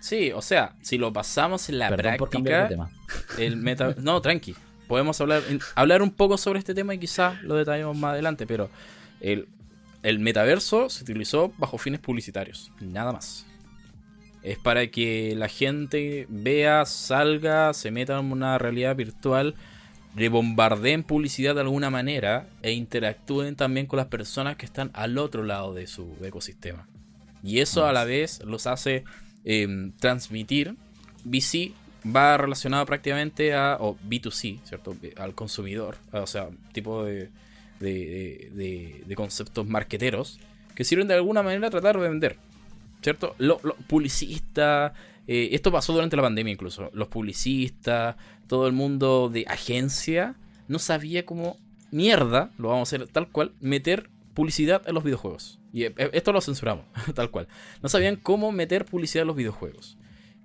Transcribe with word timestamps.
Sí, 0.00 0.30
o 0.32 0.40
sea, 0.42 0.76
si 0.82 0.98
lo 0.98 1.12
pasamos 1.12 1.68
en 1.68 1.78
la 1.78 1.88
Perdón 1.88 2.16
por 2.16 2.30
cambiar 2.30 2.68
de 2.68 2.76
práctica, 2.76 2.90
tema. 3.34 3.44
el 3.44 3.56
meta... 3.56 3.94
No, 4.00 4.20
tranqui. 4.20 4.54
Podemos 4.92 5.18
hablar, 5.22 5.42
hablar 5.74 6.02
un 6.02 6.10
poco 6.10 6.36
sobre 6.36 6.58
este 6.58 6.74
tema 6.74 6.92
y 6.92 6.98
quizás 6.98 7.42
lo 7.44 7.54
detallemos 7.54 7.96
más 7.96 8.12
adelante, 8.12 8.46
pero 8.46 8.68
el, 9.22 9.48
el 10.02 10.18
metaverso 10.18 10.90
se 10.90 11.02
utilizó 11.02 11.50
bajo 11.56 11.78
fines 11.78 11.98
publicitarios, 11.98 12.70
nada 12.78 13.10
más. 13.10 13.46
Es 14.42 14.58
para 14.58 14.86
que 14.88 15.32
la 15.34 15.48
gente 15.48 16.26
vea, 16.28 16.84
salga, 16.84 17.72
se 17.72 17.90
meta 17.90 18.18
en 18.18 18.32
una 18.32 18.58
realidad 18.58 18.94
virtual, 18.94 19.54
rebombardeen 20.14 21.04
publicidad 21.04 21.54
de 21.54 21.62
alguna 21.62 21.88
manera 21.88 22.46
e 22.60 22.72
interactúen 22.72 23.56
también 23.56 23.86
con 23.86 23.96
las 23.96 24.08
personas 24.08 24.56
que 24.56 24.66
están 24.66 24.90
al 24.92 25.16
otro 25.16 25.42
lado 25.42 25.72
de 25.72 25.86
su 25.86 26.18
ecosistema. 26.22 26.86
Y 27.42 27.60
eso 27.60 27.86
a 27.86 27.94
la 27.94 28.04
vez 28.04 28.42
los 28.44 28.66
hace 28.66 29.04
eh, 29.46 29.90
transmitir. 30.00 30.76
VC 31.24 31.72
va 32.04 32.36
relacionado 32.36 32.84
prácticamente 32.86 33.54
a, 33.54 33.76
o 33.80 33.96
B2C, 33.98 34.60
¿cierto? 34.64 34.96
Al 35.16 35.34
consumidor, 35.34 35.96
o 36.12 36.26
sea, 36.26 36.48
tipo 36.72 37.04
de, 37.04 37.28
de, 37.80 38.50
de- 38.54 39.02
de 39.06 39.14
conceptos 39.14 39.66
marqueteros 39.66 40.38
que 40.74 40.84
sirven 40.84 41.08
de 41.08 41.14
alguna 41.14 41.42
manera 41.42 41.66
a 41.68 41.70
tratar 41.70 41.98
de 42.00 42.08
vender, 42.08 42.36
¿cierto? 43.02 43.34
Los 43.38 43.60
publicistas, 43.86 44.92
eh, 45.26 45.50
esto 45.52 45.70
pasó 45.70 45.92
durante 45.92 46.16
la 46.16 46.22
pandemia 46.22 46.52
incluso, 46.52 46.90
los 46.92 47.08
publicistas, 47.08 48.16
todo 48.46 48.66
el 48.66 48.72
mundo 48.72 49.28
de 49.28 49.44
agencia, 49.48 50.34
no 50.68 50.78
sabía 50.78 51.24
cómo 51.24 51.56
mierda, 51.90 52.50
lo 52.58 52.68
vamos 52.68 52.92
a 52.92 52.96
hacer 52.96 53.08
tal 53.08 53.28
cual, 53.28 53.52
meter 53.60 54.08
publicidad 54.34 54.82
en 54.88 54.94
los 54.94 55.04
videojuegos. 55.04 55.58
Y 55.74 55.84
eh, 55.84 55.94
esto 56.12 56.32
lo 56.32 56.40
censuramos, 56.40 56.84
tal 57.14 57.30
cual. 57.30 57.48
No 57.82 57.88
sabían 57.88 58.16
cómo 58.16 58.50
meter 58.52 58.84
publicidad 58.86 59.22
en 59.22 59.28
los 59.28 59.36
videojuegos. 59.36 59.96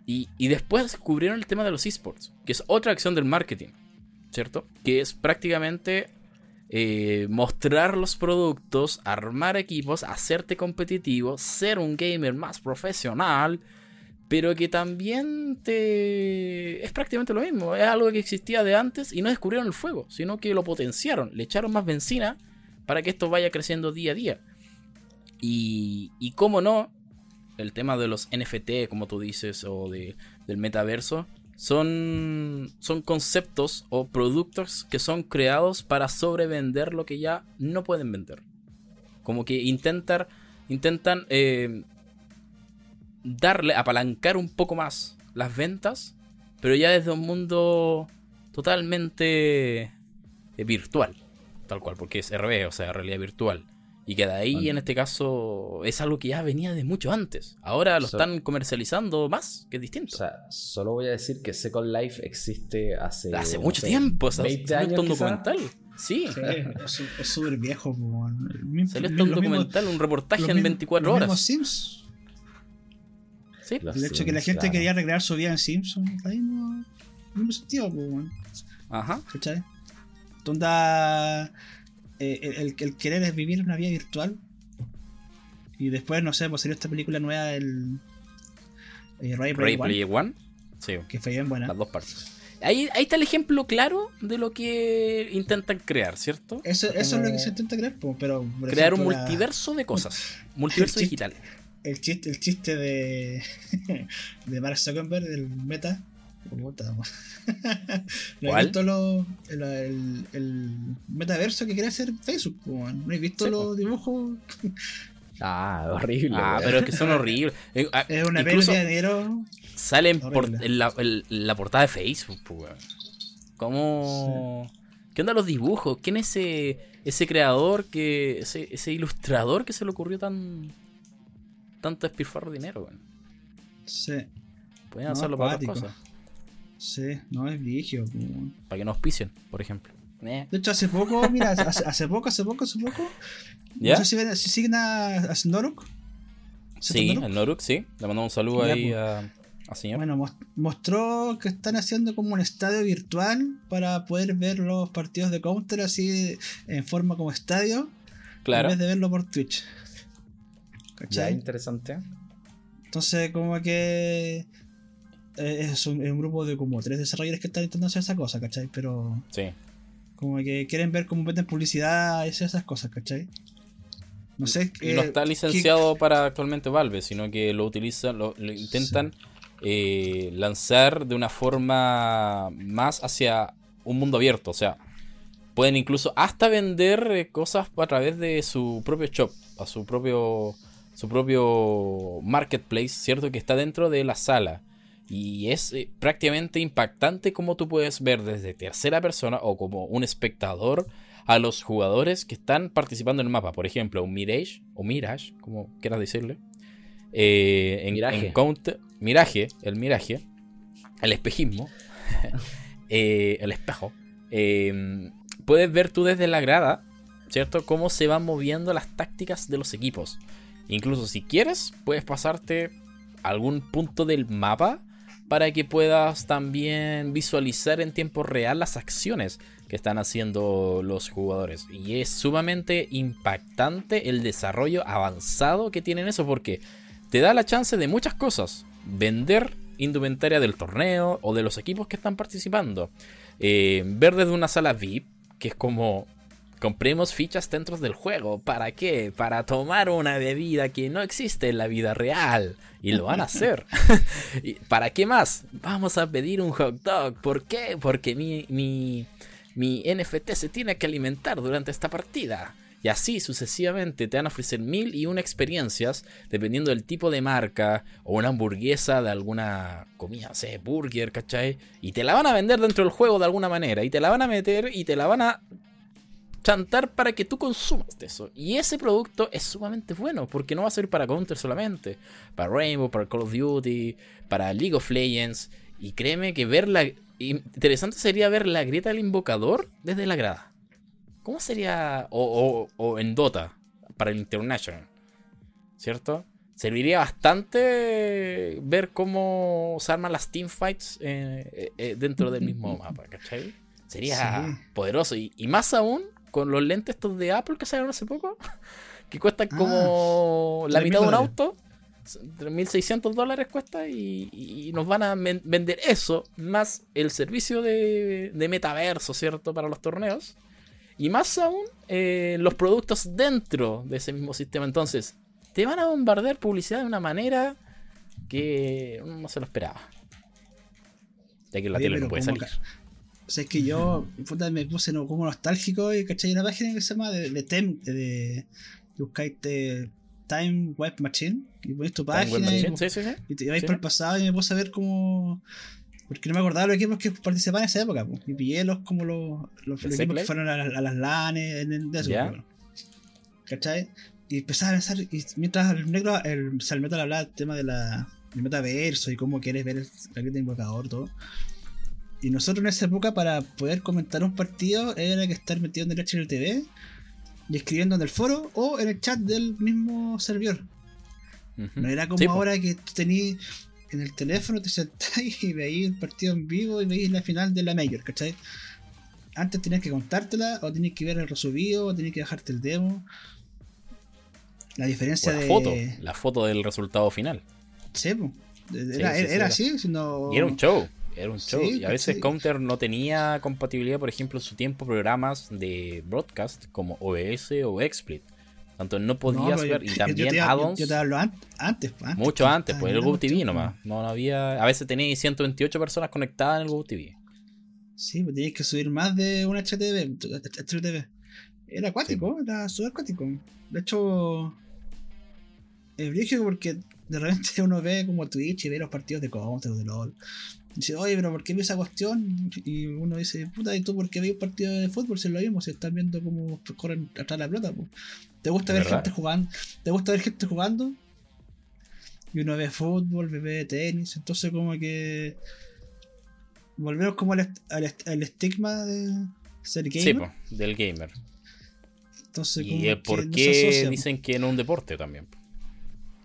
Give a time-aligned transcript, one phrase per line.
[0.10, 3.68] Y, después descubrieron el tema de los esports, que es otra acción del marketing,
[4.32, 4.66] ¿cierto?
[4.86, 6.08] Que es prácticamente
[6.70, 13.60] eh, mostrar los productos, armar equipos, hacerte competitivo, ser un gamer más profesional,
[14.30, 16.86] pero que también te...
[16.86, 20.05] es prácticamente lo mismo, es algo que existía de antes y no descubrieron el fuego,
[20.10, 22.38] sino que lo potenciaron, le echaron más benzina
[22.86, 24.39] para que esto vaya creciendo día a día.
[25.41, 26.93] Y, y cómo no,
[27.58, 30.16] el tema de los NFT, como tú dices, o de,
[30.47, 37.43] del metaverso, son, son conceptos o productos que son creados para sobrevender lo que ya
[37.58, 38.43] no pueden vender.
[39.24, 40.30] Como que intentar,
[40.70, 41.84] intentan eh,
[43.24, 46.16] darle, apalancar un poco más las ventas,
[46.62, 48.08] pero ya desde un mundo
[48.51, 49.91] totalmente
[50.58, 51.16] eh, virtual,
[51.68, 53.66] tal cual, porque es RB, o sea, realidad virtual.
[54.10, 57.58] Y que de ahí, en este caso, es algo que ya venía de mucho antes.
[57.62, 60.16] Ahora lo So- están comercializando más, que es distinto.
[60.16, 63.36] O sea, solo voy a decir que Second Life existe hace.
[63.36, 64.99] Hace no mucho sé, tiempo, o sea, 20 salió años.
[64.99, 65.26] un quizá.
[65.26, 65.58] documental.
[65.97, 66.26] Sí,
[66.86, 71.16] Sí, es súper viejo, mismo- salió hasta un documental, un reportaje en mismos- 24 los
[71.24, 71.39] horas.
[71.41, 72.03] Sims.
[73.64, 74.72] Sí, Los El hecho de que la Sims, gente claro.
[74.74, 76.86] quería recrear su vida en Sims, ahí no.
[77.36, 77.51] No me
[77.82, 78.32] weón.
[78.89, 79.20] ajá.
[79.34, 79.64] ¿Cachai?
[80.45, 80.66] Donde
[82.20, 84.38] eh, el, el- querer es vivir una vida virtual.
[85.80, 87.99] Y después, no sé, pues salió esta película nueva, el.
[89.22, 90.34] Eh, Ray Ray One, Player One.
[90.80, 91.68] Sí, que fue bien buena.
[91.68, 92.32] las dos partes.
[92.61, 96.59] Ahí, ahí está el ejemplo claro de lo que intentan crear, ¿cierto?
[96.63, 98.45] Eso, eso es lo que se intenta crear, pero.
[98.70, 100.36] Crear un la- multiverso de cosas.
[100.55, 101.34] Multiverso El digital.
[101.84, 103.43] el chiste, el chiste de,
[104.47, 106.03] de Mark Zuckerberg, del meta.
[106.50, 106.84] Puta.
[106.93, 107.02] ¿No
[108.50, 108.62] ¿Cuál?
[108.62, 110.72] he visto lo- el, el- el
[111.08, 112.58] metaverso que quería hacer Facebook?
[112.66, 114.38] ¿No he visto Sí, los dibujos?
[115.39, 116.38] Ah, horrible.
[116.39, 117.54] Ah, pero es que son horribles.
[117.76, 119.43] Eh, ah, Es una incluso pérdida de dinero.
[119.76, 122.76] salen por, en, la, en la portada de Facebook, weón.
[123.58, 124.70] ¿Cómo.
[125.14, 125.98] ¿Qué onda los dibujos?
[126.02, 130.72] ¿Quién es ese, ese creador, que ese, ese ilustrador que se le ocurrió tan.
[131.82, 133.00] tanto despilfarro de dinero, weón?
[133.86, 134.14] Sí,
[134.91, 135.95] Pueden No, hacerlo para otras cosas.
[136.78, 138.05] Sí, no es vigio.
[138.67, 139.93] Para que nos auspicien, por ejemplo.
[140.21, 140.47] Eh.
[140.49, 143.07] De hecho, hace poco, mira, hace, hace poco, hace poco, hace poco.
[143.80, 143.97] ¿Ya?
[143.99, 145.86] No sé si, siguen a, a Snoruk.
[146.80, 147.23] Sí, Snoruk.
[147.25, 147.86] el Noruk, sí.
[147.99, 149.32] Le mandamos un saludo Ya, ahí a,
[149.67, 149.97] Así es.
[149.97, 155.30] Bueno, mos- mostró que están haciendo como un estadio virtual para poder ver los partidos
[155.30, 157.89] de Counter así en forma como estadio,
[158.43, 158.69] claro.
[158.69, 159.63] en vez de verlo por Twitch.
[159.63, 161.34] Ya, ¿Cachai?
[161.34, 161.99] interesante.
[162.86, 164.45] Entonces, como que
[165.38, 168.40] es un, es un grupo de como tres desarrolladores que están intentando hacer esa cosa,
[168.40, 168.68] ¿cachai?
[168.72, 169.50] Pero Sí.
[170.16, 173.28] como que quieren ver cómo venden publicidad y esas cosas, ¿cachai?
[174.38, 174.72] No sé.
[174.82, 179.14] Y no eh, está licenciado para actualmente Valve, sino que lo utilizan, lo, lo intentan
[179.62, 184.52] eh, lanzar de una forma más hacia un mundo abierto.
[184.52, 184.78] O sea,
[185.56, 190.54] pueden incluso hasta vender eh, cosas a través de su propio shop, a su propio
[190.94, 193.32] su propio marketplace, ¿cierto?
[193.32, 194.62] Que está dentro de la sala.
[195.10, 200.03] Y es eh, prácticamente impactante como tú puedes ver desde tercera persona o como un
[200.03, 200.88] espectador
[201.26, 203.51] a los jugadores que están participando en el mapa.
[203.53, 206.38] Por ejemplo, un Mirage, o Mirage, como quieras decirle.
[207.14, 208.28] Eh, en, Miraje.
[208.28, 210.22] en Counter- Miraje, el Miraje,
[211.01, 211.70] el espejismo,
[212.89, 213.93] eh, el espejo.
[215.45, 216.84] puedes ver tú desde la grada,
[217.30, 217.66] ¿cierto?
[217.66, 220.20] Cómo se van moviendo las tácticas de los equipos.
[220.68, 222.72] Incluso si quieres, puedes pasarte
[223.24, 224.80] algún punto del mapa
[225.28, 231.67] para que puedas también visualizar en tiempo real las acciones que están haciendo los jugadores.
[231.69, 236.61] Y es sumamente impactante el desarrollo avanzado que tienen eso porque
[237.09, 238.65] te da la chance de muchas cosas.
[238.86, 242.89] Vender indumentaria del torneo o de los equipos que están participando.
[243.39, 245.05] Eh, ver desde una sala VIP,
[245.39, 246.07] que es como
[246.60, 248.39] compremos fichas dentro del juego.
[248.39, 249.12] ¿Para qué?
[249.16, 252.55] Para tomar una bebida que no existe en la vida real.
[252.82, 253.66] Y lo van a hacer.
[254.43, 255.45] ¿Y ¿Para qué más?
[255.51, 257.16] Vamos a pedir un hot dog.
[257.22, 257.78] ¿Por qué?
[257.80, 259.08] Porque mi, mi,
[259.55, 262.53] mi NFT se tiene que alimentar durante esta partida.
[262.84, 267.22] Y así sucesivamente te van a ofrecer mil y una experiencias dependiendo del tipo de
[267.22, 271.58] marca o una hamburguesa de alguna comida, no sé, burger, ¿cachai?
[271.82, 274.12] Y te la van a vender dentro del juego de alguna manera y te la
[274.12, 275.41] van a meter y te la van a
[276.48, 278.32] chantar para que tú consumas de eso.
[278.34, 281.98] Y ese producto es sumamente bueno porque no va a ser para Counter solamente,
[282.36, 283.98] para Rainbow, para Call of Duty,
[284.30, 285.50] para League of Legends.
[285.78, 286.86] Y créeme que ver la...
[287.20, 290.54] Interesante sería ver la grieta del invocador desde la grada.
[291.24, 292.08] ¿Cómo sería?
[292.12, 293.52] O, o- o en Dota,
[293.98, 294.88] para el International.
[295.76, 296.24] ¿Cierto?
[296.56, 303.54] Serviría bastante ver cómo se arman las teamfights eh, eh, dentro del mismo mapa, ¿cachai?
[303.88, 304.62] Sería Sí.
[304.74, 305.16] poderoso.
[305.16, 308.38] Y, y más aún con los lentes estos de Apple que salieron hace poco,
[309.09, 311.55] que cuestan Ah, como la 3.000 mitad de un auto.
[312.05, 318.47] 3.600 dólares cuesta y, y nos van a vender eso más el servicio de, de
[318.47, 319.53] metaverso, ¿cierto?
[319.53, 320.38] Para los torneos.
[320.97, 324.65] Y más aún eh, los productos dentro de ese mismo sistema.
[324.65, 325.15] Entonces,
[325.53, 327.57] te van a bombardear publicidad de una manera
[328.30, 329.82] que uno no se lo esperaba.
[331.51, 332.59] Ya que la Oye, tele no puede ¿cómo salir.
[333.28, 336.73] O sea, es que yo puta, me puse no, como nostálgico y cachai una página
[336.73, 338.45] que se llama de, de, Tem- de,
[338.97, 339.34] buscáis
[340.28, 343.09] Time Web Machine y ponéis tu página y, Machine, sí, sí, sí.
[343.30, 345.41] y te vais por el pasado y me puse a ver cómo
[346.07, 348.17] porque no me acordaba de los equipos que participaban en esa época po.
[348.25, 350.95] y pillé los como los, los, ¿El los equipos que fueron a, las- a las
[350.95, 352.45] LANes en el de eso, bueno.
[353.45, 353.89] ¿cachai?
[354.30, 357.34] y empezaba a pensar y mientras el negro el, o sea, el metal hablaba del
[357.34, 359.88] tema de la del metaverso y cómo quieres ver el,
[360.34, 361.09] que invocador todo
[362.22, 365.91] y nosotros en esa época para poder comentar un partido era que estar metido en
[365.91, 366.63] el HLTV
[367.49, 370.63] y escribiendo en el foro o en el chat del mismo servidor.
[371.76, 372.34] No era como Sí, po.
[372.34, 373.38] ahora que tú tenías
[373.91, 377.53] en el teléfono, te sentáis y veías el partido en vivo y veías la final
[377.53, 378.36] de la Major, ¿cachai?
[379.36, 382.61] Antes tenías que contártela, o tenías que ver el resubido, o tenías que bajarte el
[382.61, 383.05] demo.
[384.78, 385.47] La O diferencia la de.
[385.47, 387.41] foto, la foto del resultado final.
[387.93, 388.32] Sí, po.
[388.74, 389.45] Era, Sí, sí, era- sí, era era.
[389.45, 390.30] así, sino.
[390.34, 390.88] Y era un show.
[391.18, 391.63] Era un Sí, show.
[391.63, 392.18] y a veces.
[392.20, 397.80] Counter no tenía compatibilidad, por ejemplo, en su tiempo, programas de broadcast como OBS o
[397.82, 398.22] XSplit.
[398.78, 399.82] Tanto no podías ver.
[399.84, 400.80] yo- Y también add-ons.
[400.80, 402.18] Yo te hablo an- antes, antes.
[402.18, 402.49] Mucho po.
[402.51, 403.76] antes, Ah, pues el GoTV cuestión, nomás.
[403.84, 404.61] No, no había.
[404.61, 407.15] A veces tenéis 128 personas conectadas en el GoTV.
[407.95, 410.15] Sí, pues tenías que subir más de un HTV.
[410.20, 411.07] HTV.
[411.68, 413.26] Era acuático, era súper acuático.
[413.72, 414.53] De hecho,
[415.97, 416.78] es brígido porque
[417.10, 420.14] de repente uno ve como Twitch y ve los partidos de Counter o de LOL.
[420.72, 422.51] Y dice, oye, pero ¿por qué vi esa cuestión?
[422.64, 425.18] Y uno dice, puta, ¿y tú por qué vi un partido de fútbol?
[425.18, 427.72] Si es lo mismo, si están viendo cómo corren atrás la pelota.
[427.72, 427.88] pues.
[428.43, 428.97] ¿Te gusta ver ¿Verdad?
[428.99, 429.49] gente jugando?
[429.84, 430.93] ¿Te gusta ver gente jugando?
[432.34, 435.36] Y uno ve fútbol, ve tenis, entonces como que
[436.78, 439.26] volvemos como al, est- al, est- al estigma de
[439.64, 440.03] ser gamer.
[440.03, 441.10] Sí, pues, del gamer.
[442.28, 445.26] Entonces, como Y por qué dicen que no es un deporte también.
[445.26, 445.38] po.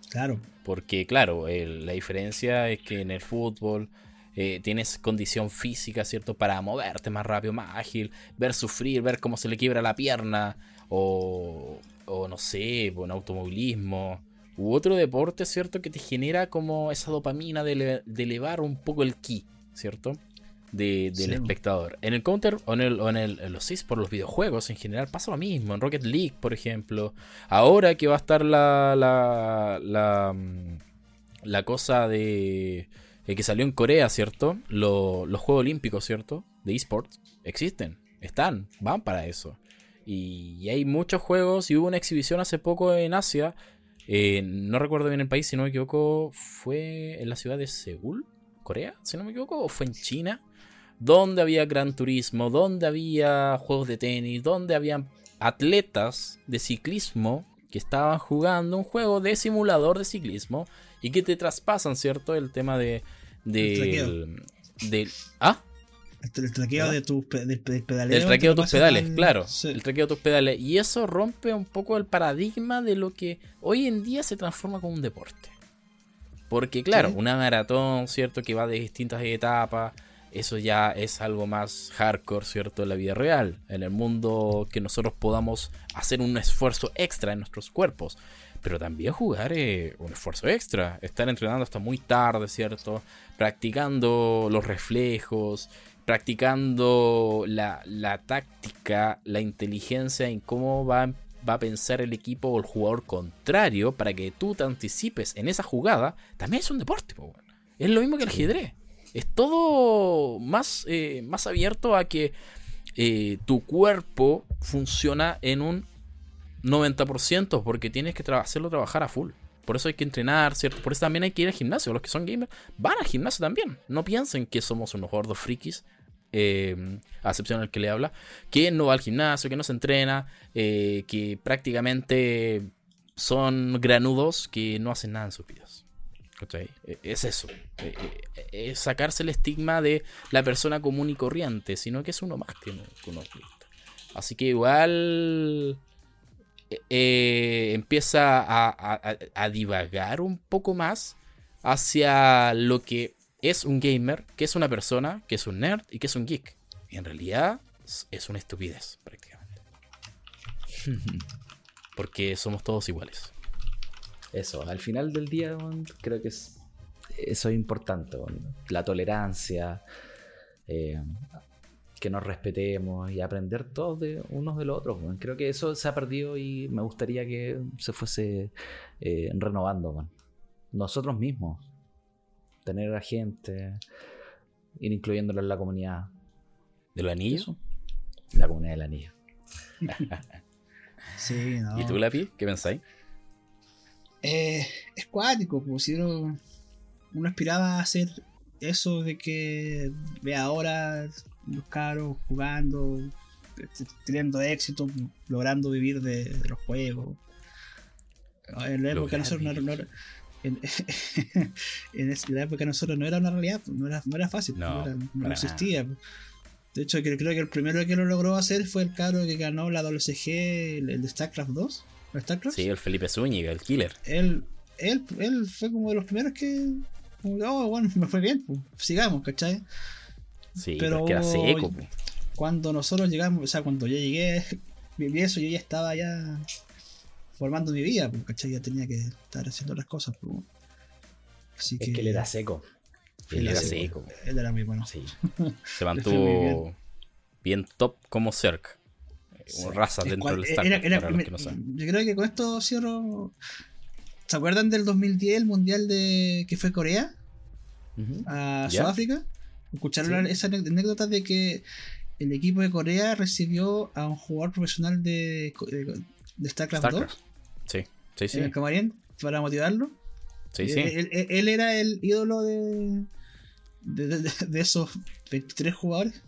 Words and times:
Claro. 0.09 0.39
Porque, 0.63 1.05
claro, 1.05 1.47
la 1.47 1.91
diferencia 1.91 2.69
es 2.69 2.79
que 2.81 3.01
en 3.01 3.11
el 3.11 3.21
fútbol 3.21 3.89
eh, 4.35 4.59
tienes 4.63 4.97
condición 4.97 5.49
física, 5.49 6.05
¿cierto? 6.05 6.33
Para 6.33 6.61
moverte 6.61 7.09
más 7.09 7.25
rápido, 7.25 7.53
más 7.53 7.75
ágil, 7.75 8.11
ver 8.37 8.53
sufrir, 8.53 9.01
ver 9.01 9.19
cómo 9.19 9.37
se 9.37 9.47
le 9.47 9.57
quiebra 9.57 9.81
la 9.81 9.95
pierna, 9.95 10.57
o, 10.89 11.79
o 12.05 12.27
no 12.27 12.37
sé, 12.37 12.87
en 12.87 13.11
automovilismo, 13.11 14.21
u 14.57 14.73
otro 14.73 14.95
deporte, 14.95 15.45
¿cierto? 15.45 15.81
Que 15.81 15.89
te 15.89 15.99
genera 15.99 16.47
como 16.47 16.91
esa 16.91 17.11
dopamina 17.11 17.63
de, 17.63 18.01
de 18.05 18.23
elevar 18.23 18.61
un 18.61 18.75
poco 18.75 19.03
el 19.03 19.15
ki, 19.15 19.45
¿cierto? 19.73 20.13
De- 20.73 21.11
del 21.15 21.29
Sí. 21.29 21.33
espectador. 21.33 21.97
En 22.01 22.13
el 22.13 22.23
Counter 22.23 22.57
o 22.65 22.73
en, 22.73 22.81
el, 22.81 22.99
o 22.99 23.07
en, 23.09 23.15
el- 23.15 23.39
en 23.39 23.53
los 23.53 23.69
esports, 23.71 23.99
los 24.01 24.09
videojuegos 24.09 24.69
en 24.71 24.75
general 24.75 25.07
pasa 25.09 25.31
lo 25.31 25.37
mismo. 25.37 25.73
En 25.73 25.79
Rocket 25.79 26.03
League, 26.03 26.33
por 26.39 26.51
ejemplo. 26.53 27.13
Ahora 27.47 27.95
que 27.95 28.07
va 28.07 28.15
a 28.15 28.17
estar 28.17 28.43
la, 28.43 28.95
la, 28.97 29.79
la, 29.81 30.33
mm, 30.33 30.77
la 31.43 31.63
cosa 31.63 32.07
de 32.07 32.89
eh, 33.25 33.35
que 33.35 33.43
salió 33.43 33.63
en 33.63 33.71
Corea, 33.71 34.09
¿cierto? 34.09 34.57
Lo- 34.67 35.25
los 35.25 35.39
Juegos 35.39 35.61
Olímpicos, 35.61 36.03
¿cierto? 36.05 36.43
De 36.65 36.75
esports 36.75 37.21
existen, 37.43 37.99
están, 38.19 38.67
van 38.81 39.01
para 39.01 39.27
eso. 39.27 39.57
Y, 40.05 40.57
y 40.59 40.69
hay 40.69 40.83
muchos 40.85 41.21
juegos 41.21 41.69
y 41.71 41.77
hubo 41.77 41.87
una 41.87 41.97
exhibición 41.97 42.39
hace 42.39 42.57
poco 42.59 42.93
en 42.95 43.13
Asia. 43.13 43.55
eh, 44.07 44.41
no 44.43 44.79
recuerdo 44.79 45.07
bien 45.07 45.21
el 45.21 45.29
país, 45.29 45.47
si 45.47 45.55
no 45.55 45.63
me 45.63 45.69
equivoco, 45.69 46.31
fue 46.33 47.21
en 47.21 47.29
la 47.29 47.35
ciudad 47.37 47.57
de 47.57 47.67
Seúl, 47.67 48.25
Corea, 48.63 48.95
si 49.03 49.15
no 49.17 49.23
me 49.23 49.31
equivoco, 49.31 49.61
o 49.63 49.69
fue 49.69 49.85
en 49.85 49.93
China, 49.93 50.41
donde 51.03 51.41
había 51.41 51.65
gran 51.65 51.93
turismo, 51.95 52.49
donde 52.49 52.87
había 52.87 53.57
juegos 53.59 53.87
de 53.87 53.97
tenis, 53.97 54.41
donde 54.43 54.75
habían 54.75 55.07
atletas 55.39 56.39
de 56.47 56.59
ciclismo 56.59 57.45
que 57.71 57.77
estaban 57.79 58.19
jugando 58.19 58.77
un 58.77 58.83
juego 58.83 59.19
de 59.19 59.35
simulador 59.35 59.97
de 59.97 60.05
ciclismo 60.05 60.67
y 61.01 61.09
que 61.09 61.21
te 61.23 61.35
traspasan, 61.35 61.95
¿cierto? 61.95 62.35
El 62.35 62.51
tema 62.51 62.77
de... 62.77 63.03
El 63.45 63.75
traqueo. 63.75 64.09
Del, 64.89 65.09
¿Ah? 65.39 65.59
El, 66.21 66.43
el 66.45 66.53
traqueo 66.53 66.89
de 66.91 67.01
tus 67.01 67.27
del, 67.29 67.47
del 67.63 67.83
pedaleo. 67.83 68.17
El 68.17 68.25
traqueo 68.25 68.55
de 68.55 68.61
tus 68.61 68.71
pedales, 68.71 69.05
al- 69.05 69.15
claro. 69.15 69.45
Sí. 69.47 69.67
El 69.69 69.83
traqueo 69.83 70.05
de 70.07 70.15
tus 70.15 70.19
pedales. 70.23 70.59
Y 70.59 70.77
eso 70.77 71.05
rompe 71.07 71.53
un 71.53 71.65
poco 71.65 71.97
el 71.97 72.05
paradigma 72.05 72.81
de 72.81 72.95
lo 72.95 73.11
que 73.13 73.39
hoy 73.59 73.87
en 73.87 74.03
día 74.03 74.23
se 74.23 74.37
transforma 74.37 74.79
como 74.79 74.93
un 74.93 75.01
deporte. 75.01 75.49
Porque, 76.47 76.83
claro, 76.83 77.09
Sí. 77.09 77.15
una 77.17 77.35
maratón, 77.35 78.07
¿cierto? 78.07 78.41
Que 78.41 78.53
va 78.53 78.67
de 78.67 78.79
distintas 78.79 79.21
etapas. 79.23 79.91
Eso 80.33 80.57
ya 80.57 80.89
es 80.89 81.21
algo 81.21 81.45
más 81.45 81.91
hardcore, 81.93 82.43
¿cierto? 82.43 82.81
En 82.81 82.89
la 82.89 82.95
vida 82.95 83.13
real. 83.13 83.59
En 83.69 83.83
el 83.83 83.91
mundo 83.91 84.67
que 84.71 84.81
nosotros 84.81 85.13
podamos 85.17 85.71
hacer 85.93 86.21
un 86.21 86.35
esfuerzo 86.37 86.91
extra 86.95 87.33
en 87.33 87.39
nuestros 87.39 87.69
cuerpos. 87.69 88.17
Pero 88.63 88.79
también 88.79 89.13
jugar 89.13 89.53
es 89.53 89.93
un 89.99 90.11
esfuerzo 90.11 90.47
extra. 90.47 90.97
Estar 91.03 91.29
entrenando 91.29 91.61
hasta 91.61 91.77
muy 91.77 91.99
tarde, 91.99 92.47
¿cierto? 92.47 93.03
Practicando 93.37 94.47
los 94.49 94.65
reflejos. 94.65 95.69
Practicando 96.03 97.43
la, 97.47 97.83
la 97.85 98.17
táctica, 98.17 99.19
la 99.25 99.39
inteligencia 99.39 100.27
en 100.27 100.39
cómo 100.39 100.83
va, 100.83 101.13
va 101.47 101.53
a 101.53 101.59
pensar 101.59 102.01
el 102.01 102.11
equipo 102.11 102.47
o 102.47 102.57
el 102.57 102.65
jugador 102.65 103.03
contrario 103.05 103.91
para 103.91 104.13
que 104.15 104.31
tú 104.31 104.55
te 104.55 104.63
anticipes 104.63 105.35
en 105.35 105.47
esa 105.47 105.61
jugada. 105.61 106.15
También 106.37 106.61
es 106.61 106.71
un 106.71 106.79
deporte, 106.79 107.13
po, 107.13 107.25
weón. 107.25 107.43
Es 107.77 107.89
lo 107.91 108.01
mismo 108.01 108.17
que 108.17 108.23
el 108.23 108.29
ajedrez. 108.29 108.73
Es 109.13 109.27
todo 109.27 110.39
más, 110.39 110.85
eh, 110.87 111.21
más 111.23 111.47
abierto 111.47 111.95
a 111.95 112.05
que 112.05 112.33
eh, 112.95 113.37
tu 113.45 113.63
cuerpo 113.63 114.45
funciona 114.61 115.39
en 115.41 115.61
un 115.61 115.85
90% 116.63 117.63
porque 117.63 117.89
tienes 117.89 118.15
que 118.15 118.23
hacerlo 118.31 118.69
trabajar 118.69 119.03
a 119.03 119.07
full. 119.07 119.31
Por 119.65 119.75
eso 119.75 119.87
hay 119.87 119.93
que 119.93 120.03
entrenar, 120.03 120.55
¿cierto? 120.55 120.81
Por 120.81 120.91
eso 120.91 121.01
también 121.01 121.23
hay 121.23 121.31
que 121.31 121.43
ir 121.43 121.47
al 121.47 121.53
gimnasio. 121.53 121.93
Los 121.93 122.01
que 122.01 122.09
son 122.09 122.25
gamers 122.25 122.51
van 122.77 122.95
al 122.99 123.05
gimnasio 123.05 123.43
también. 123.43 123.77
No 123.87 124.03
piensen 124.03 124.45
que 124.45 124.61
somos 124.61 124.93
unos 124.93 125.09
gordos 125.09 125.37
frikis, 125.37 125.85
eh, 126.35 126.99
a 127.21 127.29
excepción 127.29 127.59
del 127.59 127.69
que 127.69 127.79
le 127.79 127.89
habla, 127.89 128.11
que 128.49 128.71
no 128.71 128.87
va 128.87 128.93
al 128.93 129.01
gimnasio, 129.01 129.49
que 129.49 129.55
no 129.55 129.63
se 129.63 129.71
entrena, 129.71 130.27
eh, 130.53 131.05
que 131.07 131.39
prácticamente 131.41 132.71
son 133.15 133.79
granudos 133.79 134.47
que 134.47 134.79
no 134.79 134.91
hacen 134.91 135.13
nada 135.13 135.25
en 135.25 135.31
sus 135.31 135.45
vidas. 135.45 135.62
Eh, 136.85 136.99
Es 137.03 137.23
eso. 137.23 137.47
Eh, 137.77 137.93
eh, 138.35 138.47
Es 138.71 138.79
sacarse 138.79 139.23
el 139.23 139.29
estigma 139.29 139.81
de 139.81 140.03
la 140.31 140.43
persona 140.43 140.81
común 140.81 141.09
y 141.09 141.15
corriente, 141.15 141.77
sino 141.77 142.03
que 142.03 142.11
es 142.11 142.21
uno 142.21 142.37
más 142.37 142.49
que 142.63 142.71
es 142.71 142.75
listo. 143.35 143.65
Así 144.13 144.35
que 144.35 144.45
igual 144.45 145.77
empieza 146.89 148.39
a, 148.41 149.17
a- 149.33 149.49
divagar 149.49 150.21
un 150.21 150.37
poco 150.37 150.73
más 150.73 151.15
hacia 151.63 152.53
lo 152.53 152.81
que 152.81 153.15
es 153.41 153.63
un 153.65 153.79
gamer, 153.79 154.25
que 154.35 154.45
es 154.45 154.55
una 154.55 154.69
persona, 154.69 155.21
que 155.27 155.35
es 155.35 155.47
un 155.47 155.59
nerd 155.59 155.81
y 155.89 155.99
que 155.99 156.07
es 156.07 156.15
un 156.15 156.25
geek. 156.25 156.55
Y 156.89 156.97
en 156.97 157.05
realidad 157.05 157.59
es 158.11 158.29
una 158.29 158.39
estupidez, 158.39 158.99
prácticamente. 159.03 159.61
Porque 161.95 162.35
somos 162.35 162.63
todos 162.63 162.87
iguales. 162.89 163.32
Eso, 164.33 164.67
al 164.67 164.79
final 164.79 165.13
del 165.13 165.27
día, 165.27 165.55
creo 166.01 166.21
que 166.21 166.29
es, 166.29 166.59
eso 167.17 167.49
es 167.49 167.55
importante, 167.55 168.17
la 168.69 168.83
tolerancia, 168.83 169.83
eh, 170.67 170.99
que 171.99 172.09
nos 172.09 172.23
respetemos 172.23 173.11
y 173.11 173.21
aprender 173.21 173.63
todos 173.63 173.99
de 174.01 174.23
unos 174.29 174.57
de 174.57 174.65
los 174.65 174.79
otros. 174.79 174.99
Creo 175.19 175.37
que 175.37 175.47
eso 175.47 175.73
se 175.75 175.87
ha 175.87 175.95
perdido 175.95 176.35
y 176.35 176.67
me 176.69 176.81
gustaría 176.81 177.25
que 177.25 177.61
se 177.77 177.93
fuese 177.93 178.51
eh, 178.99 179.31
renovando. 179.35 180.05
Nosotros 180.71 181.17
mismos, 181.17 181.65
tener 182.65 182.93
a 182.93 182.99
gente, 182.99 183.79
ir 184.79 184.91
incluyéndolo 184.91 185.39
en 185.39 185.47
la 185.47 185.57
comunidad. 185.57 186.07
¿Del 186.95 187.09
anillo? 187.09 187.37
Eso, 187.37 187.57
la 188.33 188.47
comunidad 188.47 188.73
del 188.73 188.81
anillo. 188.81 189.11
Sí, 191.17 191.59
no. 191.59 191.79
¿Y 191.79 191.85
tú, 191.85 191.97
Lapi? 191.97 192.29
¿Qué 192.37 192.45
pensáis? 192.45 192.81
Eh, 194.23 194.65
es 194.95 195.05
cuático, 195.07 195.61
pues 195.63 195.83
si 195.83 195.95
uno, 195.95 196.39
uno 197.13 197.29
aspiraba 197.29 197.77
a 197.77 197.81
hacer 197.81 198.07
eso 198.61 199.03
de 199.03 199.17
que 199.17 199.91
ve 200.21 200.35
ahora 200.35 201.09
los 201.47 201.65
caros 201.67 202.17
jugando, 202.29 202.99
t- 203.55 203.85
teniendo 204.05 204.39
éxito, 204.41 204.89
logrando 205.27 205.69
vivir 205.69 206.01
de, 206.01 206.23
de 206.23 206.47
los 206.49 206.59
juegos. 206.61 207.17
En 208.65 208.83
la 208.83 208.91
época 208.91 209.17
nosotros 209.17 209.41
no, 209.43 209.51
era- 209.51 209.61
no 209.61 209.73
era- 209.73 209.87
en, 210.43 210.59
en 211.93 212.11
es- 212.11 212.29
la 212.29 212.43
época 212.43 212.65
nosotros 212.65 212.97
no 212.97 213.05
era 213.05 213.17
una 213.17 213.31
realidad, 213.31 213.61
pues, 213.65 213.77
no 213.77 213.87
era, 213.87 214.01
no 214.05 214.15
era 214.15 214.29
fácil, 214.29 214.57
No, 214.57 214.75
no, 214.75 214.85
era- 214.85 214.95
no 214.95 215.21
para 215.23 215.33
existía. 215.33 215.85
pues. 215.85 215.97
De 216.73 216.81
hecho, 216.83 217.01
creo 217.03 217.17
que 217.17 217.37
el 217.39 217.49
primero 217.49 217.85
que 217.85 217.95
lo 217.95 218.05
logró 218.05 218.35
hacer 218.35 218.65
fue 218.65 218.81
el 218.83 218.93
cabro 218.93 219.25
que 219.25 219.35
ganó 219.37 219.69
la 219.69 219.83
WCG, 219.83 220.77
el, 220.79 220.89
el 220.89 221.01
de 221.03 221.07
StarCraft 221.09 221.51
2. 221.51 221.85
¿O 222.13 222.19
StarCraft? 222.19 222.55
Sí, 222.55 222.67
el 222.67 222.77
Felipe 222.77 223.09
Zúñiga, 223.09 223.51
el 223.51 223.59
killer. 223.61 223.93
él, 224.05 224.43
él, 224.77 225.03
él 225.19 225.45
fue 225.47 225.71
como 225.71 225.89
de 225.89 225.95
los 225.95 226.05
primeros 226.05 226.33
que. 226.33 226.67
oh, 227.23 227.67
bueno, 227.67 227.89
me 227.95 228.07
fue 228.07 228.19
bien, 228.21 228.43
pues, 228.45 228.59
sigamos, 228.77 229.23
¿cachai? 229.23 229.61
Sí, 230.55 230.77
Pero- 230.79 230.97
pero 230.97 231.05
que 231.05 231.11
era 231.13 231.23
seco. 231.23 231.71
po. 231.71 231.87
Cuando 232.35 232.73
nosotros 232.73 233.09
llegamos, 233.09 233.43
o 233.43 233.47
sea, 233.47 233.61
cuando 233.61 233.85
yo 233.87 233.95
llegué, 233.97 234.43
viví 234.97 235.21
eso, 235.21 235.39
yo 235.39 235.49
ya 235.49 235.57
estaba 235.59 235.95
ya 235.95 236.39
formando 237.37 237.71
mi 237.71 237.81
vida, 237.81 238.09
pues, 238.09 238.23
¿cachai? 238.23 238.51
Ya 238.51 238.59
tenía 238.59 238.87
que 238.87 238.95
estar 238.95 239.47
haciendo 239.47 239.75
las 239.75 239.85
cosas, 239.85 240.15
pues. 240.19 240.33
Así 241.57 241.77
Es 241.79 241.87
que, 241.87 241.93
que 241.93 242.01
él 242.01 242.07
era 242.07 242.25
seco. 242.25 242.63
Él 243.31 243.47
era 243.47 243.59
seco. 243.61 244.03
él 244.25 244.37
era 244.37 244.51
muy 244.51 244.63
bueno. 244.63 244.85
Sí. 244.85 245.03
Se 245.77 245.85
mantuvo 245.85 246.75
bien 247.43 247.65
top 247.77 247.95
como 248.09 248.31
Zerg. 248.31 248.61
Eh, 249.45 249.51
Sí. 249.51 249.63
Raza 249.73 250.01
Es 250.03 250.09
dentro 250.09 250.21
cual- 250.21 250.35
del 250.37 250.45
StarCraft, 250.45 250.85
era- 250.85 250.99
para 251.01 251.11
los 251.11 251.23
que 251.23 251.31
no 251.31 251.37
saben. 251.37 251.77
Yo 251.77 251.87
creo 251.87 252.05
que 252.05 252.15
con 252.15 252.25
esto 252.25 252.61
cierro. 252.61 253.33
¿Se 254.27 254.37
acuerdan 254.37 254.69
del 254.69 254.85
2010, 254.85 255.37
el 255.37 255.45
mundial 255.45 255.87
de 255.87 256.45
que 256.47 256.57
fue 256.57 256.71
Corea? 256.71 257.13
A. 258.25 258.67
Sudáfrica. 258.71 259.23
¿Escucharon 259.73 260.25
Sí. 260.25 260.31
esa 260.31 260.47
anécdota 260.47 261.07
de 261.07 261.23
que 261.23 261.63
el 262.19 262.31
equipo 262.31 262.61
de 262.61 262.69
Corea 262.69 263.15
recibió 263.15 263.91
a 263.95 264.07
un 264.07 264.15
jugador 264.15 264.53
profesional 264.53 265.01
de, 265.03 265.53
de, 265.71 266.01
de 266.37 266.49
StarCraft, 266.49 266.85
StarCraft. 266.85 267.17
Sí, 267.67 267.79
sí, 267.81 267.87
2 268.19 268.31
sí. 268.31 268.37
en 268.37 268.43
el 268.45 268.51
camarín 268.51 268.93
para 269.21 269.41
motivarlo? 269.41 269.91
Sí, 270.53 270.63
Eh, 270.63 270.69
sí. 270.69 270.79
Él, 270.79 271.09
él- 271.11 271.27
él 271.29 271.47
era 271.49 271.75
el 271.75 271.99
ídolo 272.01 272.41
de, 272.43 273.03
de, 273.81 274.07
de- 274.07 274.31
de 274.47 274.59
esos 274.59 274.91
23 275.31 275.73
jugadores. 275.73 276.21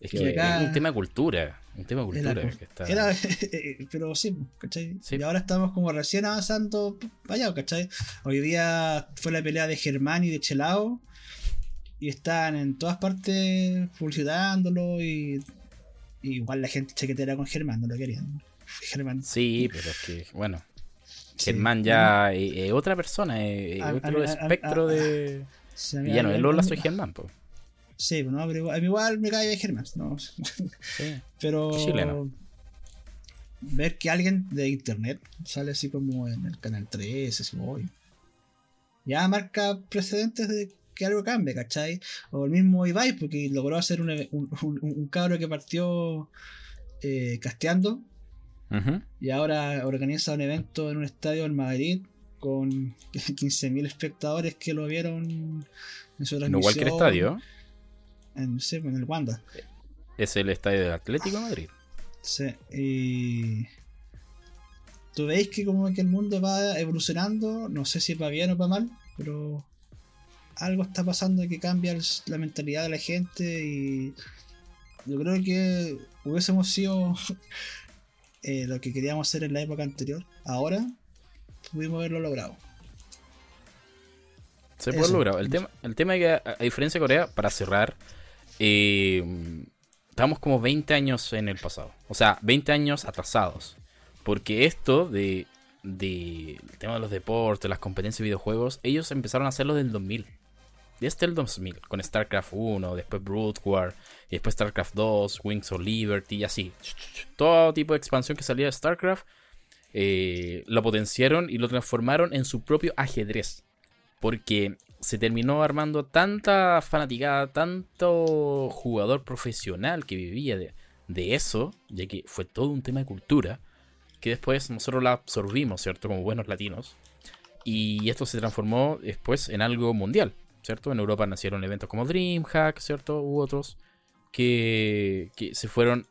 Es 0.00 0.10
que 0.10 0.18
que 0.18 0.30
acá- 0.30 0.60
es 0.62 0.66
un 0.68 0.72
tema 0.72 0.88
de 0.88 0.94
cultura. 0.94 1.60
Un 1.78 1.84
tema 1.84 2.04
de 2.04 2.20
Era, 2.20 2.34
que 2.34 2.64
está... 2.64 2.84
era- 2.86 3.14
pero 3.90 4.14
sí, 4.14 4.36
¿cachai? 4.58 4.96
Sí. 5.00 5.16
Y 5.16 5.22
ahora 5.22 5.38
estamos 5.38 5.72
como 5.72 5.92
recién 5.92 6.24
avanzando 6.24 6.98
para 7.26 7.44
allá, 7.44 7.54
¿cachai? 7.54 7.88
Hoy 8.24 8.40
día 8.40 9.08
fue 9.14 9.30
la 9.32 9.40
pelea 9.42 9.66
de 9.68 9.76
Germán 9.76 10.24
y 10.24 10.30
de 10.30 10.40
Chelao. 10.40 11.00
Y 12.00 12.08
están 12.08 12.54
en 12.56 12.76
todas 12.78 12.98
partes 12.98 13.88
publicitándolo 13.98 15.00
y, 15.02 15.42
y 16.22 16.34
igual 16.36 16.62
la 16.62 16.68
gente 16.68 16.94
chaquetera 16.94 17.34
con 17.36 17.46
Germán, 17.46 17.80
no 17.80 17.88
lo 17.88 17.96
querían. 17.96 18.40
Germán. 18.82 19.22
Sí, 19.22 19.68
pero 19.72 19.90
es 19.90 19.98
que, 20.04 20.26
bueno. 20.32 20.60
Sí. 21.04 21.52
Germán 21.52 21.82
ya 21.84 22.32
es 22.32 22.72
otra 22.72 22.94
persona, 22.96 23.44
es 23.44 23.82
otro 23.82 24.20
a- 24.22 24.24
espectro 24.24 24.88
a- 24.88 24.92
de. 24.92 25.44
A 25.44 26.02
ya 26.02 26.22
no 26.24 26.30
es 26.32 26.40
Lola, 26.40 26.62
soy 26.64 26.76
Germán, 26.76 27.12
po. 27.12 27.28
Sí, 27.98 28.22
no, 28.22 28.46
pero 28.46 28.58
igual, 28.60 28.82
igual 28.84 29.18
me 29.18 29.28
cae 29.28 29.56
Germán. 29.56 29.84
No, 29.96 30.16
Sí. 30.18 30.32
pero. 31.40 31.70
Chileno. 31.76 32.30
Ver 33.60 33.98
que 33.98 34.08
alguien 34.08 34.48
de 34.50 34.68
internet 34.68 35.20
sale 35.44 35.72
así 35.72 35.90
como 35.90 36.28
en 36.28 36.46
el 36.46 36.58
canal 36.60 36.88
13, 36.88 37.42
así 37.42 37.56
hoy. 37.60 37.88
Ya 39.04 39.26
marca 39.26 39.80
precedentes 39.88 40.48
de 40.48 40.70
que 40.94 41.06
algo 41.06 41.24
cambie, 41.24 41.54
¿cachai? 41.54 42.00
O 42.30 42.44
el 42.44 42.50
mismo 42.52 42.86
Ibai, 42.86 43.14
porque 43.14 43.48
logró 43.50 43.76
hacer 43.76 44.00
un, 44.00 44.10
un, 44.10 44.48
un- 44.62 44.78
un 44.80 45.08
cabro 45.08 45.38
que 45.38 45.48
partió 45.48 46.28
eh, 47.02 47.38
casteando 47.42 48.00
y 49.20 49.30
ahora 49.30 49.86
organiza 49.86 50.34
un 50.34 50.42
evento 50.42 50.90
en 50.90 50.98
un 50.98 51.04
estadio 51.04 51.44
en 51.46 51.56
Madrid 51.56 52.02
con 52.38 52.94
15.000 53.14 53.86
espectadores 53.86 54.54
que 54.56 54.74
lo 54.74 54.86
vieron 54.86 55.64
en 56.18 56.26
su 56.26 56.36
transmisión. 56.38 56.52
No 56.52 56.60
cualquier 56.60 56.88
estadio, 56.88 57.40
En, 58.38 58.60
sí, 58.60 58.76
en 58.76 58.96
el 58.96 59.04
Wanda. 59.04 59.42
es 60.16 60.36
el 60.36 60.48
estadio 60.48 60.80
del 60.80 60.92
Atlético 60.92 61.36
de 61.36 61.42
Madrid. 61.42 61.68
Sí, 62.22 62.54
y 62.72 63.66
tú 65.14 65.26
veis 65.26 65.48
que 65.48 65.64
como 65.64 65.92
que 65.92 66.00
el 66.00 66.06
mundo 66.08 66.40
va 66.40 66.78
evolucionando, 66.78 67.68
no 67.68 67.84
sé 67.84 68.00
si 68.00 68.14
para 68.14 68.30
bien 68.30 68.50
o 68.52 68.56
para 68.56 68.68
mal, 68.68 68.90
pero 69.16 69.64
algo 70.56 70.82
está 70.84 71.04
pasando 71.04 71.46
que 71.48 71.60
cambia 71.60 71.96
la 72.26 72.38
mentalidad 72.38 72.84
de 72.84 72.88
la 72.88 72.98
gente 72.98 73.64
y 73.64 74.14
yo 75.06 75.18
creo 75.18 75.42
que 75.42 75.98
hubiésemos 76.24 76.70
sido 76.70 77.14
eh, 78.42 78.66
lo 78.66 78.80
que 78.80 78.92
queríamos 78.92 79.28
hacer 79.28 79.44
en 79.44 79.52
la 79.52 79.62
época 79.62 79.82
anterior. 79.82 80.24
Ahora 80.44 80.86
pudimos 81.72 81.98
haberlo 81.98 82.20
logrado. 82.20 82.56
Se 84.78 84.92
puede 84.92 85.06
Eso. 85.06 85.14
lograr. 85.14 85.40
El 85.40 85.50
tema, 85.50 85.70
el 85.82 85.94
tema 85.96 86.14
es 86.14 86.20
que, 86.20 86.30
a, 86.30 86.56
a 86.58 86.62
diferencia 86.62 86.98
de 86.98 87.02
Corea, 87.02 87.26
para 87.26 87.50
cerrar, 87.50 87.96
eh, 88.58 89.24
estamos 90.10 90.38
como 90.38 90.60
20 90.60 90.94
años 90.94 91.32
en 91.32 91.48
el 91.48 91.58
pasado. 91.58 91.92
O 92.08 92.14
sea, 92.14 92.38
20 92.42 92.72
años 92.72 93.04
atrasados. 93.04 93.76
Porque 94.22 94.66
esto 94.66 95.08
de, 95.08 95.46
de 95.82 96.52
el 96.52 96.78
tema 96.78 96.94
de 96.94 97.00
los 97.00 97.10
deportes, 97.10 97.68
las 97.68 97.78
competencias 97.78 98.18
de 98.18 98.24
videojuegos, 98.24 98.80
ellos 98.82 99.10
empezaron 99.10 99.46
a 99.46 99.50
hacerlo 99.50 99.74
del 99.74 99.92
2000. 99.92 100.26
Desde 101.00 101.26
el 101.26 101.34
2000, 101.36 101.80
con 101.82 102.02
StarCraft 102.02 102.48
1, 102.50 102.96
después 102.96 103.22
Brood 103.22 103.58
War, 103.64 103.94
y 104.28 104.32
después 104.32 104.54
StarCraft 104.54 104.94
2, 104.94 105.40
Wings 105.44 105.70
of 105.70 105.80
Liberty, 105.80 106.36
y 106.36 106.44
así. 106.44 106.72
Todo 107.36 107.72
tipo 107.72 107.92
de 107.92 107.98
expansión 107.98 108.36
que 108.36 108.42
salía 108.42 108.66
de 108.66 108.72
StarCraft, 108.72 109.24
eh, 109.94 110.64
lo 110.66 110.82
potenciaron 110.82 111.48
y 111.48 111.58
lo 111.58 111.68
transformaron 111.68 112.34
en 112.34 112.44
su 112.44 112.62
propio 112.62 112.92
ajedrez 112.96 113.62
porque 114.20 114.76
se 115.00 115.18
terminó 115.18 115.62
armando 115.62 116.04
tanta 116.04 116.80
fanaticada, 116.82 117.52
tanto 117.52 118.68
jugador 118.70 119.24
profesional 119.24 120.06
que 120.06 120.16
vivía 120.16 120.56
de, 120.56 121.34
eso, 121.34 121.72
ya 121.88 122.06
que 122.06 122.24
fue 122.26 122.44
todo 122.44 122.68
un 122.68 122.82
tema 122.82 123.00
de 123.00 123.06
cultura, 123.06 123.60
que 124.20 124.30
después 124.30 124.70
nosotros 124.70 125.02
la 125.02 125.12
absorbimos, 125.12 125.80
¿cierto? 125.80 126.08
Como 126.08 126.22
buenos 126.22 126.48
latinos. 126.48 126.96
Y 127.64 128.08
esto 128.10 128.26
se 128.26 128.38
transformó 128.38 128.98
después 129.00 129.48
en 129.48 129.62
algo 129.62 129.94
mundial, 129.94 130.34
¿cierto? 130.62 130.90
En 130.90 130.98
Europa 130.98 131.26
nacieron 131.26 131.62
eventos 131.64 131.88
como 131.88 132.04
DreamHack, 132.04 132.80
¿cierto? 132.80 133.20
U 133.20 133.40
otros 133.40 133.78
que, 134.32 135.30
que 135.36 135.54
se 135.54 135.68
fueron 135.68 136.06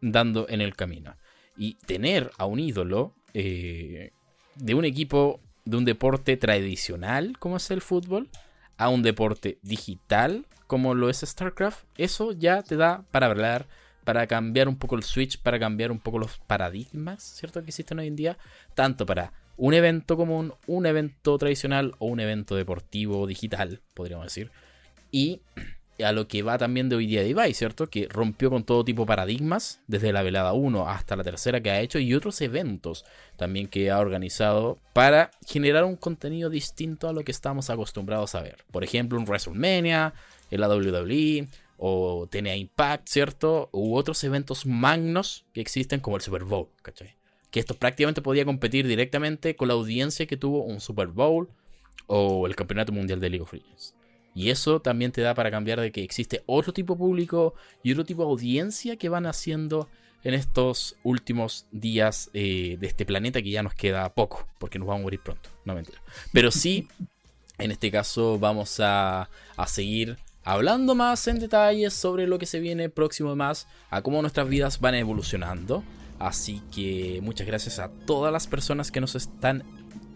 dando 0.00 0.46
en 0.48 0.60
el 0.60 0.76
camino. 0.76 1.16
Y 1.56 1.74
tener 1.86 2.30
a 2.38 2.46
un 2.46 2.60
ídolo 2.60 3.14
eh, 3.34 4.12
de 4.54 4.74
un 4.74 4.84
equipo 4.84 5.40
de 5.66 5.76
un 5.76 5.84
deporte 5.84 6.38
tradicional 6.38 7.38
como 7.38 7.58
es 7.58 7.70
el 7.70 7.82
fútbol 7.82 8.30
a 8.78 8.88
un 8.88 9.02
deporte 9.02 9.58
digital 9.62 10.46
como 10.66 10.94
lo 10.94 11.10
es 11.10 11.20
StarCraft, 11.20 11.84
eso 11.96 12.32
ya 12.32 12.62
te 12.62 12.76
da 12.76 13.04
para 13.10 13.26
hablar, 13.26 13.66
para 14.04 14.26
cambiar 14.26 14.68
un 14.68 14.76
poco 14.76 14.96
el 14.96 15.02
switch, 15.02 15.38
para 15.38 15.58
cambiar 15.58 15.92
un 15.92 16.00
poco 16.00 16.18
los 16.18 16.38
paradigmas, 16.38 17.22
¿cierto? 17.22 17.60
Que 17.62 17.68
existen 17.68 17.98
hoy 17.98 18.08
en 18.08 18.16
día, 18.16 18.38
tanto 18.74 19.06
para 19.06 19.32
un 19.56 19.74
evento 19.74 20.16
común, 20.16 20.54
un 20.66 20.86
evento 20.86 21.38
tradicional 21.38 21.94
o 21.98 22.06
un 22.06 22.20
evento 22.20 22.56
deportivo 22.56 23.26
digital, 23.26 23.80
podríamos 23.94 24.26
decir. 24.26 24.50
Y 25.10 25.40
a 26.04 26.12
lo 26.12 26.28
que 26.28 26.42
va 26.42 26.58
también 26.58 26.88
de 26.88 26.96
hoy 26.96 27.06
día 27.06 27.22
de 27.22 27.28
Ibai, 27.30 27.54
¿cierto? 27.54 27.88
Que 27.88 28.08
rompió 28.08 28.50
con 28.50 28.64
todo 28.64 28.84
tipo 28.84 29.02
de 29.02 29.06
paradigmas, 29.06 29.80
desde 29.86 30.12
la 30.12 30.22
velada 30.22 30.52
1 30.52 30.88
hasta 30.88 31.16
la 31.16 31.24
tercera 31.24 31.62
que 31.62 31.70
ha 31.70 31.80
hecho 31.80 31.98
y 31.98 32.14
otros 32.14 32.40
eventos 32.40 33.04
también 33.36 33.68
que 33.68 33.90
ha 33.90 33.98
organizado 33.98 34.78
para 34.92 35.30
generar 35.46 35.84
un 35.84 35.96
contenido 35.96 36.50
distinto 36.50 37.08
a 37.08 37.12
lo 37.12 37.24
que 37.24 37.32
estamos 37.32 37.70
acostumbrados 37.70 38.34
a 38.34 38.42
ver. 38.42 38.64
Por 38.70 38.84
ejemplo, 38.84 39.18
un 39.18 39.24
WrestleMania, 39.24 40.14
en 40.50 40.60
la 40.60 40.68
WWE 40.68 41.48
o 41.78 42.26
TNA 42.30 42.56
Impact, 42.56 43.08
¿cierto? 43.08 43.68
U 43.72 43.96
otros 43.96 44.22
eventos 44.24 44.66
magnos 44.66 45.44
que 45.52 45.60
existen 45.60 46.00
como 46.00 46.16
el 46.16 46.22
Super 46.22 46.44
Bowl, 46.44 46.68
¿cachai? 46.82 47.16
Que 47.50 47.60
esto 47.60 47.74
prácticamente 47.74 48.22
podía 48.22 48.44
competir 48.44 48.86
directamente 48.86 49.56
con 49.56 49.68
la 49.68 49.74
audiencia 49.74 50.26
que 50.26 50.36
tuvo 50.36 50.64
un 50.64 50.80
Super 50.80 51.08
Bowl 51.08 51.48
o 52.06 52.46
el 52.46 52.56
Campeonato 52.56 52.92
Mundial 52.92 53.20
de 53.20 53.30
League 53.30 53.42
of 53.42 53.52
Legends. 53.52 53.94
Y 54.36 54.50
eso 54.50 54.80
también 54.80 55.12
te 55.12 55.22
da 55.22 55.34
para 55.34 55.50
cambiar 55.50 55.80
de 55.80 55.90
que 55.90 56.04
existe 56.04 56.42
otro 56.44 56.74
tipo 56.74 56.92
de 56.92 56.98
público 56.98 57.54
y 57.82 57.92
otro 57.92 58.04
tipo 58.04 58.22
de 58.22 58.28
audiencia 58.28 58.96
que 58.96 59.08
van 59.08 59.24
haciendo 59.24 59.88
en 60.24 60.34
estos 60.34 60.96
últimos 61.04 61.66
días 61.72 62.28
eh, 62.34 62.76
de 62.78 62.86
este 62.86 63.06
planeta 63.06 63.40
que 63.40 63.50
ya 63.50 63.62
nos 63.62 63.74
queda 63.74 64.12
poco, 64.12 64.46
porque 64.58 64.78
nos 64.78 64.88
vamos 64.88 65.00
a 65.00 65.04
morir 65.04 65.20
pronto, 65.20 65.48
no 65.64 65.74
mentira. 65.74 66.02
Pero 66.34 66.50
sí, 66.50 66.86
en 67.58 67.70
este 67.70 67.90
caso 67.90 68.38
vamos 68.38 68.78
a, 68.78 69.30
a 69.56 69.66
seguir 69.66 70.18
hablando 70.44 70.94
más 70.94 71.26
en 71.28 71.38
detalles 71.38 71.94
sobre 71.94 72.26
lo 72.26 72.38
que 72.38 72.44
se 72.44 72.60
viene 72.60 72.90
próximo 72.90 73.34
más, 73.36 73.66
a 73.88 74.02
cómo 74.02 74.20
nuestras 74.20 74.48
vidas 74.48 74.80
van 74.80 74.96
evolucionando. 74.96 75.82
Así 76.18 76.62
que 76.74 77.20
muchas 77.22 77.46
gracias 77.46 77.78
a 77.78 77.88
todas 77.88 78.32
las 78.32 78.46
personas 78.46 78.90
que 78.90 79.00
nos 79.00 79.14
están 79.14 79.64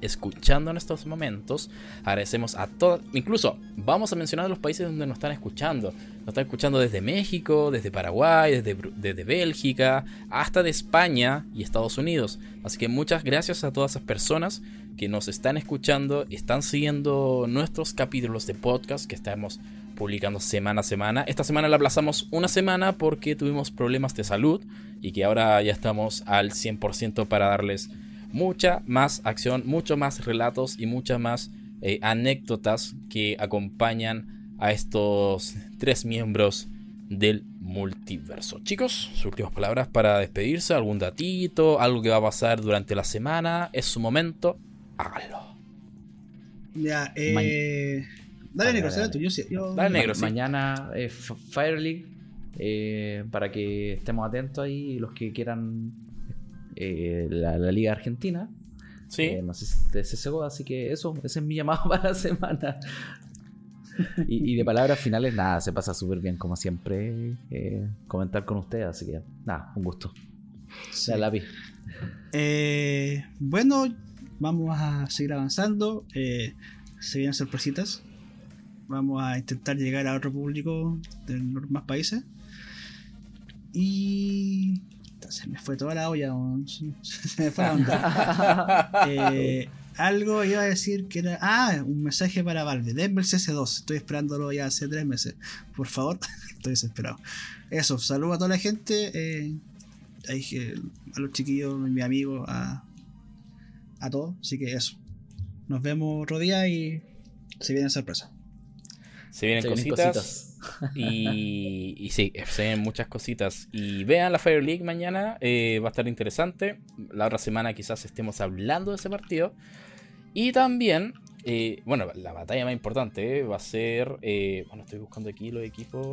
escuchando 0.01 0.71
en 0.71 0.77
estos 0.77 1.07
momentos. 1.07 1.71
Agradecemos 2.05 2.55
a 2.55 2.67
todas, 2.67 3.01
incluso 3.13 3.59
vamos 3.77 4.13
a 4.13 4.17
mencionar 4.17 4.49
los 4.49 4.59
países 4.59 4.87
donde 4.87 5.07
nos 5.07 5.17
están 5.17 5.33
escuchando. 5.33 5.93
Nos 6.21 6.29
están 6.29 6.45
escuchando 6.45 6.79
desde 6.79 7.01
México, 7.01 7.71
desde 7.71 7.91
Paraguay, 7.91 8.61
desde, 8.63 8.77
desde 8.97 9.25
Bélgica, 9.25 10.05
hasta 10.31 10.63
de 10.63 10.71
España 10.71 11.47
y 11.55 11.63
Estados 11.63 11.99
Unidos. 11.99 12.39
Así 12.65 12.79
que 12.79 12.89
muchas 12.89 13.25
gracias 13.25 13.65
a 13.65 13.73
todas 13.73 13.93
esas 13.93 14.03
personas 14.03 14.63
que 14.97 15.09
nos 15.09 15.29
están 15.29 15.57
escuchando, 15.57 16.27
están 16.31 16.63
siguiendo 16.63 17.47
nuestros 17.49 17.95
capítulos 17.95 18.47
de 18.47 18.55
podcast 18.55 19.07
que 19.07 19.15
estamos 19.15 19.61
publicando 20.01 20.41
semana 20.41 20.81
a 20.81 20.83
semana. 20.83 21.25
Esta 21.29 21.45
semana 21.45 21.69
la 21.69 21.77
aplazamos 21.77 22.27
una 22.31 22.49
semana 22.49 22.97
porque 22.97 23.37
tuvimos 23.37 23.71
problemas 23.71 24.15
de 24.15 24.25
salud 24.25 24.65
y 25.03 25.13
que 25.13 25.25
ahora 25.25 25.61
ya 25.61 25.73
estamos 25.73 26.23
al 26.25 26.53
100% 26.53 27.27
para 27.27 27.49
darles 27.49 27.91
mucha 28.33 28.81
más 28.87 29.21
acción, 29.25 29.65
mucho 29.67 29.99
más 29.99 30.25
relatos 30.25 30.79
y 30.79 30.87
muchas 30.87 31.21
más 31.21 31.51
eh, 31.83 31.99
anécdotas 32.01 32.95
que 33.11 33.37
acompañan 33.39 34.55
a 34.59 34.73
estos 34.73 35.57
tres 35.77 36.07
miembros 36.07 36.69
del 37.11 37.45
multiverso. 37.61 38.59
Chicos, 38.61 39.11
sus 39.13 39.27
últimas 39.27 39.53
palabras 39.53 39.87
para 39.87 40.19
despedirse, 40.19 40.73
algún 40.73 40.99
datito, 40.99 41.79
algo 41.79 42.01
que 42.01 42.09
va 42.09 42.17
a 42.17 42.23
pasar 42.23 42.63
durante 42.63 42.95
la 42.95 43.05
semana, 43.05 43.69
es 43.75 43.85
su 43.85 44.01
momento, 44.01 44.59
háganlo. 44.97 45.57
Ya, 46.75 47.13
eh. 47.17 48.07
Dale, 48.53 48.73
negro, 48.73 48.89
dale, 48.91 48.95
será 48.95 49.07
dale. 49.09 49.29
tú. 49.29 49.45
Yo, 49.51 49.75
Dale, 49.75 49.91
negro. 49.91 50.09
Ma- 50.09 50.15
sí. 50.15 50.21
Mañana 50.23 50.91
F- 50.95 51.35
Fire 51.51 51.81
League. 51.81 52.07
eh, 52.59 53.25
para 53.31 53.51
que 53.53 53.95
estemos 53.95 54.27
atentos 54.29 54.65
ahí 54.65 54.99
los 54.99 55.13
que 55.13 55.33
quieran 55.33 55.93
eh, 56.77 57.27
la, 57.31 57.57
la 57.59 57.73
Liga 57.73 57.93
Argentina. 57.93 58.49
Sí, 59.09 59.23
Eh, 59.23 59.43
no 59.43 59.55
sé 59.55 59.67
si 59.67 59.91
de 59.93 60.03
CSGO, 60.03 60.43
así 60.45 60.63
que 60.65 60.93
eso, 60.93 61.15
ese 61.25 61.39
es 61.41 61.45
mi 61.45 61.55
llamado 61.57 61.83
para 61.89 62.11
la 62.11 62.15
semana. 62.15 62.79
y, 64.29 64.53
y 64.53 64.57
de 64.57 64.65
palabras 64.65 64.99
finales, 64.99 65.35
nada, 65.35 65.61
se 65.61 65.73
pasa 65.73 65.95
súper 65.95 66.21
bien, 66.21 66.37
como 66.37 66.55
siempre, 66.57 67.37
eh, 67.51 67.89
comentar 68.07 68.45
con 68.45 68.59
ustedes, 68.59 68.87
así 68.87 69.07
que 69.07 69.21
nada, 69.45 69.73
un 69.77 69.83
gusto. 69.85 70.13
Sí. 70.93 71.13
Eh, 72.33 73.25
bueno, 73.39 73.87
vamos 74.39 74.77
a 74.79 75.07
seguir 75.11 75.33
avanzando. 75.33 76.05
Eh, 76.15 76.55
se 77.01 77.19
vienen 77.19 77.35
sorpresitas. 77.35 78.03
Vamos 78.91 79.23
a 79.23 79.39
intentar 79.39 79.77
llegar 79.77 80.09
a 80.09 80.17
otro 80.17 80.33
público 80.33 80.99
de 81.25 81.39
los 81.39 81.71
más 81.71 81.85
países. 81.85 82.25
Y. 83.73 84.81
Se 85.29 85.47
me 85.47 85.61
fue 85.61 85.77
toda 85.77 85.95
la 85.95 86.11
olla. 86.11 86.33
Se 87.03 87.45
me 87.45 87.51
fue 87.53 87.65
la 87.65 87.73
onda. 87.73 88.91
Eh, 89.07 89.69
algo 89.97 90.43
iba 90.45 90.63
a 90.63 90.65
decir 90.65 91.07
que 91.07 91.21
era. 91.21 91.39
Ah, 91.41 91.85
un 91.87 92.03
mensaje 92.03 92.43
para 92.43 92.65
Valve. 92.65 92.93
Denme 92.93 93.21
el 93.21 93.27
CS2. 93.29 93.77
Estoy 93.79 93.97
esperándolo 93.99 94.51
ya 94.51 94.67
hace 94.67 94.89
tres 94.89 95.07
meses. 95.07 95.37
Por 95.77 95.87
favor, 95.87 96.19
estoy 96.51 96.73
desesperado. 96.73 97.19
Eso, 97.71 97.97
saludo 97.97 98.33
a 98.33 98.39
toda 98.39 98.49
la 98.49 98.59
gente. 98.59 99.13
eh, 99.15 99.55
a 100.29 101.21
los 101.21 101.31
chiquillos, 101.31 101.79
mi 101.79 102.03
amigo, 102.03 102.45
a, 102.49 102.83
a 104.01 104.11
todos. 104.11 104.35
Así 104.41 104.59
que 104.59 104.73
eso. 104.73 104.97
Nos 105.69 105.81
vemos 105.81 106.25
otro 106.25 106.41
día 106.41 106.67
y 106.67 107.05
se 107.61 107.73
viene 107.73 107.89
sorpresa. 107.89 108.33
Se 109.31 109.47
vienen, 109.47 109.63
Se 109.63 109.69
vienen 109.69 109.95
cositas. 109.95 110.59
Y, 110.95 111.95
y 111.99 112.11
sí, 112.11 112.33
se 112.47 112.63
vienen 112.63 112.81
muchas 112.81 113.07
cositas. 113.09 113.69
Y 113.73 114.05
vean 114.05 114.33
la 114.33 114.39
Fire 114.39 114.63
League 114.63 114.85
mañana, 114.85 115.39
eh, 115.41 115.81
va 115.83 115.89
a 115.89 115.91
estar 115.91 116.07
interesante. 116.09 116.81
La 117.13 117.27
otra 117.27 117.39
semana 117.39 117.73
quizás 117.73 118.05
estemos 118.05 118.41
hablando 118.41 118.91
de 118.91 118.97
ese 118.97 119.09
partido. 119.09 119.55
Y 120.35 120.53
también, 120.53 121.15
eh, 121.45 121.83
bueno, 121.85 122.07
la 122.15 122.33
batalla 122.33 122.65
más 122.65 122.73
importante 122.73 123.39
eh, 123.39 123.43
va 123.43 123.57
a 123.57 123.61
ser. 123.61 124.19
eh, 124.23 124.65
bueno, 124.69 124.85
estoy 124.85 124.99
buscando 125.01 125.29
aquí 125.31 125.51
los 125.51 125.65
equipos. 125.65 126.07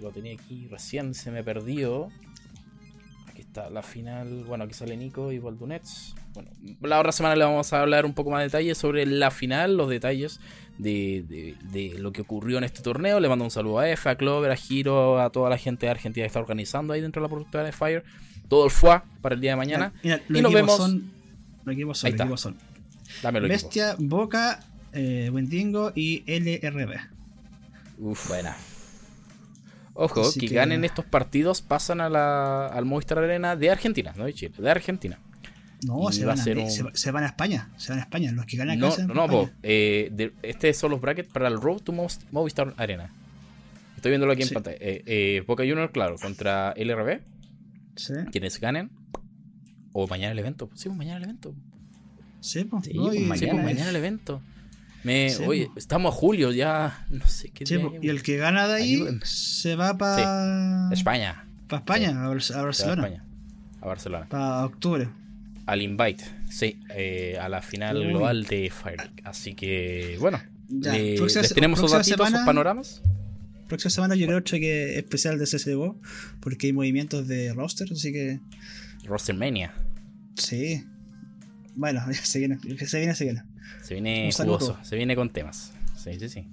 lo 0.00 0.10
tenía 0.10 0.34
aquí 0.34 0.68
recién, 0.68 1.14
se 1.14 1.30
me 1.30 1.42
perdió. 1.42 2.08
Aquí 3.28 3.40
está 3.40 3.70
la 3.70 3.82
final. 3.82 4.44
Bueno, 4.44 4.64
aquí 4.64 4.74
sale 4.74 4.96
Nico 4.96 5.32
y 5.32 5.38
Waldunets. 5.38 6.14
Bueno, 6.34 6.50
la 6.80 6.98
otra 6.98 7.12
semana 7.12 7.36
le 7.36 7.44
vamos 7.44 7.72
a 7.72 7.80
hablar 7.80 8.06
un 8.06 8.14
poco 8.14 8.30
más 8.30 8.40
de 8.40 8.44
detalles 8.44 8.78
sobre 8.78 9.04
la 9.06 9.30
final, 9.30 9.76
los 9.76 9.88
detalles 9.90 10.40
de, 10.78 11.24
de- 11.28 11.54
de 11.72 11.98
lo 11.98 12.12
que 12.12 12.22
ocurrió 12.22 12.58
en 12.58 12.64
este 12.64 12.80
torneo. 12.82 13.20
Le 13.20 13.28
mando 13.28 13.44
un 13.44 13.50
saludo 13.50 13.78
a 13.80 13.88
F, 13.90 14.08
a 14.08 14.16
Clover, 14.16 14.50
a 14.50 14.56
Giro, 14.56 15.20
a 15.20 15.30
toda 15.30 15.50
la 15.50 15.58
gente 15.58 15.86
de 15.86 15.90
Argentina 15.90 16.24
que 16.24 16.28
está 16.28 16.40
organizando 16.40 16.92
ahí 16.94 17.00
dentro 17.00 17.20
de 17.20 17.24
la 17.26 17.30
productora 17.30 17.64
de 17.64 17.72
Fire. 17.72 18.04
Todo 18.48 18.64
el 18.64 18.70
FUA 18.70 19.04
para 19.20 19.34
el 19.34 19.40
día 19.40 19.50
de 19.52 19.56
mañana. 19.56 19.92
Mira, 20.02 20.20
Y 20.28 20.32
los 20.32 20.42
nos 20.42 20.52
vemos. 20.52 20.76
son. 20.76 21.10
Los 21.64 21.74
equipos 21.74 21.98
son, 21.98 22.06
Ahí 22.08 22.12
los 22.12 22.14
está. 22.14 22.24
equipos 22.24 22.40
son. 22.40 22.56
Dámelo. 23.22 23.46
equipo. 23.46 23.64
Bestia, 23.66 23.96
Boca, 23.98 24.60
eh, 24.92 25.30
Wendigo 25.32 25.92
y 25.94 26.22
LRB. 26.26 26.96
Uf. 27.98 28.28
Buena. 28.28 28.56
Ojo, 29.94 30.22
que- 30.38 30.46
ganen 30.48 30.84
estos 30.84 31.04
partidos 31.04 31.60
pasan 31.60 32.00
a 32.00 32.08
la, 32.08 32.66
al 32.66 32.86
Movistar 32.86 33.18
Arena 33.18 33.56
de 33.56 33.70
Argentina, 33.70 34.12
no 34.16 34.24
de 34.24 34.32
Chile, 34.32 34.54
de 34.56 34.70
Argentina. 34.70 35.18
No, 35.86 36.12
se 36.12 36.20
va 36.24 36.28
van, 36.32 36.38
a 36.38 36.40
a, 36.42 36.44
ser 36.44 36.58
un- 36.58 36.70
se, 36.70 36.84
se 36.94 37.10
van 37.10 37.24
a 37.24 37.26
España. 37.26 37.70
Se 37.76 37.90
van 37.92 37.98
a 37.98 38.02
España. 38.02 38.30
Los 38.32 38.46
que 38.46 38.56
ganan 38.56 38.78
acá 38.78 38.86
No, 38.86 38.92
se 38.92 39.06
van 39.06 39.16
no, 39.16 39.28
po, 39.28 39.50
eh, 39.62 40.08
de- 40.12 40.32
este 40.42 40.72
son 40.74 40.90
los 40.92 41.00
brackets 41.00 41.28
para 41.32 41.48
el 41.48 41.60
Road 41.60 41.80
to 41.80 41.92
Movistar 42.30 42.74
Arena. 42.76 43.10
Estoy 43.96 44.10
viéndolo 44.10 44.32
aquí 44.32 44.42
en 44.42 44.48
pantalla. 44.50 44.76
Eh, 44.80 45.02
eh, 45.06 45.44
Boca 45.46 45.62
Junior, 45.64 45.90
claro, 45.92 46.16
contra 46.20 46.72
LRB. 46.76 47.20
Sí, 47.96 48.14
Quienes 48.30 48.58
ganen. 48.60 48.90
O 49.92 50.06
mañana 50.08 50.32
el 50.32 50.38
evento. 50.38 50.70
Sí, 50.74 50.88
pues 50.88 50.96
mañana 50.98 51.18
el 51.18 51.24
evento. 51.24 51.54
sí, 52.40 52.64
pues, 52.64 52.84
Sí, 52.86 52.92
pues, 52.94 53.20
Mañana 53.28 53.62
pues 53.62 53.86
el 53.88 53.96
evento. 53.96 54.40
Me, 55.04 55.30
Sí, 55.30 55.42
oye, 55.44 55.68
estamos 55.76 56.14
a 56.14 56.16
julio, 56.16 56.52
ya 56.52 57.06
no 57.10 57.26
sé 57.26 57.50
qué 57.50 57.66
sí, 57.66 57.76
día 57.76 57.88
pues, 57.88 58.02
y 58.04 58.08
el 58.08 58.22
que 58.22 58.36
gana 58.36 58.68
de 58.68 58.74
ahí 58.74 59.04
se 59.24 59.74
va 59.74 59.98
para 59.98 60.88
España. 60.92 61.44
España, 61.70 62.24
a, 62.24 62.28
Barcelona. 62.28 63.02
España. 63.02 63.24
A 63.80 63.86
Barcelona. 63.86 64.26
Para 64.28 64.64
octubre. 64.64 65.08
Al 65.66 65.80
Invite, 65.82 66.24
sí, 66.50 66.80
eh, 66.90 67.38
a 67.40 67.48
la 67.48 67.62
final 67.62 67.98
Uy. 67.98 68.06
global 68.08 68.44
de 68.44 68.70
Fire. 68.70 69.10
Así 69.24 69.54
que, 69.54 70.16
bueno, 70.20 70.40
Ya, 70.68 70.92
le- 70.92 71.16
próxima 71.16 71.42
les 71.42 71.54
tenemos 71.54 71.78
próxima 71.78 71.98
datitos, 71.98 72.18
sus 72.18 72.26
semana- 72.28 72.46
panoramas. 72.46 73.02
Próxima 73.68 73.90
semana 73.90 74.14
yo 74.16 74.26
creo 74.26 74.42
que 74.42 74.92
es 74.92 74.98
especial 74.98 75.38
de 75.38 75.46
CSGO 75.46 75.98
porque 76.40 76.66
hay 76.66 76.72
movimientos 76.72 77.26
de 77.28 77.52
roster, 77.54 77.88
así 77.92 78.12
que 78.12 78.40
Rostermania. 79.04 79.72
sí. 80.36 80.84
Bueno, 81.74 82.02
se 82.22 82.38
viene, 82.40 82.58
se 82.86 82.98
viene, 82.98 83.14
se 83.14 83.24
viene. 83.24 83.42
Se 83.82 83.94
viene 83.94 84.30
jugoso, 84.36 84.78
se 84.82 84.96
viene 84.96 85.16
con 85.16 85.30
temas. 85.30 85.72
Sí, 85.96 86.10
sí, 86.18 86.28
sí. 86.28 86.46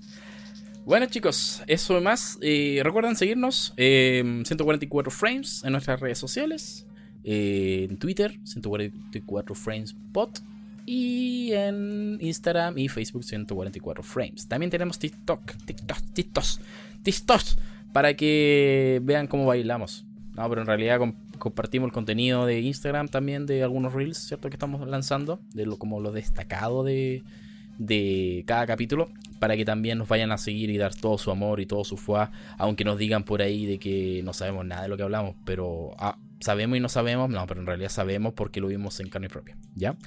Bueno 0.86 1.06
chicos, 1.07 1.61
eso 1.68 1.99
más. 2.02 2.38
Eh, 2.41 2.80
recuerden 2.84 3.15
seguirnos 3.15 3.73
eh, 3.76 4.23
144 4.45 5.11
frames 5.11 5.61
en 5.65 5.73
nuestras 5.73 5.99
redes 5.99 6.18
sociales. 6.18 6.86
Eh, 7.24 7.88
en 7.90 7.98
Twitter, 7.98 8.40
144 8.44 9.56
frames 9.56 9.96
pot. 10.12 10.40
Y 10.86 11.52
en 11.54 12.18
Instagram 12.20 12.78
y 12.80 12.88
Facebook 12.88 13.24
144 13.24 14.02
frames. 14.02 14.48
También 14.48 14.72
tenemos 14.72 14.98
TikTok, 14.98 15.41
TikTok, 15.66 15.98
TikTok, 16.14 16.46
TikTok. 17.04 17.41
Para 17.94 18.16
que 18.16 19.00
vean 19.04 19.28
cómo 19.28 19.46
bailamos. 19.46 20.06
No, 20.36 20.50
pero 20.50 20.62
en 20.62 20.68
realidad 20.68 20.98
com- 20.98 21.14
compartimos 21.38 21.88
el 21.88 21.91
contenido 21.91 22.46
de 22.48 22.62
Instagram 22.62 23.08
también 23.08 23.46
de 23.46 23.62
algunos 23.62 23.94
reels, 23.94 24.18
¿cierto? 24.18 24.50
Que 24.50 24.56
estamos 24.56 24.88
lanzando. 24.88 25.40
De 25.54 25.68
lo, 25.68 25.78
como 25.78 26.00
lo 26.00 26.12
destacado 26.12 26.84
de, 26.84 27.22
de 27.78 28.44
cada 28.48 28.66
capítulo 28.66 29.10
para 29.40 29.56
que 29.56 29.66
también 29.66 29.98
nos 29.98 30.08
vayan 30.08 30.32
a 30.32 30.38
seguir 30.38 30.70
y 30.70 30.78
dar 30.78 30.94
todo 30.96 31.18
su 31.18 31.32
amor 31.32 31.60
y 31.62 31.66
todo 31.66 31.84
su 31.84 31.98
fuá, 31.98 32.32
aunque 32.58 32.84
nos 32.84 32.98
digan 32.98 33.24
por 33.24 33.41
ahí 33.41 33.66
de 33.66 33.78
que 33.80 34.22
no 34.24 34.34
sabemos 34.34 34.66
nada 34.66 34.84
de 34.84 34.90
lo 34.90 34.98
que 34.98 35.04
hablamos, 35.04 35.36
pero 35.46 35.91
ah, 35.98 36.18
sabemos 36.40 36.78
y 36.78 36.82
no 36.82 36.90
sabemos, 36.90 37.30
no, 37.30 37.45
pero 37.48 37.61
en 37.61 37.68
realidad 37.68 37.90
sabemos 37.90 38.34
porque 38.34 38.61
lo 38.61 38.68
vimos 38.68 38.99
en 38.99 39.10
carne 39.10 39.30
propia, 39.30 39.57
¿ya? 39.76 39.98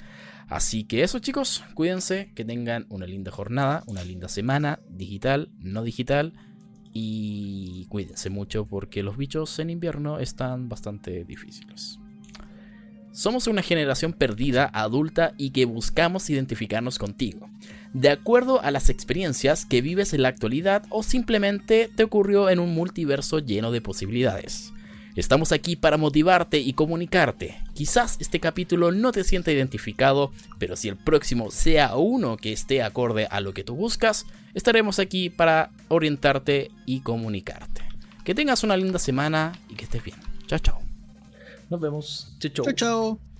Así 0.47 0.83
que 0.83 1.03
eso 1.03 1.19
chicos, 1.19 1.63
cuídense, 1.73 2.31
que 2.35 2.45
tengan 2.45 2.85
una 2.89 3.05
linda 3.05 3.31
jornada, 3.31 3.83
una 3.87 4.03
linda 4.03 4.27
semana, 4.27 4.79
digital, 4.89 5.49
no 5.59 5.83
digital, 5.83 6.33
y 6.93 7.85
cuídense 7.89 8.29
mucho 8.29 8.65
porque 8.65 9.01
los 9.01 9.17
bichos 9.17 9.57
en 9.59 9.69
invierno 9.71 10.19
están 10.19 10.69
bastante 10.69 11.25
difíciles. 11.25 11.99
Somos 13.11 13.45
una 13.45 13.61
generación 13.61 14.13
perdida, 14.13 14.69
adulta 14.73 15.33
y 15.37 15.51
que 15.51 15.65
buscamos 15.65 16.31
identificarnos 16.31 16.97
contigo. 16.97 17.47
De 17.93 18.09
acuerdo 18.09 18.59
a 18.61 18.71
las 18.71 18.89
experiencias 18.89 19.65
que 19.67 19.81
vives 19.81 20.13
en 20.13 20.23
la 20.23 20.29
actualidad 20.29 20.83
o 20.89 21.03
simplemente 21.03 21.91
te 21.95 22.03
ocurrió 22.03 22.49
en 22.49 22.57
un 22.57 22.73
multiverso 22.73 23.37
lleno 23.37 23.71
de 23.71 23.81
posibilidades. 23.81 24.72
Estamos 25.15 25.51
aquí 25.51 25.75
para 25.75 25.97
motivarte 25.97 26.57
y 26.59 26.73
comunicarte. 26.73 27.59
Quizás 27.75 28.17
este 28.19 28.39
capítulo 28.39 28.91
no 28.91 29.11
te 29.11 29.23
sienta 29.23 29.51
identificado, 29.51 30.31
pero 30.57 30.75
si 30.75 30.89
el 30.89 30.97
próximo 30.97 31.51
sea 31.51 31.95
uno 31.95 32.37
que 32.37 32.51
esté 32.51 32.81
acorde 32.81 33.27
a 33.27 33.39
lo 33.39 33.53
que 33.53 33.63
tú 33.63 33.75
buscas, 33.75 34.25
estaremos 34.55 34.97
aquí 34.97 35.29
para 35.29 35.69
orientarte 35.87 36.71
y 36.85 37.01
comunicarte. 37.01 37.81
Que 38.23 38.33
tengas 38.33 38.63
una 38.63 38.75
linda 38.77 38.97
semana 38.97 39.59
y 39.69 39.75
que 39.75 39.83
estés 39.83 40.03
bien. 40.03 40.17
Chao, 40.47 40.59
chao. 40.59 40.81
Nos 41.69 41.79
vemos. 41.79 42.35
Chau, 42.39 42.51
chau. 42.51 42.65
Chao, 42.65 42.73
chao. 42.73 43.32